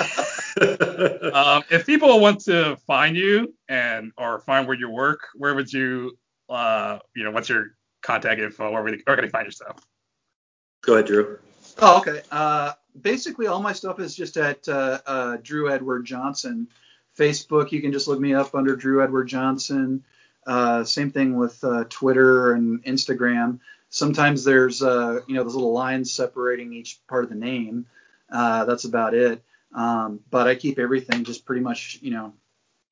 Um, 0.60 1.62
if 1.70 1.86
people 1.86 2.18
want 2.18 2.40
to 2.46 2.76
find 2.84 3.16
you 3.16 3.54
and 3.68 4.10
or 4.16 4.40
find 4.40 4.66
where 4.66 4.76
you 4.76 4.90
work, 4.90 5.20
where 5.36 5.54
would 5.54 5.72
you, 5.72 6.18
uh, 6.48 6.98
you 7.14 7.22
know, 7.22 7.30
what's 7.30 7.48
your 7.48 7.76
contact 8.02 8.40
info? 8.40 8.72
Where, 8.72 8.82
would, 8.82 9.00
where 9.04 9.14
can 9.14 9.24
they 9.24 9.30
find 9.30 9.46
yourself? 9.46 9.76
Go 10.82 10.94
ahead, 10.94 11.06
Drew. 11.06 11.38
Oh, 11.78 11.98
okay. 11.98 12.22
Uh, 12.32 12.72
basically, 13.00 13.46
all 13.46 13.62
my 13.62 13.72
stuff 13.72 14.00
is 14.00 14.16
just 14.16 14.36
at 14.36 14.68
uh, 14.68 14.98
uh, 15.06 15.36
Drew 15.42 15.70
Edward 15.70 16.06
Johnson. 16.06 16.66
Facebook, 17.16 17.70
you 17.70 17.80
can 17.80 17.92
just 17.92 18.08
look 18.08 18.18
me 18.18 18.34
up 18.34 18.54
under 18.54 18.74
Drew 18.74 19.02
Edward 19.02 19.28
Johnson. 19.28 20.02
Uh, 20.46 20.82
same 20.82 21.10
thing 21.10 21.36
with 21.36 21.62
uh, 21.62 21.84
Twitter 21.88 22.52
and 22.52 22.82
Instagram. 22.84 23.60
Sometimes 23.90 24.44
there's, 24.44 24.82
uh, 24.82 25.20
you 25.26 25.34
know, 25.34 25.44
those 25.44 25.54
little 25.54 25.72
lines 25.72 26.12
separating 26.12 26.72
each 26.72 27.00
part 27.06 27.24
of 27.24 27.30
the 27.30 27.36
name. 27.36 27.86
Uh, 28.30 28.64
that's 28.64 28.84
about 28.84 29.14
it. 29.14 29.42
Um, 29.74 30.20
but 30.30 30.46
I 30.46 30.54
keep 30.54 30.78
everything 30.78 31.24
just 31.24 31.44
pretty 31.44 31.62
much, 31.62 31.98
you 32.02 32.10
know, 32.10 32.32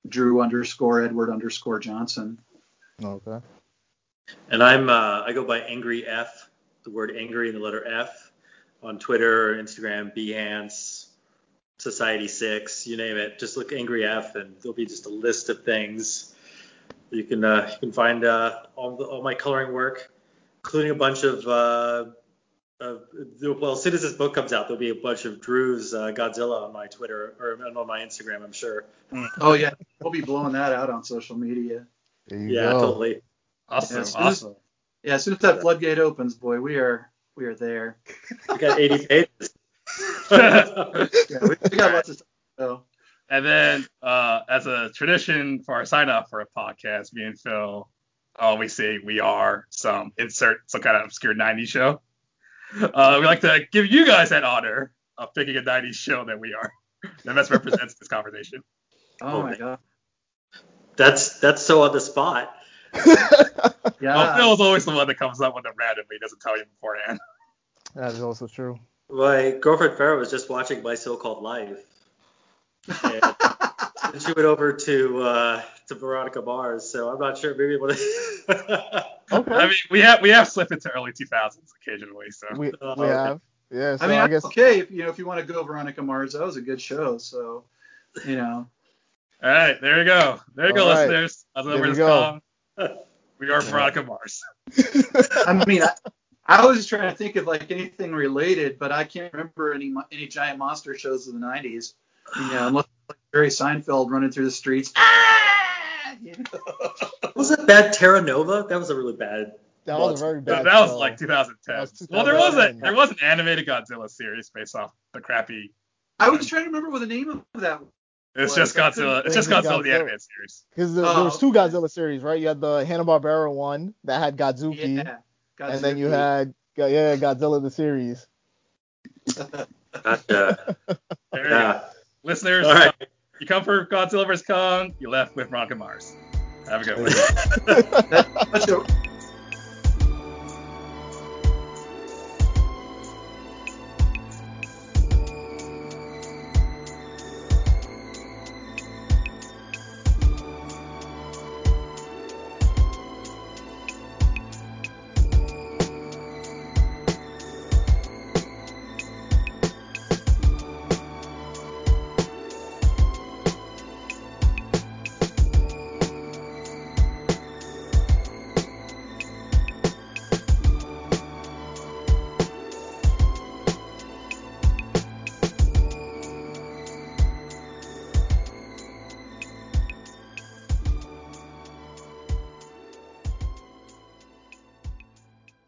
Drew 0.08 0.40
underscore 0.40 1.02
Edward 1.02 1.30
underscore 1.30 1.78
Johnson. 1.78 2.38
Okay. 3.02 3.38
And 4.50 4.62
I'm 4.62 4.88
uh, 4.88 5.22
I 5.26 5.32
go 5.32 5.44
by 5.44 5.60
Angry 5.60 6.06
F, 6.06 6.48
the 6.84 6.90
word 6.90 7.14
angry 7.16 7.48
and 7.48 7.56
the 7.56 7.62
letter 7.62 7.86
F, 7.86 8.32
on 8.82 8.98
Twitter, 8.98 9.54
Instagram, 9.54 10.16
Behance, 10.16 11.06
Society6, 11.78 12.86
you 12.86 12.96
name 12.96 13.16
it. 13.16 13.38
Just 13.38 13.56
look 13.56 13.72
Angry 13.72 14.04
F, 14.04 14.34
and 14.34 14.54
there'll 14.60 14.74
be 14.74 14.86
just 14.86 15.06
a 15.06 15.10
list 15.10 15.48
of 15.48 15.64
things. 15.64 16.34
You 17.10 17.24
can 17.24 17.44
uh, 17.44 17.68
you 17.72 17.78
can 17.78 17.92
find 17.92 18.24
uh, 18.24 18.62
all 18.74 18.96
the, 18.96 19.04
all 19.04 19.22
my 19.22 19.34
coloring 19.34 19.72
work, 19.72 20.10
including 20.66 20.90
a 20.90 20.94
bunch 20.96 21.22
of 21.22 21.46
uh, 21.46 22.06
of 22.80 23.02
well, 23.40 23.72
as 23.72 23.82
soon 23.82 23.94
as 23.94 24.02
this 24.02 24.14
book 24.14 24.34
comes 24.34 24.52
out, 24.52 24.66
there'll 24.66 24.80
be 24.80 24.90
a 24.90 24.94
bunch 24.94 25.24
of 25.24 25.40
Drew's 25.40 25.94
uh, 25.94 26.10
Godzilla 26.12 26.66
on 26.66 26.72
my 26.72 26.88
Twitter 26.88 27.34
or 27.38 27.58
on 27.78 27.86
my 27.86 28.00
Instagram, 28.00 28.42
I'm 28.42 28.52
sure. 28.52 28.84
Oh 29.40 29.52
yeah, 29.54 29.70
we'll 30.00 30.12
be 30.12 30.20
blowing 30.20 30.52
that 30.54 30.72
out 30.72 30.90
on 30.90 31.04
social 31.04 31.36
media. 31.36 31.86
Yeah, 32.28 32.72
go. 32.72 32.80
totally. 32.80 33.22
Awesome, 33.68 33.96
Yeah, 33.96 34.00
as 34.02 34.12
soon 34.12 34.22
as- 34.22 34.26
awesome. 34.42 34.56
Yeah, 35.04 35.14
as 35.14 35.24
soon 35.24 35.34
as 35.34 35.40
that 35.40 35.60
floodgate 35.60 36.00
opens, 36.00 36.34
boy, 36.34 36.60
we 36.60 36.76
are 36.76 37.10
we 37.36 37.44
are 37.46 37.54
there. 37.54 37.98
We 38.48 38.58
got 38.58 38.80
80 38.80 39.06
pages. 39.06 39.54
Yeah, 40.30 40.94
we, 41.42 41.48
we 41.70 41.76
got 41.76 41.94
lots 41.94 42.08
of 42.08 42.16
stuff. 42.16 42.26
So. 42.58 42.82
And 43.30 43.44
then, 43.46 43.86
uh, 44.02 44.40
as 44.48 44.66
a 44.66 44.90
tradition 44.92 45.62
for 45.62 45.74
our 45.76 45.84
sign 45.84 46.08
off 46.08 46.28
for 46.28 46.40
a 46.40 46.46
podcast, 46.56 47.12
me 47.12 47.22
and 47.22 47.38
Phil 47.38 47.88
always 48.38 48.74
say 48.74 48.98
we 49.04 49.20
are 49.20 49.66
some 49.70 50.12
insert 50.18 50.58
some 50.70 50.82
kind 50.82 50.96
of 50.96 51.04
obscure 51.04 51.34
90s 51.34 51.68
show. 51.68 52.00
Uh, 52.80 53.18
we 53.20 53.26
like 53.26 53.40
to 53.40 53.60
give 53.70 53.86
you 53.86 54.06
guys 54.06 54.30
that 54.30 54.44
honor 54.44 54.92
of 55.16 55.32
picking 55.34 55.56
a 55.56 55.62
90s 55.62 55.94
show 55.94 56.24
that 56.24 56.38
we 56.38 56.54
are 56.54 56.72
that 57.24 57.34
best 57.34 57.50
represents 57.50 57.94
this 57.94 58.08
conversation. 58.08 58.62
Oh 59.20 59.42
my 59.42 59.56
god. 59.56 59.78
That's 60.96 61.38
that's 61.40 61.62
so 61.62 61.82
on 61.82 61.92
the 61.92 62.00
spot. 62.00 62.54
Yeah. 64.00 64.16
Well, 64.16 64.36
Phil 64.36 64.52
is 64.52 64.60
always 64.60 64.84
the 64.84 64.92
one 64.92 65.06
that 65.06 65.18
comes 65.18 65.40
up 65.40 65.54
with 65.54 65.64
them 65.64 65.72
randomly, 65.78 66.18
doesn't 66.20 66.40
tell 66.40 66.56
you 66.56 66.64
beforehand. 66.64 67.18
That 67.94 68.12
is 68.12 68.20
also 68.20 68.46
true. 68.46 68.78
My 69.08 69.52
girlfriend 69.52 69.96
Farrah 69.96 70.18
was 70.18 70.30
just 70.30 70.50
watching 70.50 70.82
My 70.82 70.96
So-Called 70.96 71.42
Life. 71.42 71.78
And 73.02 73.22
then 74.16 74.26
she 74.26 74.32
went 74.32 74.46
over 74.46 74.72
to 74.72 75.22
uh, 75.22 75.62
to 75.88 75.94
Veronica 75.94 76.40
Mars, 76.40 76.88
so 76.88 77.10
I'm 77.10 77.18
not 77.18 77.38
sure. 77.38 77.54
Maybe 77.54 77.76
what. 77.76 77.98
Okay. 79.32 79.54
I 79.54 79.66
mean, 79.66 79.74
we 79.90 80.00
have 80.02 80.22
we 80.22 80.28
have 80.28 80.46
slipped 80.46 80.70
into 80.70 80.88
early 80.88 81.10
2000s 81.10 81.58
occasionally, 81.82 82.30
so 82.30 82.46
we 82.56 82.70
Oh, 82.80 82.94
we 82.96 83.06
okay. 83.06 83.12
have. 83.12 83.40
Yeah. 83.72 83.96
So 83.96 84.04
I 84.04 84.08
mean, 84.08 84.18
I 84.20 84.28
guess. 84.28 84.44
okay, 84.44 84.78
if 84.78 84.90
you 84.92 85.02
know 85.02 85.08
if 85.08 85.18
you 85.18 85.26
want 85.26 85.44
to 85.44 85.52
go 85.52 85.64
Veronica 85.64 86.00
Mars, 86.00 86.34
that 86.34 86.42
was 86.42 86.56
a 86.56 86.60
good 86.60 86.80
show. 86.80 87.18
So, 87.18 87.64
you 88.24 88.36
know. 88.36 88.68
all 89.42 89.50
right, 89.50 89.80
there 89.80 89.98
you 89.98 90.04
go, 90.04 90.38
there 90.54 90.68
you 90.68 90.74
go, 90.74 90.84
All 90.84 90.94
right. 90.94 91.08
listeners. 91.08 91.44
As 91.56 91.66
There 91.66 91.74
over 91.74 91.82
we 91.82 91.88
this 91.88 91.98
go. 91.98 92.40
Kong, 92.78 92.88
we 93.40 93.50
are 93.50 93.60
Veronica 93.62 94.04
Mars. 94.04 94.44
I 95.44 95.64
mean, 95.66 95.82
I, 95.82 95.90
I 96.46 96.64
was 96.64 96.76
just 96.76 96.88
trying 96.88 97.10
to 97.10 97.16
think 97.16 97.34
of 97.34 97.48
like 97.48 97.68
anything 97.72 98.12
related, 98.14 98.78
but 98.78 98.92
I 98.92 99.02
can't 99.02 99.32
remember 99.32 99.74
any 99.74 99.92
any 100.12 100.28
giant 100.28 100.60
monster 100.60 100.96
shows 100.96 101.26
of 101.26 101.34
the 101.34 101.40
90s. 101.40 101.94
You 102.38 102.50
know, 102.52 102.68
unless 102.68 102.86
like 103.08 103.18
Jerry 103.34 103.48
Seinfeld 103.48 104.10
running 104.10 104.30
through 104.30 104.44
the 104.46 104.50
streets. 104.50 104.92
Ah! 104.96 106.14
You 106.22 106.32
know? 106.52 106.60
Was 107.34 107.50
that 107.50 107.66
bad 107.66 107.92
Terra 107.92 108.22
Nova? 108.22 108.64
That 108.68 108.78
was 108.78 108.90
a 108.90 108.94
really 108.96 109.14
bad. 109.16 109.52
That 109.84 109.98
was 109.98 110.20
a 110.20 110.24
very 110.24 110.40
bad. 110.40 110.64
that 110.66 110.80
was 110.80 110.90
show. 110.90 110.98
like 110.98 111.16
2010. 111.18 111.74
That 111.74 111.80
was 111.82 112.08
Well, 112.10 112.24
there 112.24 112.34
was 112.34 112.54
a 112.54 112.72
there 112.80 112.94
was 112.94 113.10
an 113.10 113.18
animated 113.22 113.66
Godzilla 113.66 114.08
series 114.10 114.50
based 114.50 114.74
off 114.74 114.92
the 115.12 115.20
crappy. 115.20 115.72
I 116.18 116.30
was 116.30 116.46
trying 116.46 116.62
to 116.62 116.66
remember 116.68 116.90
what 116.90 117.00
the 117.00 117.06
name 117.06 117.28
of 117.28 117.60
that. 117.60 117.80
One. 117.82 117.90
It's 118.34 118.56
Was 118.56 118.72
just 118.72 118.74
that 118.76 118.94
Godzilla. 118.94 119.20
It's 119.24 119.28
the- 119.34 119.40
just 119.42 119.50
Godzilla 119.50 119.82
the 119.82 119.88
Godzilla? 119.90 119.94
animated 119.94 120.20
series. 120.22 120.64
Because 120.70 120.94
there, 120.94 121.04
Oh, 121.06 121.14
there 121.14 121.24
was 121.24 121.38
two. 121.38 121.52
Godzilla 121.52 121.90
series, 121.90 122.22
right? 122.22 122.40
You 122.40 122.48
had 122.48 122.60
the 122.60 122.84
Hanna 122.84 123.04
Barbera 123.04 123.54
one 123.54 123.94
that 124.04 124.18
had 124.18 124.36
Godzooky, 124.36 125.04
Yeah. 125.04 125.18
and 125.60 125.80
then 125.84 125.96
you 125.98 126.06
had 126.08 126.52
yeah 126.76 127.16
Godzilla 127.16 127.62
the 127.62 127.70
series. 127.70 128.26
Gotcha. 130.02 130.76
Yeah. 131.34 131.84
Go. 132.26 132.30
Listeners, 132.30 132.66
All 132.66 132.74
right. 132.74 132.94
Uh, 133.00 133.06
you 133.40 133.46
come 133.46 133.62
for 133.62 133.86
Godzilla 133.86 134.26
vs 134.26 134.46
Kong, 134.46 134.94
you 134.98 135.10
left 135.10 135.36
with 135.36 135.50
Veronica 135.50 135.74
Mars. 135.74 136.16
Have 136.68 136.82
a 136.82 136.84
good 136.84 136.98
one. 136.98 137.12
That's 138.52 138.66
a 138.68 139.15